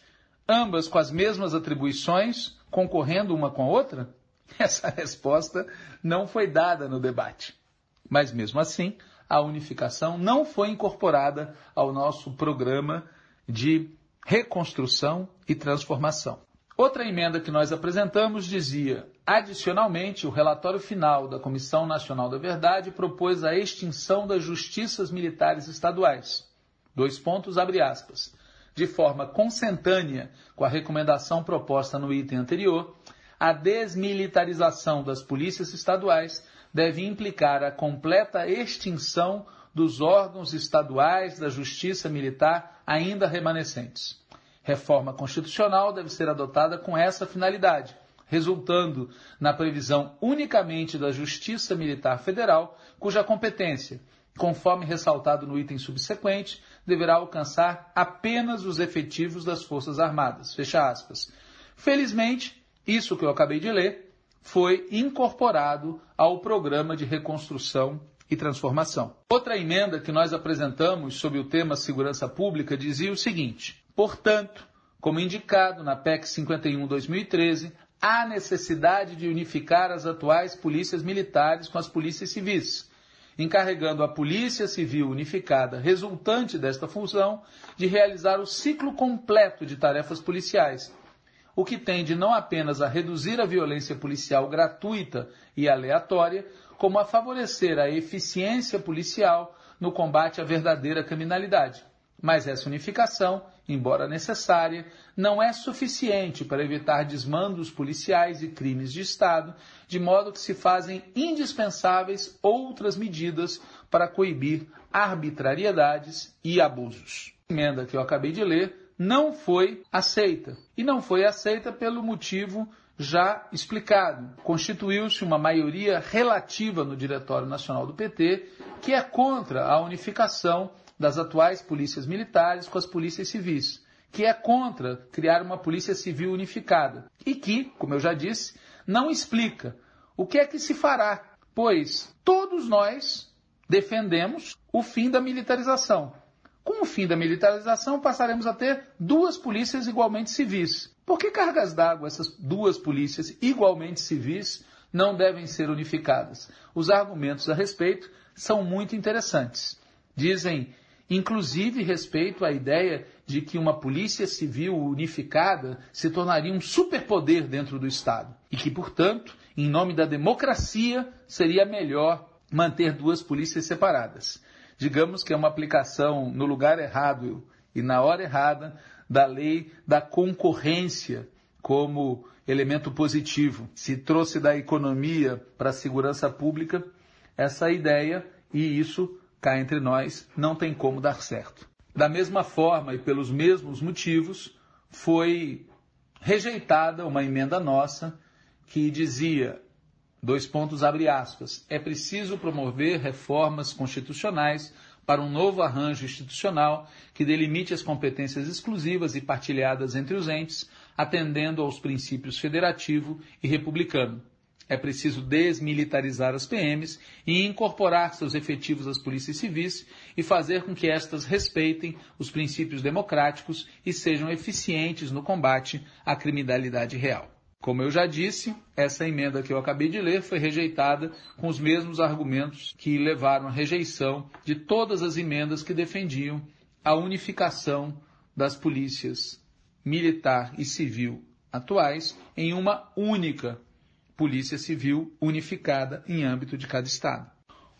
ambas 0.47 0.87
com 0.87 0.99
as 0.99 1.11
mesmas 1.11 1.55
atribuições, 1.55 2.59
concorrendo 2.71 3.35
uma 3.35 3.51
com 3.51 3.63
a 3.63 3.69
outra? 3.69 4.15
Essa 4.59 4.91
resposta 4.91 5.67
não 6.03 6.27
foi 6.27 6.47
dada 6.47 6.89
no 6.89 7.01
debate. 7.01 7.55
Mas 8.09 8.33
mesmo 8.33 8.61
assim, 8.61 8.97
a 9.29 9.41
unificação 9.41 10.19
não 10.19 10.45
foi 10.45 10.69
incorporada 10.69 11.57
ao 11.75 11.93
nosso 11.93 12.33
programa 12.33 13.05
de 13.49 13.91
reconstrução 14.27 15.29
e 15.49 15.55
transformação. 15.55 16.41
Outra 16.77 17.07
emenda 17.07 17.41
que 17.41 17.51
nós 17.51 17.73
apresentamos 17.73 18.47
dizia: 18.47 19.09
adicionalmente, 19.27 20.27
o 20.27 20.31
relatório 20.31 20.81
final 20.81 21.29
da 21.29 21.39
Comissão 21.39 21.87
Nacional 21.87 22.29
da 22.29 22.39
Verdade 22.39 22.91
propôs 22.91 23.45
a 23.45 23.55
extinção 23.55 24.27
das 24.27 24.43
justiças 24.43 25.11
militares 25.11 25.69
estaduais. 25.69 26.47
Dois 26.95 27.19
pontos, 27.19 27.57
abre 27.57 27.81
aspas. 27.81 28.35
De 28.75 28.87
forma 28.87 29.27
consentânea 29.27 30.31
com 30.57 30.65
a 30.65 30.69
recomendação 30.69 31.45
proposta 31.45 31.99
no 31.99 32.13
item 32.13 32.39
anterior, 32.39 32.97
a 33.39 33.53
desmilitarização 33.53 35.03
das 35.03 35.23
polícias 35.23 35.75
estaduais 35.75 36.47
deve 36.73 37.05
implicar 37.05 37.63
a 37.63 37.71
completa 37.71 38.49
extinção 38.49 39.47
dos 39.75 40.01
órgãos 40.01 40.55
estaduais 40.55 41.39
da 41.39 41.49
justiça 41.49 42.09
militar 42.09 42.83
ainda 42.87 43.27
remanescentes. 43.27 44.21
Reforma 44.63 45.13
constitucional 45.13 45.93
deve 45.93 46.09
ser 46.09 46.29
adotada 46.29 46.79
com 46.79 46.97
essa 46.97 47.27
finalidade, 47.27 47.97
resultando 48.27 49.11
na 49.41 49.53
previsão 49.53 50.17
unicamente 50.21 50.97
da 50.97 51.11
Justiça 51.11 51.75
Militar 51.75 52.21
Federal, 52.21 52.79
cuja 52.99 53.25
competência 53.25 54.01
conforme 54.37 54.87
ressaltado 54.87 55.47
no 55.47 55.59
item 55.59 55.79
subsequente, 55.79 56.63
deverá 56.87 57.15
alcançar 57.15 57.93
apenas 57.95 58.65
os 58.65 58.79
efetivos 58.79 59.45
das 59.45 59.63
Forças 59.63 59.99
Armadas. 59.99 60.55
Fecha 60.55 60.89
aspas. 60.89 61.33
Felizmente, 61.77 62.63
isso 62.87 63.17
que 63.17 63.25
eu 63.25 63.31
acabei 63.31 63.61
de 63.61 63.71
ler 63.71 64.13
foi 64.41 64.89
incorporado 64.91 66.01
ao 66.17 66.41
programa 66.41 66.97
de 66.97 67.05
reconstrução 67.05 68.01
e 68.29 68.37
transformação. 68.37 69.15
Outra 69.29 69.57
emenda 69.57 70.01
que 70.01 70.11
nós 70.11 70.33
apresentamos 70.33 71.17
sobre 71.17 71.39
o 71.39 71.45
tema 71.45 71.77
segurança 71.77 72.29
pública 72.29 72.77
dizia 72.77 73.13
o 73.13 73.17
seguinte: 73.17 73.85
portanto, 73.95 74.67
como 75.01 75.21
indicado 75.21 75.85
na 75.85 75.95
PEC 75.95 76.25
51/2013, 76.27 77.73
há 78.01 78.27
necessidade 78.27 79.15
de 79.15 79.29
unificar 79.29 79.93
as 79.93 80.07
atuais 80.07 80.57
polícias 80.57 81.03
militares 81.03 81.69
com 81.69 81.79
as 81.79 81.87
polícias 81.87 82.31
civis 82.31 82.91
encarregando 83.39 84.03
a 84.03 84.09
Polícia 84.09 84.67
Civil 84.67 85.09
Unificada, 85.09 85.79
resultante 85.79 86.59
desta 86.59 86.87
fusão, 86.87 87.43
de 87.77 87.87
realizar 87.87 88.39
o 88.41 88.47
ciclo 88.47 88.95
completo 88.95 89.65
de 89.65 89.77
tarefas 89.77 90.21
policiais, 90.21 90.95
o 91.55 91.65
que 91.65 91.79
tende 91.79 92.15
não 92.15 92.33
apenas 92.33 92.81
a 92.81 92.89
reduzir 92.89 93.41
a 93.41 93.47
violência 93.47 93.95
policial 93.95 94.49
gratuita 94.49 95.29
e 95.57 95.69
aleatória, 95.69 96.47
como 96.79 96.99
a 96.99 97.05
favorecer 97.05 97.79
a 97.79 97.89
eficiência 97.89 98.79
policial 98.79 99.57
no 99.79 99.93
combate 99.93 100.41
à 100.41 100.45
verdadeira 100.45 101.05
criminalidade. 101.05 101.85
Mas 102.21 102.47
essa 102.47 102.69
unificação, 102.69 103.43
embora 103.69 104.09
necessária, 104.09 104.87
não 105.17 105.43
é 105.43 105.53
suficiente 105.53 106.45
para 106.45 106.65
evitar 106.65 107.05
desmandos 107.05 107.71
policiais 107.71 108.43
e 108.43 108.49
crimes 108.49 108.93
de 108.93 109.01
Estado, 109.01 109.55
de 109.87 110.01
modo 110.01 110.33
que 110.33 110.41
se 110.41 110.55
fazem 110.55 111.03
indispensáveis 111.15 112.39
outras 112.43 112.97
medidas 112.97 113.61
para 113.91 114.09
coibir 114.09 114.67
arbitrariedades 114.93 116.37
e 116.43 116.61
abusos. 116.61 117.33
A 117.49 117.53
emenda 117.53 117.87
que 117.87 117.97
eu 117.97 118.01
acabei 118.01 118.33
de 118.33 118.43
ler 118.43 118.93
não 118.99 119.33
foi 119.33 119.83
aceita. 119.91 120.57
E 120.77 120.85
não 120.85 121.01
foi 121.01 121.25
aceita 121.25 121.73
pelo 121.73 122.03
motivo 122.03 122.69
já 122.99 123.47
explicado. 123.53 124.37
Constituiu-se 124.43 125.25
uma 125.25 125.39
maioria 125.39 125.99
relativa 125.99 126.85
no 126.85 126.97
Diretório 126.97 127.49
Nacional 127.49 127.87
do 127.87 127.95
PT 127.95 128.49
que 128.81 128.93
é 128.93 129.03
contra 129.03 129.65
a 129.65 129.81
unificação 129.81 130.71
das 131.03 131.19
atuais 131.19 131.61
polícias 131.61 132.07
militares 132.07 132.69
com 132.69 132.79
as 132.79 132.87
polícias 132.87 133.29
civis, 133.29 133.85
que 134.13 134.25
é 134.25 134.33
contra 134.33 134.97
criar 135.11 135.43
uma 135.43 135.59
polícia 135.59 135.95
civil 135.95 136.33
unificada 136.33 137.11
e 137.27 137.35
que, 137.35 137.65
como 137.77 137.95
eu 137.95 137.99
já 137.99 138.15
disse, 138.15 138.57
não 138.87 139.11
explica 139.11 139.77
o 140.17 140.25
que 140.25 140.39
é 140.39 140.47
que 140.47 140.61
se 140.61 140.75
fará, 140.75 141.35
pois 141.55 142.15
todos 142.25 142.69
nós 142.69 143.29
defendemos 143.69 144.57
o 144.73 144.83
fim 144.83 145.11
da 145.11 145.21
militarização. 145.21 146.15
Com 146.63 146.83
o 146.83 146.87
fim 146.87 147.09
da 147.09 147.17
militarização, 147.17 148.01
passaremos 148.01 148.47
a 148.47 148.55
ter 148.55 148.87
duas 148.99 149.37
polícias 149.37 149.89
igualmente 149.89 150.31
civis. 150.31 150.95
Por 151.05 151.19
que 151.19 151.33
cargas 151.33 151.75
d'água 151.75 152.07
essas 152.07 152.29
duas 152.39 152.79
polícias 152.79 153.37
igualmente 153.43 154.01
civis 154.01 154.65
não 154.93 155.17
devem 155.17 155.49
ser 155.49 155.69
unificadas? 155.69 156.49
Os 156.73 156.91
argumentos 156.91 157.51
a 157.51 157.55
respeito 157.55 158.09
são 158.37 158.63
muito 158.63 158.95
interessantes. 158.95 159.81
Dizem 160.15 160.73
inclusive 161.17 161.83
respeito 161.83 162.45
à 162.45 162.53
ideia 162.53 163.07
de 163.27 163.41
que 163.43 163.59
uma 163.59 163.79
polícia 163.79 164.27
civil 164.27 164.77
unificada 164.77 165.79
se 165.93 166.11
tornaria 166.11 166.53
um 166.53 166.61
superpoder 166.61 167.47
dentro 167.47 167.79
do 167.79 167.87
Estado 167.87 168.35
e 168.51 168.57
que, 168.57 168.71
portanto, 168.71 169.37
em 169.57 169.69
nome 169.69 169.95
da 169.95 170.05
democracia, 170.05 171.09
seria 171.27 171.65
melhor 171.65 172.29
manter 172.51 172.93
duas 172.93 173.23
polícias 173.23 173.67
separadas. 173.67 174.43
Digamos 174.79 175.23
que 175.23 175.33
é 175.33 175.37
uma 175.37 175.49
aplicação 175.49 176.31
no 176.31 176.47
lugar 176.47 176.79
errado 176.79 177.47
e 177.75 177.83
na 177.83 178.03
hora 178.03 178.23
errada 178.23 178.79
da 179.09 179.27
lei 179.27 179.73
da 179.87 180.01
concorrência 180.01 181.29
como 181.61 182.27
elemento 182.47 182.91
positivo. 182.91 183.69
Se 183.75 183.97
trouxe 183.97 184.41
da 184.41 184.57
economia 184.57 185.43
para 185.57 185.71
a 185.71 185.73
segurança 185.73 186.29
pública 186.29 186.85
essa 187.37 187.71
ideia 187.71 188.27
e 188.53 188.79
isso 188.79 189.19
cá 189.43 189.59
entre 189.59 189.81
nós, 189.81 190.27
não 190.37 190.55
tem 190.55 190.73
como 190.73 191.01
dar 191.01 191.21
certo. 191.21 191.69
Da 191.95 192.09
mesma 192.09 192.45
forma 192.45 192.95
e 192.95 192.99
pelos 192.99 193.29
mesmos 193.29 193.83
motivos, 193.83 194.57
foi 194.89 195.67
rejeitada 196.21 197.05
uma 197.05 197.25
emenda 197.25 197.59
nossa 197.59 198.19
que 198.69 198.89
dizia, 198.89 199.61
dois 200.23 200.47
pontos 200.47 200.85
abre 200.85 201.09
aspas, 201.09 201.67
é 201.69 201.79
preciso 201.79 202.39
promover 202.39 203.01
reformas 203.01 203.73
constitucionais 203.73 204.73
para 205.05 205.21
um 205.21 205.29
novo 205.29 205.61
arranjo 205.61 206.05
institucional 206.05 206.89
que 207.13 207.25
delimite 207.25 207.75
as 207.75 207.83
competências 207.83 208.49
exclusivas 208.49 209.17
e 209.17 209.21
partilhadas 209.21 209.97
entre 209.97 210.15
os 210.15 210.29
entes, 210.29 210.71
atendendo 210.97 211.61
aos 211.61 211.81
princípios 211.81 212.39
federativo 212.39 213.21
e 213.43 213.49
republicano. 213.49 214.23
É 214.73 214.77
preciso 214.79 215.21
desmilitarizar 215.21 216.35
as 216.35 216.47
PMs 216.47 216.99
e 217.27 217.45
incorporar 217.45 218.15
seus 218.15 218.35
efetivos 218.35 218.87
às 218.87 218.97
polícias 218.97 219.37
civis 219.37 219.87
e 220.17 220.23
fazer 220.23 220.63
com 220.63 220.75
que 220.75 220.89
estas 220.89 221.27
respeitem 221.27 221.95
os 222.19 222.31
princípios 222.31 222.81
democráticos 222.81 223.69
e 223.85 223.93
sejam 223.93 224.31
eficientes 224.31 225.11
no 225.11 225.23
combate 225.23 225.87
à 226.07 226.17
criminalidade 226.17 226.97
real. 226.97 227.31
Como 227.61 227.83
eu 227.83 227.91
já 227.91 228.07
disse, 228.07 228.57
essa 228.75 229.07
emenda 229.07 229.43
que 229.43 229.53
eu 229.53 229.59
acabei 229.59 229.91
de 229.91 230.01
ler 230.01 230.23
foi 230.23 230.39
rejeitada 230.39 231.13
com 231.37 231.49
os 231.49 231.61
mesmos 231.61 232.01
argumentos 232.01 232.75
que 232.79 232.97
levaram 232.97 233.49
à 233.49 233.51
rejeição 233.51 234.31
de 234.43 234.55
todas 234.55 235.03
as 235.03 235.19
emendas 235.19 235.63
que 235.63 235.75
defendiam 235.75 236.41
a 236.83 236.95
unificação 236.95 238.03
das 238.35 238.57
polícias 238.57 239.39
militar 239.85 240.55
e 240.57 240.65
civil 240.65 241.23
atuais 241.53 242.19
em 242.35 242.55
uma 242.55 242.91
única 242.97 243.61
Polícia 244.23 244.57
Civil 244.57 245.13
unificada 245.21 246.05
em 246.07 246.23
âmbito 246.23 246.57
de 246.57 246.69
cada 246.69 246.87
Estado. 246.87 247.29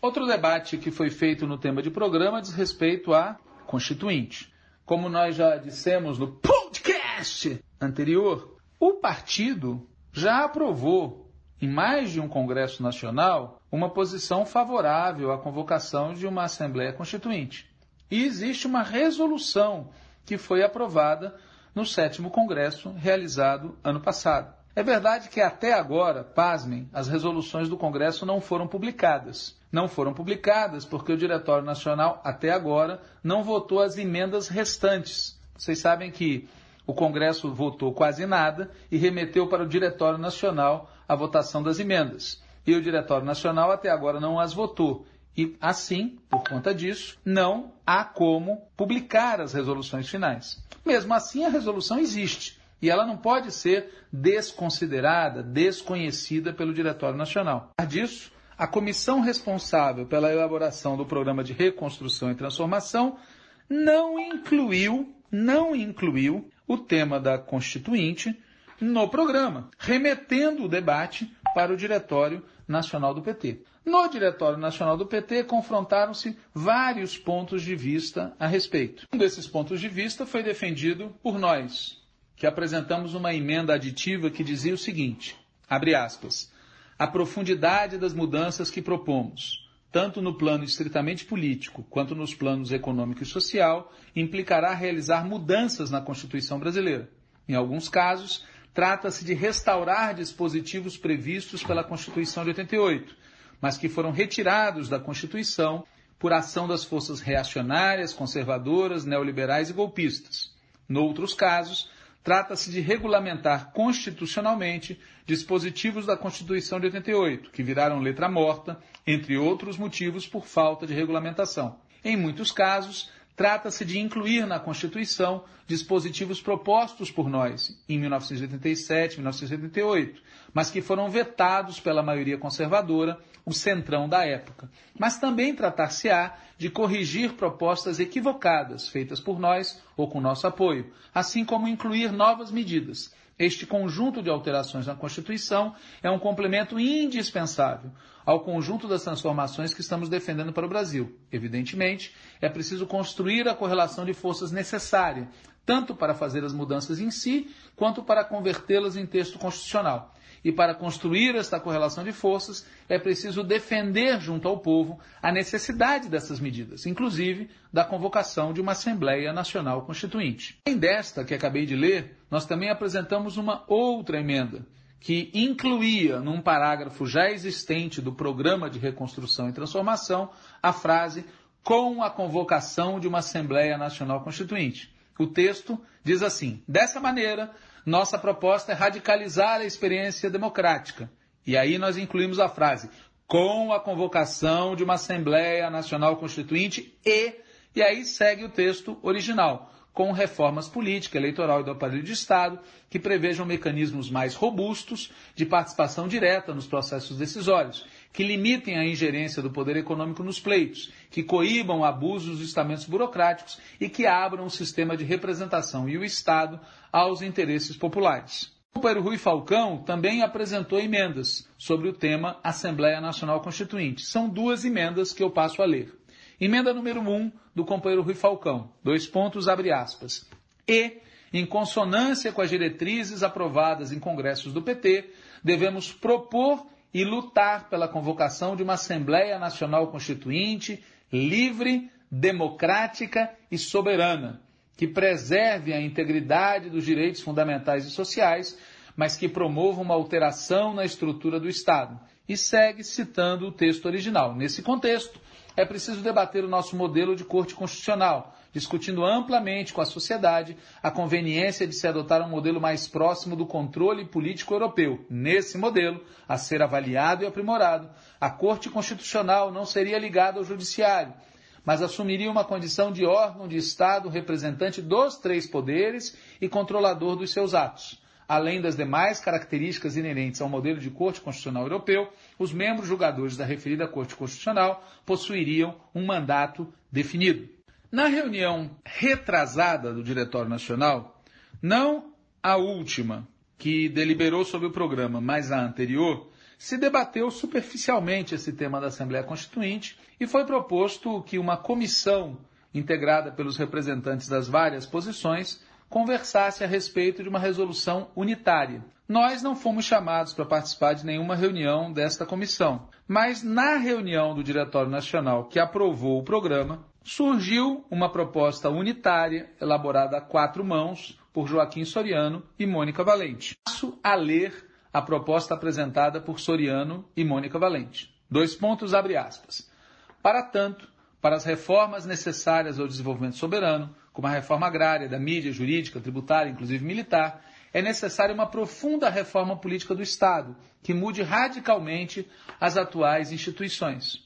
Outro 0.01 0.27
debate 0.27 0.77
que 0.77 0.91
foi 0.91 1.09
feito 1.09 1.47
no 1.47 1.57
tema 1.57 1.81
de 1.81 1.89
programa 1.89 2.41
diz 2.41 2.51
respeito 2.51 3.13
à 3.13 3.39
Constituinte. 3.65 4.53
Como 4.83 5.07
nós 5.07 5.37
já 5.37 5.55
dissemos 5.55 6.19
no 6.19 6.33
podcast 6.33 7.63
anterior, 7.79 8.57
o 8.77 8.95
partido 8.95 9.87
já 10.11 10.43
aprovou, 10.43 11.31
em 11.61 11.69
mais 11.69 12.11
de 12.11 12.19
um 12.19 12.27
Congresso 12.27 12.83
Nacional, 12.83 13.61
uma 13.71 13.89
posição 13.89 14.45
favorável 14.45 15.31
à 15.31 15.37
convocação 15.37 16.13
de 16.13 16.27
uma 16.27 16.43
Assembleia 16.43 16.91
Constituinte. 16.91 17.73
E 18.11 18.25
existe 18.25 18.67
uma 18.67 18.83
resolução 18.83 19.91
que 20.25 20.37
foi 20.37 20.61
aprovada 20.61 21.39
no 21.73 21.85
sétimo 21.85 22.29
Congresso, 22.29 22.91
realizado 22.91 23.79
ano 23.81 24.01
passado. 24.01 24.61
É 24.75 24.81
verdade 24.81 25.29
que 25.29 25.39
até 25.39 25.73
agora, 25.73 26.23
pasmem, 26.23 26.89
as 26.91 27.07
resoluções 27.07 27.69
do 27.69 27.77
Congresso 27.77 28.25
não 28.25 28.41
foram 28.41 28.67
publicadas. 28.67 29.55
Não 29.71 29.87
foram 29.87 30.13
publicadas 30.13 30.83
porque 30.83 31.13
o 31.13 31.17
Diretório 31.17 31.63
Nacional, 31.63 32.19
até 32.23 32.49
agora, 32.49 32.99
não 33.23 33.43
votou 33.43 33.81
as 33.81 33.97
emendas 33.97 34.47
restantes. 34.47 35.39
Vocês 35.55 35.79
sabem 35.79 36.09
que 36.09 36.49
o 36.87 36.93
Congresso 36.93 37.53
votou 37.53 37.93
quase 37.93 38.25
nada 38.25 38.71
e 38.91 38.97
remeteu 38.97 39.47
para 39.47 39.63
o 39.63 39.67
Diretório 39.67 40.17
Nacional 40.17 40.91
a 41.07 41.15
votação 41.15 41.61
das 41.61 41.79
emendas. 41.79 42.41
E 42.65 42.73
o 42.73 42.81
Diretório 42.81 43.25
Nacional 43.25 43.71
até 43.71 43.89
agora 43.89 44.19
não 44.19 44.39
as 44.39 44.53
votou. 44.53 45.05
E 45.37 45.55
assim, 45.61 46.17
por 46.29 46.43
conta 46.43 46.73
disso, 46.73 47.17
não 47.23 47.73
há 47.85 48.03
como 48.03 48.61
publicar 48.75 49.39
as 49.39 49.53
resoluções 49.53 50.09
finais. 50.09 50.63
Mesmo 50.85 51.13
assim, 51.13 51.45
a 51.45 51.49
resolução 51.49 51.99
existe. 51.99 52.59
E 52.83 52.89
ela 52.89 53.05
não 53.05 53.15
pode 53.15 53.49
ser 53.49 53.89
desconsiderada, 54.11 55.41
desconhecida 55.41 56.51
pelo 56.51 56.73
Diretório 56.73 57.17
Nacional. 57.17 57.71
Disso, 57.87 58.29
a 58.57 58.67
comissão 58.67 59.21
responsável 59.21 60.05
pela 60.05 60.29
elaboração 60.29 60.97
do 60.97 61.05
programa 61.05 61.45
de 61.45 61.53
reconstrução 61.53 62.29
e 62.29 62.35
transformação 62.35 63.15
não 63.69 64.19
incluiu, 64.19 65.15
não 65.31 65.73
incluiu 65.73 66.51
o 66.67 66.77
tema 66.77 67.21
da 67.21 67.37
Constituinte 67.37 68.37
no 68.81 69.07
programa, 69.07 69.69
remetendo 69.79 70.65
o 70.65 70.69
debate 70.69 71.33
para 71.55 71.71
o 71.71 71.77
Diretório 71.77 72.43
Nacional 72.67 73.13
do 73.13 73.21
PT. 73.21 73.61
No 73.85 74.09
Diretório 74.09 74.57
Nacional 74.57 74.97
do 74.97 75.05
PT 75.05 75.45
confrontaram-se 75.45 76.37
vários 76.53 77.17
pontos 77.17 77.61
de 77.61 77.77
vista 77.77 78.35
a 78.37 78.45
respeito. 78.45 79.07
Um 79.13 79.17
desses 79.17 79.47
pontos 79.47 79.79
de 79.79 79.87
vista 79.87 80.25
foi 80.25 80.43
defendido 80.43 81.15
por 81.23 81.39
nós, 81.39 82.02
que 82.43 82.47
apresentamos 82.47 83.13
uma 83.13 83.33
emenda 83.33 83.73
aditiva 83.73 84.29
que 84.29 84.43
dizia 84.43 84.73
o 84.73 84.77
seguinte: 84.77 85.33
abre 85.69 85.95
aspas, 85.95 86.51
a 86.99 87.07
profundidade 87.07 87.97
das 87.97 88.13
mudanças 88.13 88.69
que 88.69 88.81
propomos, 88.81 89.65
tanto 89.89 90.21
no 90.21 90.37
plano 90.37 90.65
estritamente 90.65 91.23
político 91.23 91.87
quanto 91.89 92.13
nos 92.13 92.35
planos 92.35 92.73
econômico 92.73 93.23
e 93.23 93.25
social, 93.25 93.93
implicará 94.13 94.73
realizar 94.73 95.25
mudanças 95.25 95.89
na 95.89 96.01
Constituição 96.01 96.59
brasileira. 96.59 97.09
Em 97.47 97.55
alguns 97.55 97.87
casos, 97.87 98.43
trata-se 98.73 99.23
de 99.23 99.33
restaurar 99.33 100.13
dispositivos 100.13 100.97
previstos 100.97 101.63
pela 101.63 101.81
Constituição 101.81 102.43
de 102.43 102.49
88, 102.49 103.15
mas 103.61 103.77
que 103.77 103.87
foram 103.87 104.11
retirados 104.11 104.89
da 104.89 104.99
Constituição 104.99 105.85
por 106.19 106.33
ação 106.33 106.67
das 106.67 106.83
forças 106.83 107.21
reacionárias, 107.21 108.11
conservadoras, 108.11 109.05
neoliberais 109.05 109.69
e 109.69 109.73
golpistas. 109.73 110.51
Noutros 110.89 111.33
casos, 111.33 111.89
Trata-se 112.23 112.71
de 112.71 112.79
regulamentar 112.79 113.71
constitucionalmente 113.73 114.97
dispositivos 115.25 116.05
da 116.05 116.15
Constituição 116.15 116.79
de 116.79 116.85
88, 116.85 117.51
que 117.51 117.61
viraram 117.61 117.99
letra 117.99 118.29
morta, 118.29 118.79
entre 119.05 119.37
outros 119.37 119.77
motivos 119.77 120.25
por 120.25 120.45
falta 120.45 120.87
de 120.87 120.93
regulamentação. 120.93 121.77
Em 122.03 122.15
muitos 122.15 122.51
casos, 122.51 123.09
trata-se 123.35 123.83
de 123.83 123.99
incluir 123.99 124.45
na 124.45 124.59
Constituição 124.59 125.43
dispositivos 125.67 126.41
propostos 126.41 127.09
por 127.11 127.29
nós 127.29 127.77
em 127.89 127.97
1987, 127.99 129.17
1988, 129.17 130.21
mas 130.53 130.69
que 130.69 130.81
foram 130.81 131.09
vetados 131.09 131.79
pela 131.79 132.03
maioria 132.03 132.37
conservadora 132.37 133.19
o 133.45 133.53
centrão 133.53 134.07
da 134.07 134.25
época. 134.25 134.69
Mas 134.97 135.19
também 135.19 135.53
tratar-se-á 135.55 136.37
de 136.57 136.69
corrigir 136.69 137.33
propostas 137.33 137.99
equivocadas 137.99 138.87
feitas 138.87 139.19
por 139.19 139.39
nós 139.39 139.81
ou 139.97 140.07
com 140.07 140.21
nosso 140.21 140.47
apoio, 140.47 140.91
assim 141.13 141.43
como 141.43 141.67
incluir 141.67 142.11
novas 142.11 142.51
medidas. 142.51 143.13
Este 143.37 143.65
conjunto 143.65 144.21
de 144.21 144.29
alterações 144.29 144.85
na 144.85 144.95
Constituição 144.95 145.75
é 146.01 146.09
um 146.09 146.19
complemento 146.19 146.79
indispensável 146.79 147.91
ao 148.25 148.41
conjunto 148.41 148.87
das 148.87 149.03
transformações 149.03 149.73
que 149.73 149.81
estamos 149.81 150.07
defendendo 150.07 150.53
para 150.53 150.65
o 150.65 150.69
Brasil. 150.69 151.17
Evidentemente, 151.31 152.15
é 152.39 152.47
preciso 152.47 152.85
construir 152.87 153.47
a 153.49 153.55
correlação 153.55 154.05
de 154.05 154.13
forças 154.13 154.51
necessária, 154.51 155.27
tanto 155.65 155.95
para 155.95 156.13
fazer 156.13 156.43
as 156.43 156.53
mudanças 156.53 156.99
em 156.99 157.11
si, 157.11 157.53
quanto 157.75 158.03
para 158.03 158.23
convertê-las 158.23 158.95
em 158.95 159.05
texto 159.05 159.39
constitucional. 159.39 160.13
E 160.43 160.51
para 160.51 160.75
construir 160.75 161.35
esta 161.35 161.59
correlação 161.59 162.03
de 162.03 162.11
forças, 162.11 162.65
é 162.89 162.99
preciso 162.99 163.43
defender 163.43 164.19
junto 164.19 164.47
ao 164.47 164.59
povo 164.59 164.99
a 165.21 165.31
necessidade 165.31 166.09
dessas 166.09 166.39
medidas, 166.39 166.85
inclusive 166.85 167.49
da 167.71 167.85
convocação 167.85 168.51
de 168.51 168.59
uma 168.59 168.73
Assembleia 168.73 169.31
Nacional 169.31 169.85
Constituinte. 169.85 170.59
Além 170.65 170.77
desta 170.77 171.23
que 171.23 171.33
acabei 171.33 171.65
de 171.65 171.75
ler, 171.75 172.17
nós 172.29 172.45
também 172.45 172.69
apresentamos 172.69 173.37
uma 173.37 173.63
outra 173.67 174.19
emenda, 174.19 174.65
que 174.99 175.31
incluía 175.33 176.19
num 176.19 176.41
parágrafo 176.41 177.05
já 177.05 177.29
existente 177.29 178.01
do 178.01 178.13
Programa 178.13 178.69
de 178.69 178.79
Reconstrução 178.79 179.49
e 179.49 179.53
Transformação 179.53 180.29
a 180.61 180.73
frase 180.73 181.25
com 181.63 182.03
a 182.03 182.09
convocação 182.09 182.99
de 182.99 183.07
uma 183.07 183.19
Assembleia 183.19 183.77
Nacional 183.77 184.21
Constituinte. 184.21 184.93
O 185.17 185.27
texto 185.27 185.79
diz 186.03 186.21
assim: 186.21 186.61
dessa 186.67 186.99
maneira, 186.99 187.51
nossa 187.85 188.17
proposta 188.17 188.71
é 188.71 188.75
radicalizar 188.75 189.61
a 189.61 189.65
experiência 189.65 190.29
democrática. 190.29 191.09
E 191.45 191.57
aí 191.57 191.77
nós 191.77 191.97
incluímos 191.97 192.39
a 192.39 192.47
frase 192.47 192.89
com 193.27 193.73
a 193.73 193.79
convocação 193.79 194.75
de 194.75 194.83
uma 194.83 194.93
Assembleia 194.93 195.69
Nacional 195.69 196.17
Constituinte 196.17 196.97
e, 197.05 197.35
e 197.75 197.81
aí 197.81 198.05
segue 198.05 198.43
o 198.43 198.49
texto 198.49 198.97
original, 199.01 199.71
com 199.91 200.11
reformas 200.11 200.67
política, 200.67 201.17
eleitoral 201.17 201.61
e 201.61 201.63
do 201.63 201.71
aparelho 201.71 202.03
de 202.03 202.13
Estado, 202.13 202.59
que 202.89 202.99
prevejam 202.99 203.45
mecanismos 203.45 204.09
mais 204.09 204.35
robustos 204.35 205.11
de 205.35 205.45
participação 205.45 206.07
direta 206.07 206.53
nos 206.53 206.67
processos 206.67 207.17
decisórios, 207.17 207.85
que 208.13 208.23
limitem 208.23 208.77
a 208.77 208.85
ingerência 208.85 209.41
do 209.41 209.49
poder 209.49 209.75
econômico 209.75 210.23
nos 210.23 210.39
pleitos, 210.39 210.93
que 211.09 211.23
coíbam 211.23 211.83
abusos 211.83 212.37
dos 212.37 212.47
estamentos 212.47 212.85
burocráticos 212.85 213.59
e 213.81 213.89
que 213.89 214.05
abram 214.05 214.45
o 214.45 214.51
sistema 214.51 214.95
de 214.95 215.03
representação 215.03 215.89
e 215.89 215.97
o 215.97 216.05
Estado 216.05 216.59
aos 216.91 217.23
interesses 217.23 217.75
populares. 217.75 218.53
O 218.69 218.75
companheiro 218.75 219.03
Rui 219.03 219.17
Falcão 219.17 219.83
também 219.83 220.21
apresentou 220.21 220.79
emendas 220.79 221.47
sobre 221.57 221.89
o 221.89 221.93
tema 221.93 222.39
Assembleia 222.43 223.01
Nacional 223.01 223.41
Constituinte. 223.41 224.03
São 224.03 224.29
duas 224.29 224.63
emendas 224.63 225.11
que 225.11 225.23
eu 225.23 225.31
passo 225.31 225.61
a 225.61 225.65
ler. 225.65 225.93
Emenda 226.39 226.73
número 226.73 227.01
1 227.01 227.11
um, 227.11 227.31
do 227.55 227.65
companheiro 227.65 228.03
Rui 228.03 228.15
Falcão, 228.15 228.71
dois 228.83 229.07
pontos, 229.07 229.47
abre 229.47 229.71
aspas. 229.71 230.27
E, 230.67 230.97
em 231.31 231.45
consonância 231.45 232.31
com 232.31 232.41
as 232.41 232.49
diretrizes 232.49 233.23
aprovadas 233.23 233.91
em 233.91 233.99
congressos 233.99 234.53
do 234.53 234.61
PT, 234.61 235.09
devemos 235.43 235.91
propor 235.91 236.72
e 236.93 237.03
lutar 237.03 237.69
pela 237.69 237.87
convocação 237.87 238.55
de 238.55 238.63
uma 238.63 238.73
Assembleia 238.73 239.39
Nacional 239.39 239.87
Constituinte 239.87 240.83
livre, 241.11 241.89
democrática 242.09 243.31
e 243.51 243.57
soberana, 243.57 244.41
que 244.75 244.87
preserve 244.87 245.73
a 245.73 245.81
integridade 245.81 246.69
dos 246.69 246.85
direitos 246.85 247.21
fundamentais 247.21 247.85
e 247.85 247.91
sociais, 247.91 248.57
mas 248.95 249.15
que 249.15 249.29
promova 249.29 249.81
uma 249.81 249.93
alteração 249.93 250.73
na 250.73 250.85
estrutura 250.85 251.39
do 251.39 251.47
Estado. 251.47 251.99
E 252.27 252.37
segue 252.37 252.83
citando 252.83 253.47
o 253.47 253.51
texto 253.51 253.85
original. 253.85 254.35
Nesse 254.35 254.61
contexto, 254.61 255.19
é 255.57 255.65
preciso 255.65 256.01
debater 256.01 256.43
o 256.43 256.49
nosso 256.49 256.75
modelo 256.75 257.15
de 257.15 257.23
corte 257.23 257.53
constitucional, 257.53 258.35
discutindo 258.53 259.03
amplamente 259.03 259.73
com 259.73 259.81
a 259.81 259.85
sociedade 259.85 260.55
a 260.81 260.91
conveniência 260.91 261.65
de 261.67 261.73
se 261.73 261.87
adotar 261.87 262.21
um 262.21 262.29
modelo 262.29 262.61
mais 262.61 262.87
próximo 262.87 263.35
do 263.35 263.45
controle 263.47 264.05
político 264.05 264.53
europeu. 264.53 265.03
Nesse 265.09 265.57
modelo, 265.57 266.01
a 266.29 266.37
ser 266.37 266.61
avaliado 266.61 267.23
e 267.23 267.27
aprimorado, 267.27 267.89
a 268.21 268.29
Corte 268.29 268.69
Constitucional 268.69 269.51
não 269.51 269.65
seria 269.65 269.97
ligada 269.97 270.37
ao 270.37 270.45
Judiciário, 270.45 271.13
mas 271.65 271.81
assumiria 271.81 272.29
uma 272.29 272.45
condição 272.45 272.91
de 272.91 273.05
órgão 273.05 273.47
de 273.47 273.57
Estado 273.57 274.07
representante 274.07 274.81
dos 274.81 275.17
três 275.17 275.47
poderes 275.47 276.15
e 276.39 276.47
controlador 276.47 277.15
dos 277.15 277.31
seus 277.31 277.53
atos. 277.55 278.01
Além 278.27 278.61
das 278.61 278.75
demais 278.75 279.19
características 279.19 279.97
inerentes 279.97 280.41
ao 280.41 280.47
modelo 280.47 280.79
de 280.79 280.89
Corte 280.89 281.19
Constitucional 281.19 281.63
Europeu, 281.63 282.09
os 282.39 282.53
membros 282.53 282.87
julgadores 282.87 283.35
da 283.35 283.45
referida 283.45 283.87
Corte 283.87 284.15
Constitucional 284.15 284.83
possuiriam 285.05 285.75
um 285.93 286.05
mandato 286.05 286.71
definido. 286.91 287.49
Na 287.93 288.07
reunião 288.07 288.71
retrasada 288.83 289.93
do 289.93 290.03
Diretório 290.03 290.49
Nacional, 290.49 291.21
não 291.61 292.11
a 292.41 292.55
última, 292.57 293.27
que 293.55 293.87
deliberou 293.87 294.43
sobre 294.43 294.67
o 294.67 294.71
programa, 294.71 295.21
mas 295.21 295.51
a 295.51 295.63
anterior, 295.63 296.27
se 296.57 296.75
debateu 296.75 297.29
superficialmente 297.29 298.33
esse 298.33 298.51
tema 298.51 298.81
da 298.81 298.87
Assembleia 298.87 299.23
Constituinte 299.23 299.95
e 300.19 300.25
foi 300.25 300.43
proposto 300.43 301.21
que 301.21 301.37
uma 301.37 301.55
comissão 301.55 302.39
integrada 302.73 303.31
pelos 303.31 303.57
representantes 303.57 304.27
das 304.27 304.47
várias 304.47 304.87
posições 304.87 305.63
conversasse 305.87 306.63
a 306.63 306.67
respeito 306.67 307.21
de 307.21 307.29
uma 307.29 307.37
resolução 307.37 308.09
unitária. 308.15 308.83
Nós 309.07 309.43
não 309.43 309.55
fomos 309.55 309.85
chamados 309.85 310.33
para 310.33 310.45
participar 310.45 310.93
de 310.93 311.05
nenhuma 311.05 311.35
reunião 311.35 311.93
desta 311.93 312.25
comissão, 312.25 312.87
mas 313.07 313.43
na 313.43 313.75
reunião 313.75 314.33
do 314.33 314.43
Diretório 314.43 314.89
Nacional 314.89 315.45
que 315.45 315.59
aprovou 315.59 316.17
o 316.17 316.23
programa, 316.23 316.91
surgiu 317.03 317.85
uma 317.91 318.09
proposta 318.09 318.69
unitária, 318.69 319.49
elaborada 319.59 320.17
a 320.17 320.21
quatro 320.21 320.63
mãos, 320.63 321.19
por 321.33 321.47
Joaquim 321.47 321.83
Soriano 321.83 322.43
e 322.57 322.65
Mônica 322.65 323.03
Valente. 323.03 323.55
Passo 323.65 323.99
a 324.03 324.15
ler 324.15 324.69
a 324.93 325.01
proposta 325.01 325.55
apresentada 325.55 326.21
por 326.21 326.39
Soriano 326.39 327.05
e 327.17 327.25
Mônica 327.25 327.57
Valente. 327.57 328.13
Dois 328.29 328.55
pontos, 328.55 328.93
abre 328.93 329.17
aspas. 329.17 329.69
Para 330.21 330.43
tanto, 330.43 330.87
para 331.19 331.35
as 331.35 331.43
reformas 331.43 332.05
necessárias 332.05 332.79
ao 332.79 332.87
desenvolvimento 332.87 333.35
soberano, 333.37 333.93
como 334.13 334.27
a 334.27 334.31
reforma 334.31 334.67
agrária, 334.67 335.09
da 335.09 335.19
mídia, 335.19 335.51
jurídica, 335.51 335.99
tributária, 335.99 336.51
inclusive 336.51 336.85
militar, 336.85 337.43
é 337.73 337.81
necessária 337.81 338.35
uma 338.35 338.45
profunda 338.45 339.09
reforma 339.09 339.57
política 339.57 339.95
do 339.95 340.03
Estado, 340.03 340.55
que 340.83 340.93
mude 340.93 341.23
radicalmente 341.23 342.29
as 342.61 342.77
atuais 342.77 343.31
instituições. 343.31 344.23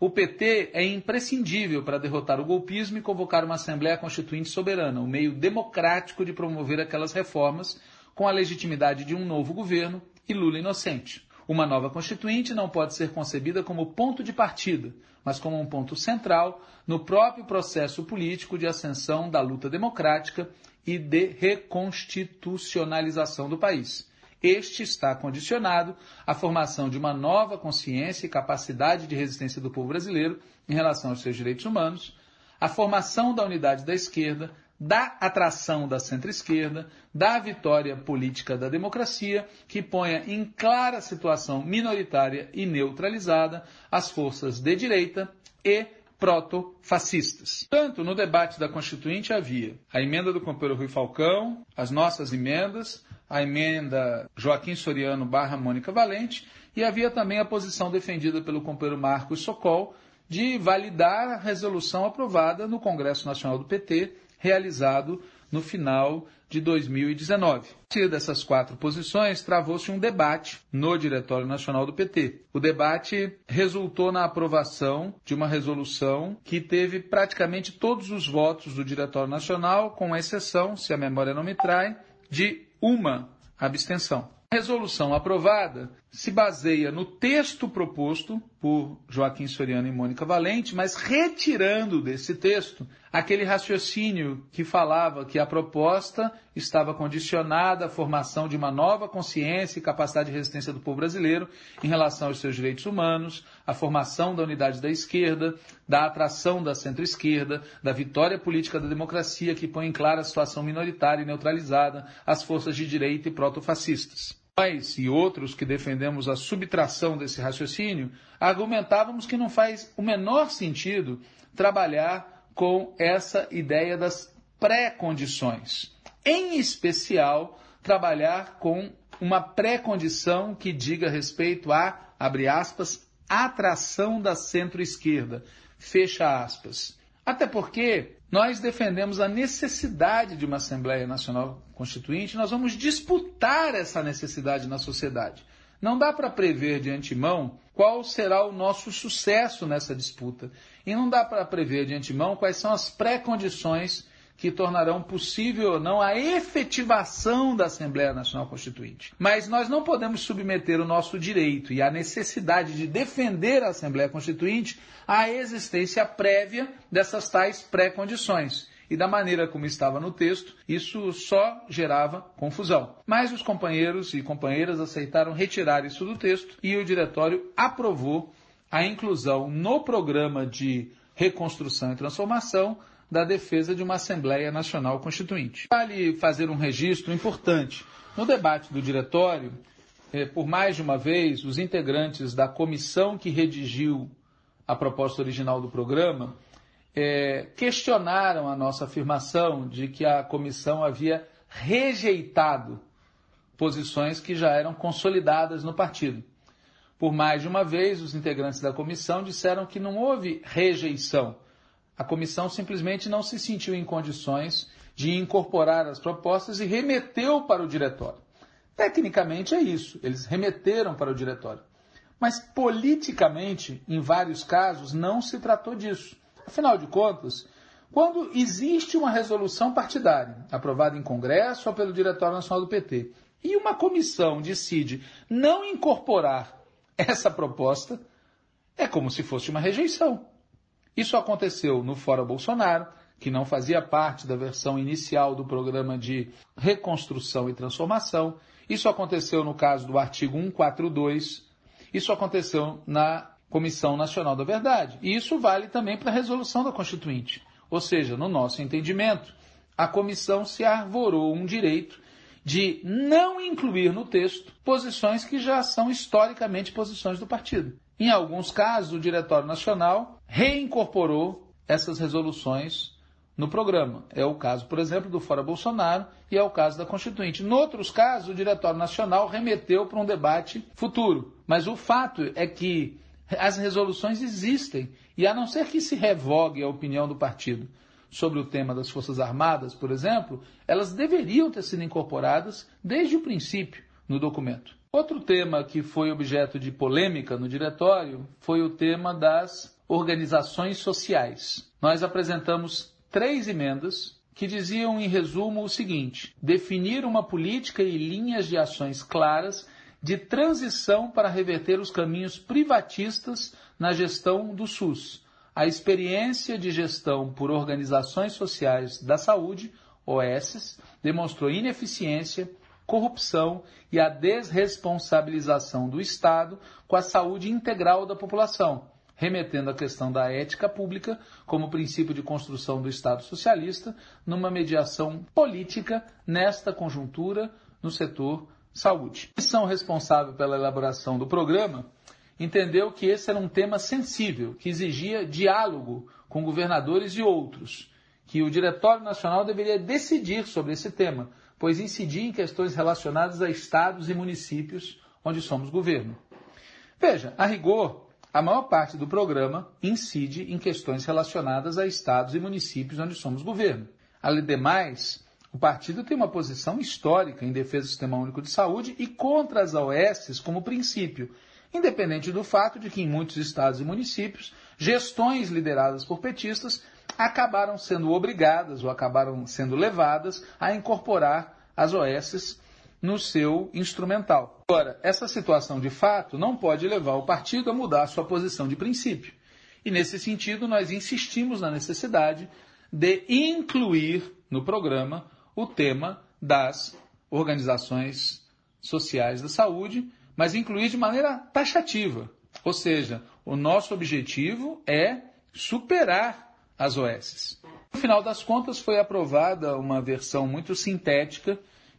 O 0.00 0.08
PT 0.08 0.70
é 0.72 0.82
imprescindível 0.82 1.82
para 1.82 1.98
derrotar 1.98 2.40
o 2.40 2.44
golpismo 2.46 2.96
e 2.96 3.02
convocar 3.02 3.44
uma 3.44 3.56
Assembleia 3.56 3.98
Constituinte 3.98 4.48
soberana, 4.48 4.98
o 4.98 5.04
um 5.04 5.06
meio 5.06 5.34
democrático 5.34 6.24
de 6.24 6.32
promover 6.32 6.80
aquelas 6.80 7.12
reformas 7.12 7.78
com 8.14 8.26
a 8.26 8.30
legitimidade 8.30 9.04
de 9.04 9.14
um 9.14 9.26
novo 9.26 9.52
governo 9.52 10.00
e 10.26 10.32
Lula 10.32 10.58
inocente. 10.58 11.28
Uma 11.46 11.66
nova 11.66 11.90
Constituinte 11.90 12.54
não 12.54 12.66
pode 12.66 12.94
ser 12.94 13.10
concebida 13.10 13.62
como 13.62 13.92
ponto 13.92 14.24
de 14.24 14.32
partida, 14.32 14.94
mas 15.22 15.38
como 15.38 15.60
um 15.60 15.66
ponto 15.66 15.94
central 15.94 16.64
no 16.86 17.00
próprio 17.00 17.44
processo 17.44 18.02
político 18.02 18.56
de 18.56 18.66
ascensão 18.66 19.28
da 19.28 19.42
luta 19.42 19.68
democrática 19.68 20.48
e 20.86 20.96
de 20.96 21.26
reconstitucionalização 21.26 23.50
do 23.50 23.58
país. 23.58 24.09
Este 24.42 24.82
está 24.82 25.14
condicionado 25.14 25.94
à 26.26 26.34
formação 26.34 26.88
de 26.88 26.96
uma 26.96 27.12
nova 27.12 27.58
consciência 27.58 28.26
e 28.26 28.30
capacidade 28.30 29.06
de 29.06 29.14
resistência 29.14 29.60
do 29.60 29.70
povo 29.70 29.88
brasileiro 29.88 30.40
em 30.68 30.74
relação 30.74 31.10
aos 31.10 31.20
seus 31.20 31.36
direitos 31.36 31.66
humanos, 31.66 32.16
à 32.60 32.68
formação 32.68 33.34
da 33.34 33.44
unidade 33.44 33.84
da 33.84 33.94
esquerda, 33.94 34.50
da 34.78 35.16
atração 35.20 35.86
da 35.86 35.98
centro-esquerda, 35.98 36.88
da 37.12 37.38
vitória 37.38 37.94
política 37.94 38.56
da 38.56 38.70
democracia, 38.70 39.46
que 39.68 39.82
ponha 39.82 40.24
em 40.26 40.44
clara 40.44 41.02
situação 41.02 41.62
minoritária 41.62 42.48
e 42.54 42.64
neutralizada 42.64 43.62
as 43.90 44.10
forças 44.10 44.58
de 44.58 44.74
direita 44.74 45.30
e 45.62 45.86
proto-fascistas. 46.18 47.66
Tanto 47.68 48.02
no 48.02 48.14
debate 48.14 48.58
da 48.58 48.68
Constituinte 48.68 49.32
havia 49.32 49.78
a 49.92 50.00
emenda 50.00 50.32
do 50.32 50.40
companheiro 50.40 50.76
Rui 50.76 50.88
Falcão, 50.88 51.64
as 51.76 51.90
nossas 51.90 52.32
emendas, 52.32 53.04
a 53.30 53.42
emenda 53.42 54.28
Joaquim 54.36 54.74
Soriano 54.74 55.24
barra 55.24 55.56
Mônica 55.56 55.92
Valente, 55.92 56.46
e 56.74 56.82
havia 56.84 57.10
também 57.10 57.38
a 57.38 57.44
posição 57.44 57.90
defendida 57.90 58.42
pelo 58.42 58.60
companheiro 58.60 59.00
Marcos 59.00 59.40
Socol 59.40 59.94
de 60.28 60.58
validar 60.58 61.28
a 61.28 61.36
resolução 61.38 62.04
aprovada 62.04 62.66
no 62.66 62.78
Congresso 62.78 63.26
Nacional 63.26 63.58
do 63.58 63.64
PT, 63.64 64.12
realizado 64.38 65.22
no 65.50 65.60
final 65.60 66.26
de 66.48 66.60
2019. 66.60 67.68
A 67.68 67.94
partir 67.94 68.08
dessas 68.08 68.44
quatro 68.44 68.76
posições, 68.76 69.42
travou-se 69.42 69.90
um 69.90 69.98
debate 69.98 70.60
no 70.72 70.96
Diretório 70.96 71.46
Nacional 71.46 71.84
do 71.84 71.92
PT. 71.92 72.42
O 72.52 72.60
debate 72.60 73.36
resultou 73.48 74.12
na 74.12 74.24
aprovação 74.24 75.14
de 75.24 75.34
uma 75.34 75.48
resolução 75.48 76.36
que 76.44 76.60
teve 76.60 77.00
praticamente 77.00 77.72
todos 77.72 78.10
os 78.10 78.28
votos 78.28 78.74
do 78.74 78.84
Diretório 78.84 79.28
Nacional, 79.28 79.92
com 79.92 80.16
exceção, 80.16 80.76
se 80.76 80.92
a 80.92 80.96
memória 80.96 81.34
não 81.34 81.44
me 81.44 81.54
trai, 81.54 81.96
de 82.28 82.69
uma 82.80 83.28
abstenção. 83.58 84.28
Resolução 84.52 85.14
aprovada 85.14 85.90
se 86.12 86.32
baseia 86.32 86.90
no 86.90 87.04
texto 87.04 87.68
proposto 87.68 88.42
por 88.60 88.98
Joaquim 89.08 89.46
Soriano 89.46 89.86
e 89.86 89.92
Mônica 89.92 90.24
Valente, 90.24 90.74
mas 90.74 90.96
retirando 90.96 92.02
desse 92.02 92.34
texto 92.34 92.86
aquele 93.12 93.44
raciocínio 93.44 94.44
que 94.50 94.64
falava 94.64 95.24
que 95.24 95.38
a 95.38 95.46
proposta 95.46 96.32
estava 96.54 96.92
condicionada 96.92 97.86
à 97.86 97.88
formação 97.88 98.48
de 98.48 98.56
uma 98.56 98.72
nova 98.72 99.08
consciência 99.08 99.78
e 99.78 99.82
capacidade 99.82 100.30
de 100.30 100.36
resistência 100.36 100.72
do 100.72 100.80
povo 100.80 100.96
brasileiro 100.96 101.48
em 101.82 101.86
relação 101.86 102.26
aos 102.26 102.40
seus 102.40 102.56
direitos 102.56 102.86
humanos, 102.86 103.46
a 103.64 103.72
formação 103.72 104.34
da 104.34 104.42
unidade 104.42 104.80
da 104.80 104.90
esquerda, 104.90 105.54
da 105.88 106.06
atração 106.06 106.60
da 106.60 106.74
centro-esquerda, 106.74 107.62
da 107.84 107.92
vitória 107.92 108.38
política 108.38 108.80
da 108.80 108.88
democracia 108.88 109.54
que 109.54 109.68
põe 109.68 109.86
em 109.86 109.92
clara 109.92 110.22
a 110.22 110.24
situação 110.24 110.64
minoritária 110.64 111.22
e 111.22 111.26
neutralizada 111.26 112.04
às 112.26 112.42
forças 112.42 112.74
de 112.74 112.86
direita 112.86 113.28
e 113.28 113.32
proto-fascistas. 113.32 114.39
Nós 114.60 114.98
e 114.98 115.08
outros 115.08 115.54
que 115.54 115.64
defendemos 115.64 116.28
a 116.28 116.36
subtração 116.36 117.16
desse 117.16 117.40
raciocínio 117.40 118.12
argumentávamos 118.38 119.24
que 119.24 119.38
não 119.38 119.48
faz 119.48 119.90
o 119.96 120.02
menor 120.02 120.50
sentido 120.50 121.18
trabalhar 121.56 122.44
com 122.54 122.94
essa 122.98 123.48
ideia 123.50 123.96
das 123.96 124.30
pré-condições. 124.58 125.96
Em 126.22 126.58
especial, 126.58 127.58
trabalhar 127.82 128.58
com 128.58 128.92
uma 129.18 129.40
pré-condição 129.40 130.54
que 130.54 130.74
diga 130.74 131.08
respeito 131.08 131.72
a, 131.72 131.98
abre 132.18 132.46
aspas, 132.46 133.08
atração 133.26 134.20
da 134.20 134.34
centro-esquerda, 134.34 135.42
fecha 135.78 136.44
aspas. 136.44 136.98
Até 137.24 137.46
porque 137.46 138.18
nós 138.30 138.60
defendemos 138.60 139.18
a 139.18 139.28
necessidade 139.28 140.36
de 140.36 140.46
uma 140.46 140.56
Assembleia 140.58 141.06
Nacional 141.06 141.60
Constituinte, 141.74 142.36
nós 142.36 142.50
vamos 142.50 142.72
disputar 142.72 143.74
essa 143.74 144.02
necessidade 144.02 144.68
na 144.68 144.78
sociedade. 144.78 145.44
Não 145.80 145.98
dá 145.98 146.12
para 146.12 146.30
prever 146.30 146.80
de 146.80 146.90
antemão 146.90 147.58
qual 147.74 148.04
será 148.04 148.46
o 148.46 148.52
nosso 148.52 148.92
sucesso 148.92 149.66
nessa 149.66 149.94
disputa. 149.94 150.50
E 150.84 150.94
não 150.94 151.08
dá 151.08 151.24
para 151.24 151.44
prever 151.44 151.86
de 151.86 151.94
antemão 151.94 152.36
quais 152.36 152.58
são 152.58 152.72
as 152.72 152.90
pré-condições 152.90 154.06
que 154.40 154.50
tornarão 154.50 155.02
possível 155.02 155.72
ou 155.72 155.80
não 155.80 156.00
a 156.00 156.16
efetivação 156.18 157.54
da 157.54 157.66
Assembleia 157.66 158.14
Nacional 158.14 158.48
Constituinte. 158.48 159.12
Mas 159.18 159.46
nós 159.46 159.68
não 159.68 159.84
podemos 159.84 160.22
submeter 160.22 160.80
o 160.80 160.86
nosso 160.86 161.18
direito 161.18 161.74
e 161.74 161.82
a 161.82 161.90
necessidade 161.90 162.72
de 162.72 162.86
defender 162.86 163.62
a 163.62 163.68
Assembleia 163.68 164.08
Constituinte 164.08 164.80
à 165.06 165.28
existência 165.28 166.06
prévia 166.06 166.72
dessas 166.90 167.28
tais 167.28 167.60
pré-condições. 167.60 168.66
E 168.88 168.96
da 168.96 169.06
maneira 169.06 169.46
como 169.46 169.66
estava 169.66 170.00
no 170.00 170.10
texto, 170.10 170.56
isso 170.66 171.12
só 171.12 171.62
gerava 171.68 172.22
confusão. 172.38 172.94
Mas 173.06 173.30
os 173.32 173.42
companheiros 173.42 174.14
e 174.14 174.22
companheiras 174.22 174.80
aceitaram 174.80 175.34
retirar 175.34 175.84
isso 175.84 176.06
do 176.06 176.16
texto 176.16 176.56
e 176.62 176.78
o 176.78 176.84
diretório 176.84 177.52
aprovou 177.54 178.32
a 178.70 178.82
inclusão 178.86 179.50
no 179.50 179.80
programa 179.80 180.46
de 180.46 180.90
reconstrução 181.14 181.92
e 181.92 181.96
transformação 181.96 182.78
da 183.10 183.24
defesa 183.24 183.74
de 183.74 183.82
uma 183.82 183.94
Assembleia 183.94 184.52
Nacional 184.52 185.00
Constituinte. 185.00 185.66
Vale 185.70 186.14
fazer 186.16 186.48
um 186.48 186.56
registro 186.56 187.12
importante. 187.12 187.84
No 188.16 188.24
debate 188.24 188.72
do 188.72 188.80
diretório, 188.80 189.52
eh, 190.12 190.26
por 190.26 190.46
mais 190.46 190.76
de 190.76 190.82
uma 190.82 190.96
vez, 190.96 191.44
os 191.44 191.58
integrantes 191.58 192.34
da 192.34 192.46
comissão 192.46 193.18
que 193.18 193.30
redigiu 193.30 194.08
a 194.66 194.76
proposta 194.76 195.22
original 195.22 195.60
do 195.60 195.68
programa 195.68 196.36
eh, 196.94 197.48
questionaram 197.56 198.48
a 198.48 198.56
nossa 198.56 198.84
afirmação 198.84 199.66
de 199.68 199.88
que 199.88 200.04
a 200.04 200.22
comissão 200.22 200.84
havia 200.84 201.26
rejeitado 201.48 202.80
posições 203.56 204.20
que 204.20 204.34
já 204.34 204.50
eram 204.50 204.72
consolidadas 204.72 205.64
no 205.64 205.74
partido. 205.74 206.22
Por 206.98 207.12
mais 207.12 207.42
de 207.42 207.48
uma 207.48 207.64
vez, 207.64 208.00
os 208.00 208.14
integrantes 208.14 208.60
da 208.60 208.72
comissão 208.72 209.22
disseram 209.22 209.66
que 209.66 209.80
não 209.80 209.96
houve 209.96 210.40
rejeição 210.44 211.36
a 212.00 212.04
comissão 212.04 212.48
simplesmente 212.48 213.10
não 213.10 213.22
se 213.22 213.38
sentiu 213.38 213.74
em 213.74 213.84
condições 213.84 214.70
de 214.94 215.14
incorporar 215.14 215.86
as 215.86 215.98
propostas 215.98 216.58
e 216.58 216.64
remeteu 216.64 217.42
para 217.42 217.62
o 217.62 217.68
diretório. 217.68 218.22
Tecnicamente 218.74 219.54
é 219.54 219.60
isso, 219.60 220.00
eles 220.02 220.24
remeteram 220.24 220.94
para 220.94 221.10
o 221.10 221.14
diretório. 221.14 221.62
Mas 222.18 222.40
politicamente, 222.40 223.84
em 223.86 224.00
vários 224.00 224.42
casos, 224.42 224.94
não 224.94 225.20
se 225.20 225.38
tratou 225.40 225.74
disso. 225.74 226.16
Afinal 226.46 226.78
de 226.78 226.86
contas, 226.86 227.46
quando 227.92 228.30
existe 228.34 228.96
uma 228.96 229.10
resolução 229.10 229.74
partidária, 229.74 230.46
aprovada 230.50 230.96
em 230.96 231.02
Congresso 231.02 231.68
ou 231.68 231.74
pelo 231.74 231.92
Diretório 231.92 232.36
Nacional 232.36 232.62
do 232.62 232.70
PT, 232.70 233.12
e 233.44 233.56
uma 233.56 233.74
comissão 233.74 234.40
decide 234.40 235.04
não 235.28 235.62
incorporar 235.66 236.62
essa 236.96 237.30
proposta, 237.30 238.00
é 238.74 238.88
como 238.88 239.10
se 239.10 239.22
fosse 239.22 239.50
uma 239.50 239.60
rejeição. 239.60 240.30
Isso 240.96 241.16
aconteceu 241.16 241.82
no 241.82 241.94
Fora 241.94 242.24
Bolsonaro, 242.24 242.86
que 243.18 243.30
não 243.30 243.44
fazia 243.44 243.82
parte 243.82 244.26
da 244.26 244.34
versão 244.34 244.78
inicial 244.78 245.34
do 245.34 245.44
programa 245.44 245.96
de 245.98 246.30
reconstrução 246.56 247.48
e 247.48 247.54
transformação. 247.54 248.36
Isso 248.68 248.88
aconteceu 248.88 249.44
no 249.44 249.54
caso 249.54 249.86
do 249.86 249.98
artigo 249.98 250.38
142. 250.38 251.44
Isso 251.92 252.12
aconteceu 252.12 252.82
na 252.86 253.30
Comissão 253.50 253.96
Nacional 253.96 254.36
da 254.36 254.44
Verdade. 254.44 254.98
E 255.02 255.14
isso 255.14 255.38
vale 255.38 255.68
também 255.68 255.98
para 255.98 256.10
a 256.10 256.14
resolução 256.14 256.64
da 256.64 256.72
Constituinte. 256.72 257.42
Ou 257.68 257.80
seja, 257.80 258.16
no 258.16 258.28
nosso 258.28 258.62
entendimento, 258.62 259.34
a 259.76 259.86
comissão 259.86 260.44
se 260.44 260.64
arvorou 260.64 261.34
um 261.34 261.44
direito 261.44 262.00
de 262.44 262.80
não 262.84 263.40
incluir 263.40 263.92
no 263.92 264.04
texto 264.04 264.52
posições 264.64 265.24
que 265.24 265.38
já 265.38 265.62
são 265.62 265.90
historicamente 265.90 266.72
posições 266.72 267.18
do 267.18 267.26
partido. 267.26 267.78
Em 268.00 268.08
alguns 268.08 268.50
casos, 268.50 268.94
o 268.94 268.98
Diretório 268.98 269.46
Nacional 269.46 270.18
reincorporou 270.26 271.52
essas 271.68 271.98
resoluções 271.98 272.98
no 273.36 273.46
programa. 273.46 274.04
É 274.08 274.24
o 274.24 274.36
caso, 274.36 274.64
por 274.64 274.78
exemplo, 274.78 275.10
do 275.10 275.20
Fora 275.20 275.42
Bolsonaro 275.42 276.06
e 276.30 276.36
é 276.38 276.42
o 276.42 276.48
caso 276.48 276.78
da 276.78 276.86
Constituinte. 276.86 277.42
Em 277.42 277.52
outros 277.52 277.90
casos, 277.90 278.30
o 278.30 278.34
Diretório 278.34 278.78
Nacional 278.78 279.28
remeteu 279.28 279.84
para 279.84 280.00
um 280.00 280.06
debate 280.06 280.66
futuro. 280.74 281.36
Mas 281.46 281.66
o 281.66 281.76
fato 281.76 282.32
é 282.34 282.46
que 282.46 282.98
as 283.38 283.58
resoluções 283.58 284.22
existem 284.22 284.90
e, 285.14 285.26
a 285.26 285.34
não 285.34 285.46
ser 285.46 285.66
que 285.66 285.78
se 285.78 285.94
revogue 285.94 286.62
a 286.62 286.68
opinião 286.68 287.06
do 287.06 287.16
partido 287.16 287.68
sobre 288.10 288.38
o 288.38 288.46
tema 288.46 288.74
das 288.74 288.88
Forças 288.88 289.20
Armadas, 289.20 289.74
por 289.74 289.90
exemplo, 289.90 290.42
elas 290.66 290.94
deveriam 290.94 291.50
ter 291.50 291.62
sido 291.62 291.82
incorporadas 291.82 292.66
desde 292.82 293.16
o 293.16 293.20
princípio 293.20 293.84
no 294.08 294.18
documento. 294.18 294.79
Outro 294.92 295.20
tema 295.20 295.62
que 295.62 295.84
foi 295.84 296.10
objeto 296.10 296.58
de 296.58 296.72
polêmica 296.72 297.36
no 297.36 297.48
diretório 297.48 298.26
foi 298.40 298.60
o 298.60 298.70
tema 298.70 299.14
das 299.14 299.72
organizações 299.86 300.78
sociais. 300.78 301.70
Nós 301.80 302.02
apresentamos 302.02 302.92
três 303.08 303.46
emendas 303.46 304.18
que 304.34 304.48
diziam, 304.48 305.00
em 305.00 305.06
resumo, 305.06 305.62
o 305.62 305.68
seguinte: 305.68 306.34
definir 306.42 307.04
uma 307.04 307.22
política 307.22 307.84
e 307.84 307.96
linhas 307.96 308.48
de 308.48 308.58
ações 308.58 309.00
claras 309.00 309.68
de 310.02 310.18
transição 310.18 311.08
para 311.08 311.28
reverter 311.28 311.78
os 311.78 311.92
caminhos 311.92 312.36
privatistas 312.36 313.54
na 313.78 313.92
gestão 313.92 314.52
do 314.52 314.66
SUS. 314.66 315.24
A 315.54 315.66
experiência 315.66 316.58
de 316.58 316.72
gestão 316.72 317.32
por 317.32 317.52
organizações 317.52 318.32
sociais 318.32 319.00
da 319.00 319.16
saúde, 319.16 319.72
OS, 320.04 320.80
demonstrou 321.00 321.48
ineficiência 321.48 322.50
corrupção 322.90 323.62
e 323.92 324.00
a 324.00 324.08
desresponsabilização 324.08 325.88
do 325.88 326.00
Estado 326.00 326.58
com 326.88 326.96
a 326.96 327.02
saúde 327.02 327.48
integral 327.48 328.04
da 328.04 328.16
população, 328.16 328.90
remetendo 329.14 329.70
à 329.70 329.74
questão 329.74 330.10
da 330.10 330.28
ética 330.28 330.68
pública 330.68 331.16
como 331.46 331.70
princípio 331.70 332.12
de 332.12 332.20
construção 332.20 332.82
do 332.82 332.88
Estado 332.88 333.22
socialista 333.22 333.94
numa 334.26 334.50
mediação 334.50 335.24
política 335.32 336.04
nesta 336.26 336.72
conjuntura 336.72 337.52
no 337.80 337.92
setor 337.92 338.48
saúde. 338.74 339.30
A 339.30 339.34
comissão 339.36 339.66
responsável 339.66 340.34
pela 340.34 340.56
elaboração 340.56 341.16
do 341.16 341.28
programa 341.28 341.86
entendeu 342.40 342.90
que 342.90 343.06
esse 343.06 343.30
era 343.30 343.38
um 343.38 343.48
tema 343.48 343.78
sensível, 343.78 344.56
que 344.56 344.68
exigia 344.68 345.24
diálogo 345.24 346.08
com 346.28 346.42
governadores 346.42 347.12
e 347.12 347.22
outros, 347.22 347.88
que 348.26 348.42
o 348.42 348.50
Diretório 348.50 349.04
Nacional 349.04 349.44
deveria 349.44 349.78
decidir 349.78 350.44
sobre 350.48 350.72
esse 350.72 350.90
tema, 350.90 351.30
pois 351.60 351.78
incidir 351.78 352.22
em 352.22 352.32
questões 352.32 352.74
relacionadas 352.74 353.42
a 353.42 353.50
estados 353.50 354.08
e 354.08 354.14
municípios 354.14 354.98
onde 355.22 355.42
somos 355.42 355.68
governo. 355.68 356.16
Veja, 356.98 357.34
a 357.36 357.44
rigor, 357.44 358.08
a 358.32 358.40
maior 358.40 358.62
parte 358.62 358.96
do 358.96 359.06
programa 359.06 359.68
incide 359.82 360.50
em 360.50 360.58
questões 360.58 361.04
relacionadas 361.04 361.76
a 361.76 361.86
estados 361.86 362.34
e 362.34 362.40
municípios 362.40 362.98
onde 362.98 363.14
somos 363.14 363.42
governo. 363.42 363.86
Além 364.22 364.42
demais, 364.42 365.22
o 365.52 365.58
partido 365.58 366.02
tem 366.02 366.16
uma 366.16 366.28
posição 366.28 366.80
histórica 366.80 367.44
em 367.44 367.52
defesa 367.52 367.84
do 367.84 367.90
Sistema 367.90 368.16
Único 368.16 368.40
de 368.40 368.48
Saúde 368.48 368.96
e 368.98 369.06
contra 369.06 369.60
as 369.62 369.74
OS 369.74 370.40
como 370.40 370.62
princípio, 370.62 371.30
independente 371.74 372.32
do 372.32 372.42
fato 372.42 372.78
de 372.78 372.88
que 372.88 373.02
em 373.02 373.08
muitos 373.08 373.36
estados 373.36 373.80
e 373.80 373.84
municípios, 373.84 374.54
gestões 374.78 375.50
lideradas 375.50 376.06
por 376.06 376.20
petistas 376.20 376.82
acabaram 377.18 377.76
sendo 377.78 378.10
obrigadas 378.10 378.82
ou 378.82 378.90
acabaram 378.90 379.46
sendo 379.46 379.76
levadas 379.76 380.44
a 380.58 380.74
incorporar 380.74 381.58
as 381.76 381.94
OS 381.94 382.60
no 383.00 383.18
seu 383.18 383.70
instrumental. 383.72 384.62
Agora, 384.68 384.98
essa 385.02 385.26
situação 385.26 385.80
de 385.80 385.90
fato 385.90 386.38
não 386.38 386.56
pode 386.56 386.86
levar 386.86 387.14
o 387.14 387.24
partido 387.24 387.70
a 387.70 387.74
mudar 387.74 388.02
a 388.02 388.06
sua 388.06 388.24
posição 388.24 388.68
de 388.68 388.76
princípio. 388.76 389.32
E 389.84 389.90
nesse 389.90 390.18
sentido, 390.18 390.68
nós 390.68 390.90
insistimos 390.90 391.60
na 391.60 391.70
necessidade 391.70 392.48
de 392.92 393.24
incluir 393.28 394.30
no 394.50 394.64
programa 394.64 395.30
o 395.56 395.66
tema 395.66 396.22
das 396.40 396.96
organizações 397.30 398.46
sociais 398.80 399.40
da 399.40 399.48
saúde, 399.48 400.10
mas 400.36 400.54
incluir 400.54 400.88
de 400.88 400.96
maneira 400.96 401.38
taxativa. 401.38 402.30
Ou 402.64 402.72
seja, 402.72 403.22
o 403.44 403.56
nosso 403.56 403.94
objetivo 403.94 404.82
é 404.86 405.22
superar 405.52 406.49
as 406.80 406.96
OS. 406.96 407.60
No 407.92 408.00
final 408.00 408.22
das 408.22 408.42
contas, 408.42 408.78
foi 408.78 408.98
aprovada 408.98 409.76
uma 409.76 410.00
versão 410.00 410.46
muito 410.46 410.74
sintética 410.74 411.58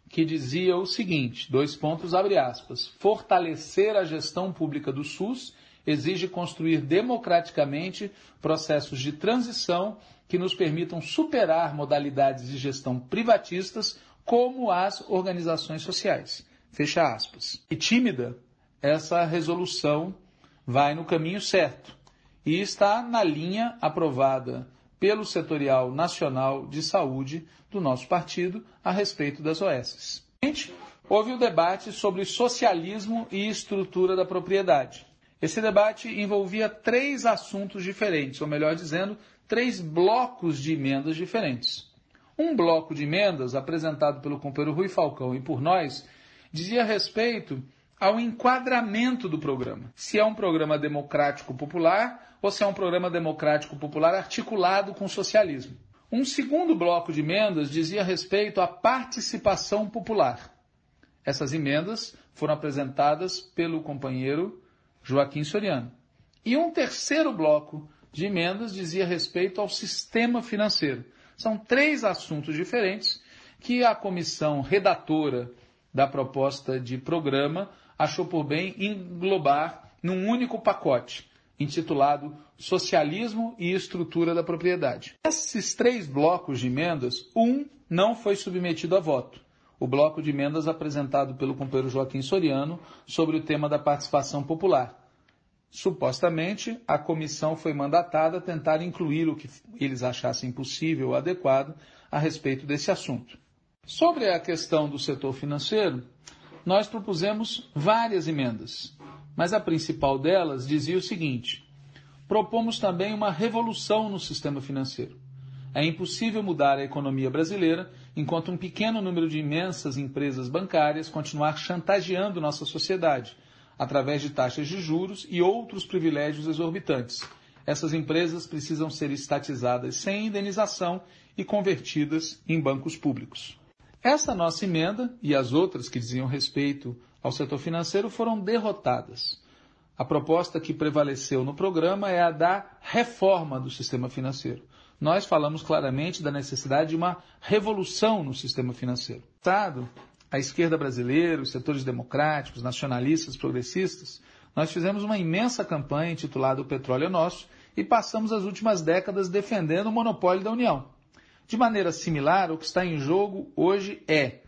que 0.09 0.25
dizia 0.25 0.75
o 0.75 0.87
seguinte: 0.87 1.51
dois 1.51 1.75
pontos, 1.75 2.15
abre 2.15 2.35
aspas. 2.35 2.87
Fortalecer 2.97 3.95
a 3.95 4.03
gestão 4.03 4.51
pública 4.51 4.91
do 4.91 5.03
SUS 5.03 5.53
exige 5.85 6.27
construir 6.27 6.81
democraticamente 6.81 8.11
processos 8.41 8.99
de 8.99 9.11
transição 9.11 9.99
que 10.27 10.39
nos 10.39 10.55
permitam 10.55 10.99
superar 10.99 11.75
modalidades 11.75 12.49
de 12.49 12.57
gestão 12.57 12.99
privatistas 12.99 13.99
como 14.25 14.71
as 14.71 15.07
organizações 15.07 15.83
sociais. 15.83 16.43
Fecha 16.71 17.03
aspas. 17.03 17.63
E 17.69 17.75
tímida, 17.75 18.35
essa 18.81 19.23
resolução 19.25 20.15
vai 20.65 20.95
no 20.95 21.05
caminho 21.05 21.41
certo 21.41 22.00
e 22.45 22.59
está 22.59 23.01
na 23.01 23.23
linha 23.23 23.77
aprovada 23.81 24.67
pelo 24.99 25.25
Setorial 25.25 25.91
Nacional 25.91 26.67
de 26.67 26.81
Saúde 26.81 27.47
do 27.69 27.81
nosso 27.81 28.07
partido 28.07 28.63
a 28.83 28.91
respeito 28.91 29.41
das 29.41 29.61
OS. 29.61 30.23
Houve 31.09 31.33
o 31.33 31.37
debate 31.37 31.91
sobre 31.91 32.23
socialismo 32.23 33.27
e 33.31 33.47
estrutura 33.49 34.15
da 34.15 34.25
propriedade. 34.25 35.05
Esse 35.41 35.59
debate 35.59 36.07
envolvia 36.07 36.69
três 36.69 37.25
assuntos 37.25 37.83
diferentes, 37.83 38.39
ou 38.41 38.47
melhor 38.47 38.75
dizendo, 38.75 39.17
três 39.47 39.81
blocos 39.81 40.59
de 40.59 40.73
emendas 40.73 41.15
diferentes. 41.15 41.89
Um 42.37 42.55
bloco 42.55 42.93
de 42.93 43.03
emendas, 43.03 43.55
apresentado 43.55 44.21
pelo 44.21 44.39
companheiro 44.39 44.75
Rui 44.75 44.87
Falcão 44.87 45.35
e 45.35 45.41
por 45.41 45.59
nós, 45.59 46.07
dizia 46.51 46.83
respeito 46.83 47.61
ao 48.01 48.19
enquadramento 48.19 49.29
do 49.29 49.37
programa. 49.37 49.93
Se 49.95 50.17
é 50.17 50.25
um 50.25 50.33
programa 50.33 50.75
democrático 50.79 51.53
popular 51.53 52.35
ou 52.41 52.49
se 52.49 52.63
é 52.63 52.65
um 52.65 52.73
programa 52.73 53.11
democrático 53.11 53.75
popular 53.75 54.15
articulado 54.15 54.95
com 54.95 55.05
o 55.05 55.09
socialismo. 55.09 55.77
Um 56.11 56.25
segundo 56.25 56.75
bloco 56.75 57.13
de 57.13 57.19
emendas 57.19 57.69
dizia 57.69 58.03
respeito 58.03 58.59
à 58.59 58.67
participação 58.67 59.87
popular. 59.87 60.51
Essas 61.23 61.53
emendas 61.53 62.17
foram 62.33 62.55
apresentadas 62.55 63.39
pelo 63.39 63.83
companheiro 63.83 64.59
Joaquim 65.03 65.43
Soriano. 65.43 65.91
E 66.43 66.57
um 66.57 66.71
terceiro 66.71 67.31
bloco 67.31 67.87
de 68.11 68.25
emendas 68.25 68.73
dizia 68.73 69.05
respeito 69.05 69.61
ao 69.61 69.69
sistema 69.69 70.41
financeiro. 70.41 71.05
São 71.37 71.55
três 71.55 72.03
assuntos 72.03 72.55
diferentes 72.55 73.23
que 73.59 73.85
a 73.85 73.93
comissão 73.93 74.61
redatora 74.61 75.51
da 75.93 76.07
proposta 76.07 76.79
de 76.79 76.97
programa 76.97 77.69
achou 78.01 78.25
por 78.25 78.43
bem 78.43 78.73
englobar 78.79 79.91
num 80.01 80.27
único 80.27 80.59
pacote, 80.59 81.29
intitulado 81.59 82.35
Socialismo 82.57 83.55
e 83.59 83.71
Estrutura 83.71 84.33
da 84.33 84.43
Propriedade. 84.43 85.15
Esses 85.23 85.75
três 85.75 86.07
blocos 86.07 86.59
de 86.59 86.67
emendas, 86.67 87.29
um 87.35 87.65
não 87.87 88.15
foi 88.15 88.35
submetido 88.35 88.97
a 88.97 88.99
voto. 88.99 89.39
O 89.79 89.85
bloco 89.85 90.19
de 90.19 90.31
emendas 90.31 90.67
apresentado 90.67 91.35
pelo 91.35 91.53
companheiro 91.53 91.89
Joaquim 91.89 92.23
Soriano 92.23 92.79
sobre 93.05 93.37
o 93.37 93.43
tema 93.43 93.69
da 93.69 93.77
participação 93.77 94.41
popular. 94.43 94.97
Supostamente, 95.69 96.79
a 96.87 96.97
comissão 96.97 97.55
foi 97.55 97.73
mandatada 97.73 98.39
a 98.39 98.41
tentar 98.41 98.81
incluir 98.81 99.29
o 99.29 99.35
que 99.35 99.47
eles 99.79 100.01
achassem 100.01 100.51
possível 100.51 101.09
ou 101.09 101.15
adequado 101.15 101.75
a 102.11 102.17
respeito 102.17 102.65
desse 102.65 102.89
assunto. 102.89 103.37
Sobre 103.85 104.27
a 104.29 104.39
questão 104.39 104.89
do 104.89 104.97
setor 104.99 105.33
financeiro, 105.33 106.03
nós 106.65 106.87
propusemos 106.87 107.69
várias 107.73 108.27
emendas, 108.27 108.97
mas 109.35 109.53
a 109.53 109.59
principal 109.59 110.19
delas 110.19 110.67
dizia 110.67 110.97
o 110.97 111.01
seguinte: 111.01 111.67
propomos 112.27 112.79
também 112.79 113.13
uma 113.13 113.31
revolução 113.31 114.09
no 114.09 114.19
sistema 114.19 114.61
financeiro. 114.61 115.19
É 115.73 115.85
impossível 115.85 116.43
mudar 116.43 116.77
a 116.77 116.83
economia 116.83 117.29
brasileira 117.29 117.91
enquanto 118.15 118.51
um 118.51 118.57
pequeno 118.57 119.01
número 119.01 119.29
de 119.29 119.39
imensas 119.39 119.97
empresas 119.97 120.49
bancárias 120.49 121.07
continuar 121.07 121.57
chantageando 121.57 122.41
nossa 122.41 122.65
sociedade 122.65 123.37
através 123.79 124.21
de 124.21 124.29
taxas 124.29 124.67
de 124.67 124.81
juros 124.81 125.25
e 125.29 125.41
outros 125.41 125.85
privilégios 125.85 126.45
exorbitantes. 126.45 127.27
Essas 127.65 127.93
empresas 127.93 128.45
precisam 128.45 128.89
ser 128.89 129.11
estatizadas 129.11 129.95
sem 129.95 130.27
indenização 130.27 131.01
e 131.37 131.43
convertidas 131.43 132.41
em 132.47 132.59
bancos 132.59 132.97
públicos. 132.97 133.57
Essa 134.03 134.33
nossa 134.33 134.65
emenda 134.65 135.13
e 135.21 135.35
as 135.35 135.53
outras 135.53 135.87
que 135.87 135.99
diziam 135.99 136.25
respeito 136.25 136.97
ao 137.21 137.31
setor 137.31 137.59
financeiro 137.59 138.09
foram 138.09 138.39
derrotadas. 138.39 139.39
A 139.95 140.03
proposta 140.03 140.59
que 140.59 140.73
prevaleceu 140.73 141.43
no 141.43 141.53
programa 141.53 142.09
é 142.09 142.19
a 142.21 142.31
da 142.31 142.65
reforma 142.81 143.59
do 143.59 143.69
sistema 143.69 144.09
financeiro. 144.09 144.63
Nós 144.99 145.25
falamos 145.25 145.61
claramente 145.61 146.23
da 146.23 146.31
necessidade 146.31 146.91
de 146.91 146.95
uma 146.95 147.17
revolução 147.39 148.23
no 148.23 148.33
sistema 148.33 148.73
financeiro. 148.73 149.21
O 149.21 149.37
Estado, 149.37 149.89
a 150.31 150.39
esquerda 150.39 150.77
brasileira, 150.77 151.41
os 151.41 151.51
setores 151.51 151.83
democráticos, 151.83 152.63
nacionalistas, 152.63 153.37
progressistas, 153.37 154.21
nós 154.55 154.71
fizemos 154.71 155.03
uma 155.03 155.17
imensa 155.17 155.63
campanha 155.63 156.11
intitulada 156.11 156.61
O 156.61 156.65
Petróleo 156.65 157.05
é 157.05 157.09
Nosso 157.09 157.47
e 157.77 157.83
passamos 157.83 158.31
as 158.31 158.43
últimas 158.43 158.81
décadas 158.81 159.29
defendendo 159.29 159.87
o 159.87 159.91
monopólio 159.91 160.43
da 160.43 160.51
União. 160.51 160.85
De 161.47 161.57
maneira 161.57 161.91
similar, 161.91 162.51
o 162.51 162.57
que 162.57 162.65
está 162.65 162.85
em 162.85 162.97
jogo 162.97 163.51
hoje 163.55 164.01
é 164.07 164.39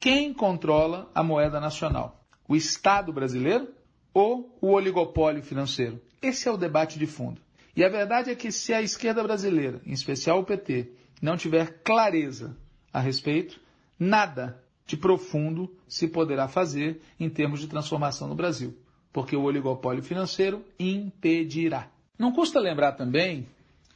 quem 0.00 0.34
controla 0.34 1.10
a 1.14 1.22
moeda 1.22 1.58
nacional? 1.60 2.22
O 2.46 2.54
Estado 2.54 3.12
brasileiro 3.12 3.68
ou 4.12 4.54
o 4.60 4.72
oligopólio 4.72 5.42
financeiro? 5.42 6.00
Esse 6.20 6.48
é 6.48 6.52
o 6.52 6.56
debate 6.56 6.98
de 6.98 7.06
fundo. 7.06 7.40
E 7.76 7.82
a 7.82 7.88
verdade 7.88 8.30
é 8.30 8.34
que 8.34 8.52
se 8.52 8.72
a 8.72 8.82
esquerda 8.82 9.22
brasileira, 9.22 9.80
em 9.86 9.92
especial 9.92 10.40
o 10.40 10.44
PT, 10.44 10.92
não 11.22 11.36
tiver 11.36 11.82
clareza 11.82 12.56
a 12.92 13.00
respeito, 13.00 13.58
nada 13.98 14.62
de 14.86 14.96
profundo 14.96 15.74
se 15.88 16.06
poderá 16.06 16.46
fazer 16.48 17.00
em 17.18 17.30
termos 17.30 17.60
de 17.60 17.66
transformação 17.66 18.28
no 18.28 18.34
Brasil, 18.34 18.76
porque 19.12 19.34
o 19.34 19.42
oligopólio 19.42 20.02
financeiro 20.02 20.62
impedirá. 20.78 21.88
Não 22.18 22.32
custa 22.32 22.60
lembrar 22.60 22.92
também 22.92 23.48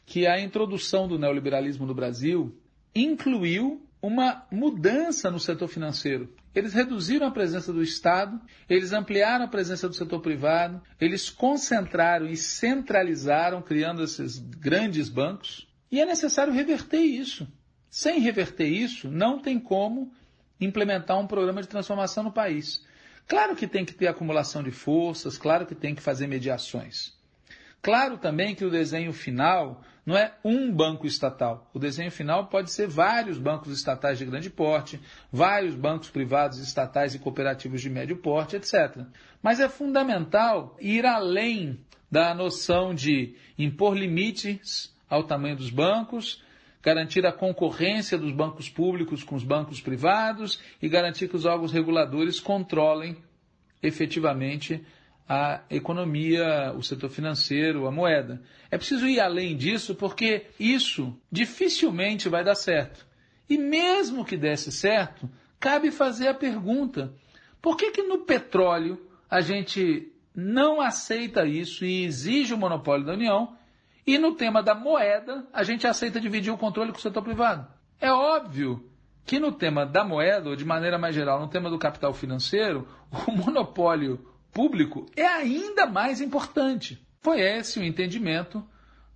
que 0.09 0.27
a 0.27 0.41
introdução 0.41 1.07
do 1.07 1.19
neoliberalismo 1.19 1.85
no 1.85 1.95
Brasil 1.95 2.59
incluiu 2.95 3.87
uma 4.01 4.47
mudança 4.51 5.31
no 5.31 5.39
setor 5.39 5.69
financeiro. 5.69 6.33
Eles 6.55 6.73
reduziram 6.73 7.27
a 7.27 7.31
presença 7.31 7.75
do 7.75 7.83
Estado, 7.83 8.41
eles 8.71 8.95
ampliaram 8.95 9.45
a 9.45 9.49
presença 9.49 9.87
do 9.87 9.95
setor 9.95 10.21
privado, 10.21 10.81
eles 10.99 11.29
concentraram 11.29 12.27
e 12.27 12.39
centralizaram, 12.39 13.61
criando 13.61 14.03
esses 14.03 14.39
grandes 14.39 15.11
bancos. 15.11 15.69
E 15.93 16.01
é 16.01 16.07
necessário 16.07 16.55
reverter 16.55 17.03
isso. 17.03 17.47
Sem 17.91 18.19
reverter 18.19 18.67
isso, 18.67 19.11
não 19.11 19.39
tem 19.39 19.61
como 19.61 20.11
implementar 20.59 21.21
um 21.21 21.27
programa 21.27 21.61
de 21.61 21.69
transformação 21.69 22.25
no 22.25 22.33
país. 22.33 22.83
Claro 23.27 23.55
que 23.55 23.67
tem 23.67 23.85
que 23.85 23.93
ter 23.93 24.07
acumulação 24.07 24.63
de 24.63 24.71
forças, 24.71 25.37
claro 25.37 25.67
que 25.67 25.75
tem 25.75 25.95
que 25.95 26.01
fazer 26.01 26.27
mediações. 26.27 27.13
Claro 27.83 28.19
também 28.19 28.55
que 28.55 28.65
o 28.65 28.71
desenho 28.71 29.13
final 29.13 29.83
não 30.09 30.17
é 30.17 30.33
um 30.43 30.73
banco 30.73 31.07
estatal. 31.07 31.71
O 31.75 31.79
desenho 31.79 32.11
final 32.11 32.47
pode 32.47 32.73
ser 32.73 32.89
vários 32.89 33.37
bancos 33.37 33.71
estatais 33.71 34.17
de 34.17 34.25
grande 34.25 34.49
porte, 34.49 34.99
vários 35.31 35.75
bancos 35.75 36.09
privados 36.09 36.59
estatais 36.61 37.15
e 37.15 37.19
cooperativos 37.19 37.83
de 37.83 37.91
médio 37.91 38.17
porte, 38.17 38.57
etc. 38.57 39.03
Mas 39.43 39.61
é 39.61 39.69
fundamental 39.69 40.75
ir 40.81 41.05
além 41.05 41.79
da 42.11 42.35
noção 42.35 42.95
de 42.95 43.35
impor 43.59 43.95
limites 43.95 44.91
ao 45.11 45.25
tamanho 45.25 45.57
dos 45.57 45.69
bancos, 45.69 46.43
garantir 46.83 47.27
a 47.27 47.33
concorrência 47.33 48.17
dos 48.17 48.33
bancos 48.33 48.71
públicos 48.71 49.23
com 49.23 49.35
os 49.35 49.45
bancos 49.45 49.79
privados 49.79 50.59
e 50.81 50.89
garantir 50.89 51.29
que 51.29 51.37
os 51.37 51.45
órgãos 51.45 51.71
reguladores 51.71 52.41
controlem 52.41 53.15
efetivamente 53.83 54.83
a 55.29 55.61
economia, 55.69 56.73
o 56.75 56.83
setor 56.83 57.11
financeiro, 57.11 57.87
a 57.87 57.91
moeda. 57.91 58.41
É 58.71 58.79
preciso 58.79 59.07
ir 59.07 59.21
além 59.21 59.57
disso 59.57 59.95
porque 59.95 60.47
isso 60.59 61.15
dificilmente 61.31 62.29
vai 62.29 62.43
dar 62.43 62.55
certo. 62.55 63.07
E 63.49 63.59
mesmo 63.59 64.25
que 64.25 64.37
desse 64.37 64.73
certo, 64.73 65.29
cabe 65.61 65.91
fazer 65.91 66.29
a 66.29 66.35
pergunta: 66.35 67.13
por 67.61 67.77
que, 67.77 67.91
que 67.91 68.03
no 68.03 68.21
petróleo 68.21 68.99
a 69.31 69.41
gente 69.41 70.11
não 70.35 70.81
aceita 70.81 71.45
isso 71.45 71.85
e 71.85 72.05
exige 72.05 72.55
o 72.55 72.59
monopólio 72.59 73.05
da 73.05 73.13
União, 73.13 73.57
e 74.07 74.17
no 74.17 74.35
tema 74.35 74.63
da 74.63 74.75
moeda 74.75 75.47
a 75.53 75.63
gente 75.63 75.87
aceita 75.87 76.21
dividir 76.21 76.51
o 76.51 76.59
controle 76.59 76.93
com 76.93 76.99
o 76.99 77.03
setor 77.03 77.23
privado? 77.23 77.67
É 78.01 78.11
óbvio 78.11 78.89
que 79.27 79.39
no 79.39 79.53
tema 79.53 79.85
da 79.85 80.05
moeda, 80.05 80.49
ou 80.49 80.57
de 80.57 80.65
maneira 80.65 80.97
mais 80.97 81.15
geral, 81.15 81.39
no 81.39 81.49
tema 81.49 81.69
do 81.69 81.79
capital 81.79 82.15
financeiro, 82.15 82.89
o 83.27 83.33
monopólio 83.33 84.28
público 84.53 85.07
é 85.17 85.27
ainda 85.27 85.87
mais 85.87 86.21
importante. 86.21 86.99
Foi 87.21 87.41
esse 87.41 87.79
o 87.79 87.85
entendimento 87.85 88.65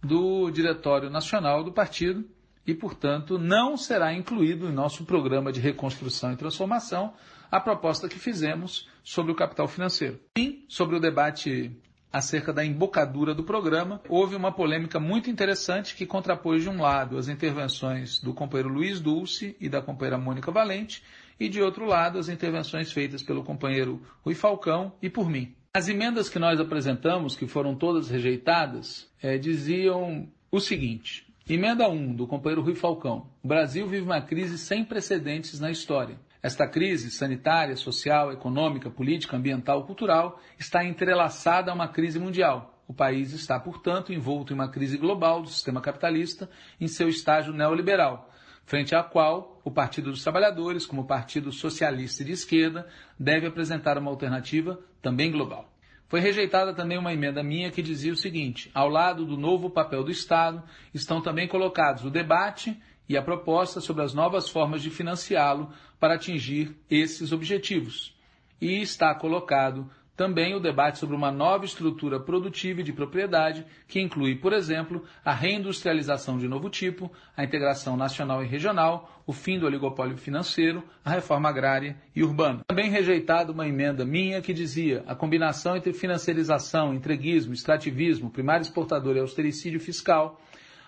do 0.03 0.51
Diretório 0.51 1.09
Nacional 1.09 1.63
do 1.63 1.73
Partido 1.73 2.25
e, 2.67 2.75
portanto, 2.75 3.39
não 3.39 3.77
será 3.77 4.13
incluído 4.13 4.69
em 4.69 4.73
nosso 4.73 5.05
programa 5.05 5.53
de 5.53 5.61
reconstrução 5.61 6.33
e 6.33 6.37
transformação 6.37 7.15
a 7.51 7.61
proposta 7.61 8.09
que 8.09 8.19
fizemos 8.19 8.89
sobre 9.05 9.31
o 9.33 9.35
capital 9.35 9.69
financeiro. 9.69 10.19
E 10.37 10.65
sobre 10.69 10.97
o 10.97 11.01
debate 11.01 11.71
acerca 12.13 12.53
da 12.53 12.65
embocadura 12.65 13.35
do 13.35 13.43
programa, 13.43 14.01
houve 14.09 14.37
uma 14.37 14.53
polêmica 14.53 15.01
muito 15.01 15.31
interessante 15.31 15.97
que 15.97 16.05
contrapôs 16.05 16.63
de 16.63 16.69
um 16.69 16.81
lado 16.81 17.17
as 17.17 17.29
intervenções 17.29 18.21
do 18.21 18.35
companheiro 18.35 18.69
Luiz 18.69 19.01
Dulce 19.01 19.57
e 19.59 19.69
da 19.69 19.81
companheira 19.81 20.19
Mônica 20.19 20.53
Valente 20.53 21.03
e 21.41 21.49
de 21.49 21.63
outro 21.63 21.87
lado 21.87 22.19
as 22.19 22.29
intervenções 22.29 22.93
feitas 22.93 23.23
pelo 23.23 23.43
companheiro 23.43 24.03
Rui 24.25 24.35
Falcão 24.35 24.93
e 25.01 25.09
por 25.09 25.29
mim. 25.29 25.55
As 25.75 25.89
emendas 25.89 26.29
que 26.29 26.39
nós 26.39 26.61
apresentamos, 26.61 27.35
que 27.35 27.47
foram 27.47 27.75
todas 27.75 28.11
rejeitadas, 28.11 29.11
é, 29.23 29.39
diziam 29.39 30.29
o 30.51 30.61
seguinte: 30.61 31.27
Emenda 31.49 31.89
1 31.89 32.15
do 32.15 32.27
companheiro 32.27 32.63
Rui 32.63 32.75
Falcão. 32.75 33.27
O 33.43 33.49
Brasil 33.49 33.89
vive 33.89 34.05
uma 34.05 34.21
crise 34.21 34.59
sem 34.59 34.85
precedentes 34.85 35.59
na 35.59 35.71
história. 35.71 36.17
Esta 36.43 36.67
crise 36.67 37.09
sanitária, 37.13 37.77
social, 37.77 38.33
econômica, 38.33 38.91
política, 38.91 39.37
ambiental, 39.37 39.87
cultural 39.87 40.41
está 40.59 40.85
entrelaçada 40.85 41.71
a 41.71 41.75
uma 41.75 41.87
crise 41.87 42.19
mundial. 42.19 42.83
O 42.89 42.93
país 42.93 43.33
está, 43.33 43.61
portanto, 43.61 44.13
envolto 44.13 44.53
em 44.53 44.57
uma 44.57 44.69
crise 44.69 44.99
global 44.99 45.41
do 45.41 45.49
sistema 45.49 45.81
capitalista 45.81 46.51
em 46.81 46.89
seu 46.89 47.09
estágio 47.09 47.53
neoliberal, 47.53 48.29
frente 48.67 48.93
à 48.93 49.05
qual 49.05 49.61
o 49.63 49.71
Partido 49.71 50.11
dos 50.11 50.25
Trabalhadores, 50.25 50.85
como 50.85 51.07
Partido 51.07 51.53
Socialista 51.53 52.25
de 52.25 52.33
Esquerda, 52.33 52.89
deve 53.17 53.47
apresentar 53.47 53.97
uma 53.97 54.11
alternativa 54.11 54.81
também 55.01 55.31
global. 55.31 55.73
Foi 56.09 56.19
rejeitada 56.19 56.75
também 56.75 56.99
uma 56.99 57.15
emenda 57.15 57.43
minha 57.43 57.71
que 57.71 57.81
dizia 57.81 58.13
o 58.13 58.17
seguinte: 58.17 58.69
ao 58.75 58.89
lado 58.89 59.25
do 59.25 59.37
novo 59.37 59.71
papel 59.71 60.03
do 60.03 60.11
Estado 60.11 60.63
estão 60.93 61.23
também 61.23 61.47
colocados 61.47 62.05
o 62.05 62.11
debate 62.11 62.79
e 63.09 63.17
a 63.17 63.23
proposta 63.23 63.81
sobre 63.81 64.03
as 64.03 64.15
novas 64.15 64.49
formas 64.49 64.83
de 64.83 64.91
financiá-lo 64.91 65.71
para 65.99 66.15
atingir 66.15 66.77
esses 66.91 67.33
objetivos. 67.33 68.15
E 68.61 68.81
está 68.81 69.15
colocado 69.15 69.91
também 70.17 70.55
o 70.55 70.61
debate 70.61 70.99
sobre 70.99 71.17
uma 71.17 71.33
nova 71.33 71.65
estrutura 71.65 72.21
produtiva 72.21 72.81
e 72.81 72.85
de 72.85 72.93
propriedade, 72.93 73.65
que 73.89 74.01
inclui, 74.01 74.37
por 74.37 74.53
exemplo, 74.53 75.05
a 75.25 75.33
reindustrialização 75.33 76.39
de 76.39 76.47
novo 76.47 76.69
tipo, 76.69 77.11
a 77.37 77.43
integração 77.43 77.97
nacional 77.97 78.43
e 78.43 78.47
regional, 78.47 79.23
o 79.27 79.33
fim 79.33 79.59
do 79.59 79.67
oligopólio 79.67 80.17
financeiro, 80.17 80.85
a 81.05 81.11
reforma 81.11 81.49
agrária 81.49 81.97
e 82.15 82.23
urbana. 82.23 82.61
Também 82.67 82.91
rejeitada 82.91 83.53
uma 83.53 83.67
emenda 83.67 84.05
minha 84.05 84.43
que 84.43 84.53
dizia 84.53 85.03
a 85.07 85.15
combinação 85.15 85.77
entre 85.77 85.93
financiarização, 85.93 86.95
entreguismo, 86.95 87.55
extrativismo, 87.55 88.31
primário 88.31 88.63
exportador 88.63 89.17
e 89.17 89.21
austericídio 89.21 89.81
fiscal, 89.81 90.41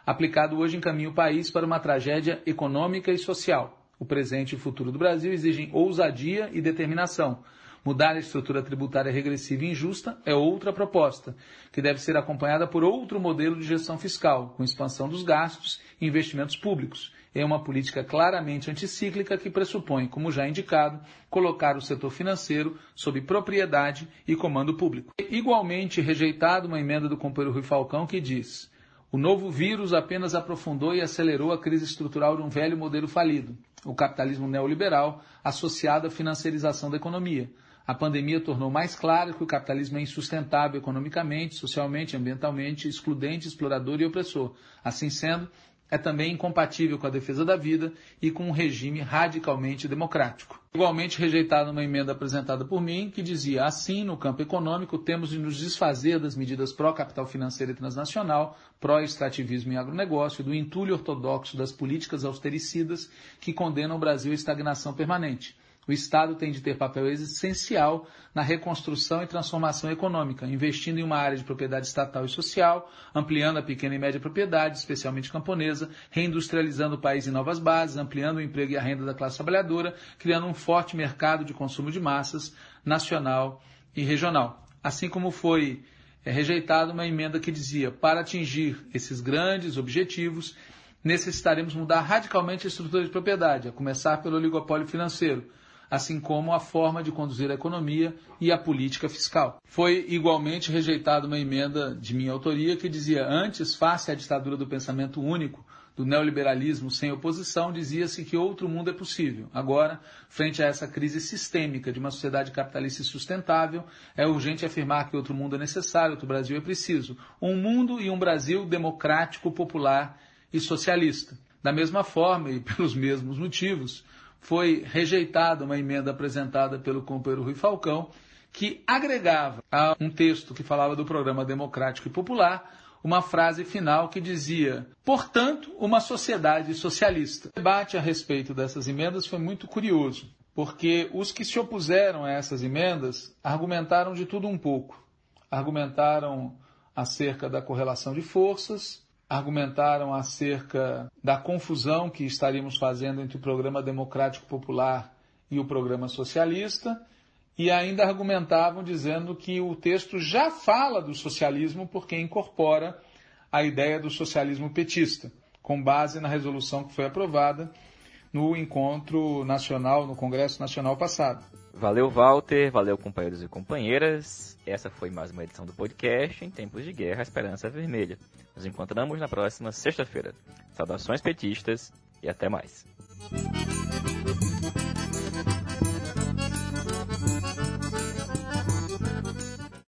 aplicado 0.07 0.59
hoje 0.59 0.77
encaminha 0.77 1.09
o 1.09 1.15
país 1.15 1.51
para 1.51 1.67
uma 1.67 1.81
tragédia 1.81 2.43
econômica 2.47 3.13
e 3.13 3.19
social. 3.19 3.81
O 3.99 4.05
presente 4.05 4.53
e 4.53 4.57
o 4.57 4.59
futuro 4.59 4.91
do 4.91 4.99
Brasil 4.99 5.33
exigem 5.33 5.71
ousadia 5.73 6.51
e 6.53 6.61
determinação 6.61 7.39
Mudar 7.85 8.17
a 8.17 8.19
estrutura 8.19 8.63
tributária 8.63 9.13
regressiva 9.13 9.63
e 9.63 9.71
injusta 9.73 10.17
é 10.25 10.35
outra 10.35 10.73
proposta, 10.73 11.37
que 11.71 11.83
deve 11.83 12.01
ser 12.01 12.17
acompanhada 12.17 12.67
por 12.67 12.83
outro 12.83 13.21
modelo 13.21 13.57
de 13.57 13.67
gestão 13.67 13.99
fiscal, 13.99 14.55
com 14.57 14.65
expansão 14.65 15.07
dos 15.07 15.23
gastos 15.23 15.83
e 16.01 16.07
investimentos 16.07 16.57
públicos. 16.57 17.13
É 17.35 17.45
uma 17.45 17.63
política 17.63 18.03
claramente 18.03 18.71
anticíclica 18.71 19.37
que 19.37 19.51
pressupõe, 19.51 20.07
como 20.07 20.33
já 20.33 20.49
indicado, 20.49 20.99
colocar 21.29 21.77
o 21.77 21.81
setor 21.83 22.09
financeiro 22.09 22.79
sob 22.95 23.21
propriedade 23.21 24.09
e 24.27 24.35
comando 24.35 24.79
público. 24.79 25.13
Igualmente 25.29 26.01
rejeitado 26.01 26.67
uma 26.67 26.81
emenda 26.81 27.07
do 27.07 27.19
companheiro 27.19 27.53
Rui 27.53 27.63
Falcão 27.63 28.07
que 28.07 28.19
diz: 28.19 28.73
o 29.15 29.17
novo 29.17 29.49
vírus 29.49 29.95
apenas 29.95 30.35
aprofundou 30.35 30.93
e 30.93 31.01
acelerou 31.01 31.53
a 31.53 31.61
crise 31.61 31.85
estrutural 31.85 32.37
de 32.37 32.43
um 32.43 32.49
velho 32.49 32.77
modelo 32.77 33.07
falido, 33.07 33.57
o 33.85 33.95
capitalismo 33.95 34.49
neoliberal 34.49 35.23
associado 35.45 36.09
à 36.09 36.11
financiarização 36.11 36.91
da 36.91 36.97
economia. 36.97 37.49
A 37.87 37.95
pandemia 37.95 38.41
tornou 38.41 38.73
mais 38.73 38.97
claro 38.97 39.33
que 39.33 39.45
o 39.45 39.47
capitalismo 39.47 39.99
é 39.99 40.01
insustentável 40.01 40.81
economicamente, 40.81 41.55
socialmente, 41.55 42.17
ambientalmente, 42.17 42.89
excludente, 42.89 43.47
explorador 43.47 44.01
e 44.01 44.05
opressor. 44.05 44.53
Assim 44.83 45.09
sendo, 45.09 45.49
é 45.91 45.99
também 45.99 46.33
incompatível 46.33 46.99
com 46.99 47.07
a 47.07 47.11
defesa 47.11 47.45
da 47.45 47.57
vida 47.57 47.93
e 48.21 48.31
com 48.31 48.49
um 48.49 48.53
regime 48.53 49.01
radicalmente 49.01 49.87
democrático. 49.87 50.61
Igualmente 50.75 51.21
rejeitado 51.21 51.71
uma 51.71 51.85
emenda 51.85 52.13
apresentada 52.13 52.65
por 52.65 52.81
mim, 52.81 53.09
que 53.09 53.23
dizia 53.23 53.65
assim, 53.65 54.03
no 54.03 54.17
campo 54.17 54.43
econômico, 54.43 54.99
temos 54.99 55.31
de 55.31 55.39
nos 55.39 55.57
desfazer 55.57 56.19
das 56.19 56.35
medidas 56.35 56.73
pró-capital 56.73 57.27
financeiro 57.27 57.73
e 57.73 57.77
transnacional, 57.77 58.59
pró-extrativismo 58.81 59.73
e 59.73 59.77
agronegócio, 59.77 60.43
do 60.43 60.55
entulho 60.55 60.95
ortodoxo 60.95 61.57
das 61.57 61.71
políticas 61.71 62.25
austericidas 62.25 63.09
que 63.41 63.53
condenam 63.53 63.97
o 63.97 64.01
Brasil 64.01 64.33
à 64.33 64.35
estagnação 64.35 64.93
permanente. 64.95 65.57
O 65.87 65.93
Estado 65.93 66.35
tem 66.35 66.51
de 66.51 66.63
ter 66.63 66.79
papel 66.79 67.07
essencial 67.13 68.07
na 68.35 68.43
reconstrução 68.43 69.23
e 69.23 69.27
transformação 69.27 69.91
econômica, 69.91 70.47
investindo 70.47 70.99
em 70.99 71.03
uma 71.03 71.17
área 71.17 71.37
de 71.37 71.45
propriedade 71.45 71.87
estatal 71.87 72.25
e 72.25 72.29
social, 72.29 72.91
ampliando 73.15 73.59
a 73.59 73.63
pequena 73.63 73.95
e 73.95 73.99
média 73.99 74.19
propriedade, 74.19 74.79
especialmente 74.79 75.31
camponesa, 75.31 75.91
reindustrializando 76.11 76.97
o 76.97 77.01
país 77.01 77.27
em 77.27 77.31
novas 77.31 77.59
bases, 77.59 77.99
ampliando 77.99 78.39
o 78.39 78.41
emprego 78.41 78.73
e 78.73 78.77
a 78.79 78.83
renda 78.83 79.05
da 79.05 79.15
classe 79.15 79.37
trabalhadora, 79.37 79.95
criando 80.19 80.47
um 80.47 80.55
forte 80.55 80.97
mercado 80.97 81.45
de 81.45 81.53
consumo 81.53 81.91
de 81.91 82.01
massas 82.01 82.55
nacional 82.85 83.63
e 83.95 84.03
regional. 84.03 84.67
Assim 84.83 85.09
como 85.09 85.31
foi 85.31 85.85
é, 86.25 86.31
rejeitada 86.31 86.93
uma 86.93 87.07
emenda 87.07 87.39
que 87.39 87.53
dizia, 87.53 87.91
para 87.91 88.21
atingir 88.21 88.83
esses 88.95 89.21
grandes 89.21 89.77
objetivos, 89.77 90.57
necessitaremos 91.03 91.75
mudar 91.75 92.01
radicalmente 92.01 92.67
a 92.67 92.69
estrutura 92.69 93.05
de 93.05 93.11
propriedade, 93.11 93.69
a 93.69 93.73
começar 93.73 94.17
pelo 94.23 94.37
oligopólio 94.37 94.87
financeiro 94.87 95.47
assim 95.95 96.21
como 96.21 96.53
a 96.53 96.61
forma 96.61 97.03
de 97.03 97.13
conduzir 97.13 97.51
a 97.51 97.55
economia 97.55 98.15
e 98.41 98.51
a 98.51 98.59
política 98.59 99.09
fiscal. 99.09 99.59
Foi 99.65 100.05
igualmente 100.09 100.73
rejeitada 100.73 101.27
uma 101.27 101.39
emenda 101.39 101.95
de 101.95 102.15
minha 102.15 102.33
autoria 102.33 102.77
que 102.77 102.89
dizia 102.89 103.27
antes, 103.27 103.75
face 103.75 104.11
à 104.11 104.15
ditadura 104.15 104.57
do 104.57 104.67
pensamento 104.67 105.21
único, 105.21 105.65
do 105.97 106.05
neoliberalismo 106.05 106.91
sem 106.91 107.13
oposição, 107.13 107.73
dizia-se 107.73 108.25
que 108.25 108.37
outro 108.37 108.69
mundo 108.69 108.91
é 108.91 108.93
possível. 108.93 109.49
Agora, 109.55 110.01
frente 110.29 110.61
a 110.61 110.67
essa 110.67 110.89
crise 110.89 111.21
sistêmica 111.21 111.93
de 111.93 112.01
uma 112.01 112.11
sociedade 112.11 112.51
capitalista 112.51 113.03
insustentável, 113.03 113.85
é 114.17 114.27
urgente 114.27 114.67
afirmar 114.67 115.09
que 115.09 115.17
outro 115.17 115.33
mundo 115.33 115.55
é 115.55 115.59
necessário, 115.59 116.13
outro 116.13 116.27
Brasil 116.27 116.57
é 116.57 116.61
preciso. 116.61 117.17
Um 117.41 117.57
mundo 117.57 118.01
e 118.01 118.11
um 118.11 118.19
Brasil 118.19 118.67
democrático, 118.67 119.53
popular 119.53 120.21
e 120.53 120.59
socialista. 120.59 121.39
Da 121.63 121.73
mesma 121.73 122.03
forma 122.03 122.51
e 122.51 122.59
pelos 122.61 122.95
mesmos 122.95 123.39
motivos, 123.39 124.05
foi 124.45 124.85
rejeitada 124.85 125.65
uma 125.65 125.79
emenda 125.79 126.11
apresentada 126.11 126.79
pelo 126.79 127.03
companheiro 127.03 127.43
Rui 127.43 127.55
Falcão, 127.55 128.11
que 128.53 128.85
agregava 128.87 129.65
a 129.73 129.97
um 129.99 130.11
texto 130.11 130.55
que 130.55 130.63
falava 130.63 130.95
do 130.95 131.05
programa 131.05 131.45
democrático 131.45 132.07
e 132.07 132.11
popular 132.11 132.73
uma 133.03 133.23
frase 133.23 133.65
final 133.65 134.11
que 134.11 134.21
dizia: 134.21 134.87
portanto, 135.03 135.75
uma 135.79 135.99
sociedade 135.99 136.75
socialista. 136.75 137.49
O 137.49 137.53
debate 137.57 137.97
a 137.97 138.01
respeito 138.01 138.53
dessas 138.55 138.87
emendas 138.87 139.27
foi 139.27 139.39
muito 139.39 139.67
curioso, 139.67 140.31
porque 140.55 141.11
os 141.13 141.33
que 141.33 141.45
se 141.45 141.59
opuseram 141.59 142.25
a 142.25 142.31
essas 142.31 142.63
emendas 142.63 143.35
argumentaram 143.43 144.13
de 144.13 144.27
tudo 144.27 144.47
um 144.47 144.59
pouco. 144.59 145.03
Argumentaram 145.51 146.55
acerca 146.95 147.49
da 147.49 147.63
correlação 147.63 148.13
de 148.13 148.23
forças, 148.23 149.04
argumentaram 149.29 150.15
acerca 150.15 151.11
da 151.23 151.37
confusão 151.37 152.11
que 152.11 152.25
estaríamos 152.25 152.77
fazendo 152.77 153.21
entre 153.21 153.37
o 153.37 153.41
programa 153.41 153.83
democrático 153.83 154.47
popular 154.47 155.15
e 155.51 155.59
o 155.59 155.65
programa 155.65 156.09
socialista, 156.09 157.01
e 157.57 157.71
ainda 157.71 158.05
argumentavam 158.05 158.83
dizendo 158.83 159.35
que 159.35 159.61
o 159.61 159.77
texto 159.77 160.19
já 160.19 160.51
fala 160.51 161.01
do 161.01 161.15
socialismo 161.15 161.87
porque 161.87 162.19
incorpora 162.19 162.99
a 163.51 163.63
ideia 163.63 164.01
do 164.01 164.11
socialismo 164.11 164.71
petista, 164.71 165.31
com 165.63 165.81
base 165.81 166.21
na 166.21 166.29
resolução 166.29 166.85
que 166.85 166.93
foi 166.93 167.07
aprovada 167.07 167.71
no 168.33 168.57
encontro 168.57 169.45
nacional, 169.45 170.07
no 170.07 170.17
Congresso 170.17 170.61
Nacional 170.61 170.97
passado. 170.97 171.45
Valeu, 171.77 172.09
Walter. 172.09 172.71
Valeu, 172.71 172.97
companheiros 172.97 173.43
e 173.43 173.49
companheiras. 173.49 174.57
Essa 174.65 174.89
foi 174.89 175.11
mais 175.11 175.31
uma 175.31 175.45
edição 175.45 175.67
do 175.67 175.73
podcast 175.73 176.45
Em 176.45 176.51
Tempos 176.51 176.85
de 176.85 176.93
Guerra, 176.93 177.23
Esperança 177.23 177.69
Vermelha. 177.69 178.17
Nos 178.55 178.65
encontramos 178.65 179.19
na 179.19 179.29
próxima 179.29 179.73
sexta-feira. 179.73 180.33
Saudações 180.73 181.21
petistas 181.21 181.93
e 182.23 182.29
até 182.29 182.49
mais. 182.49 182.87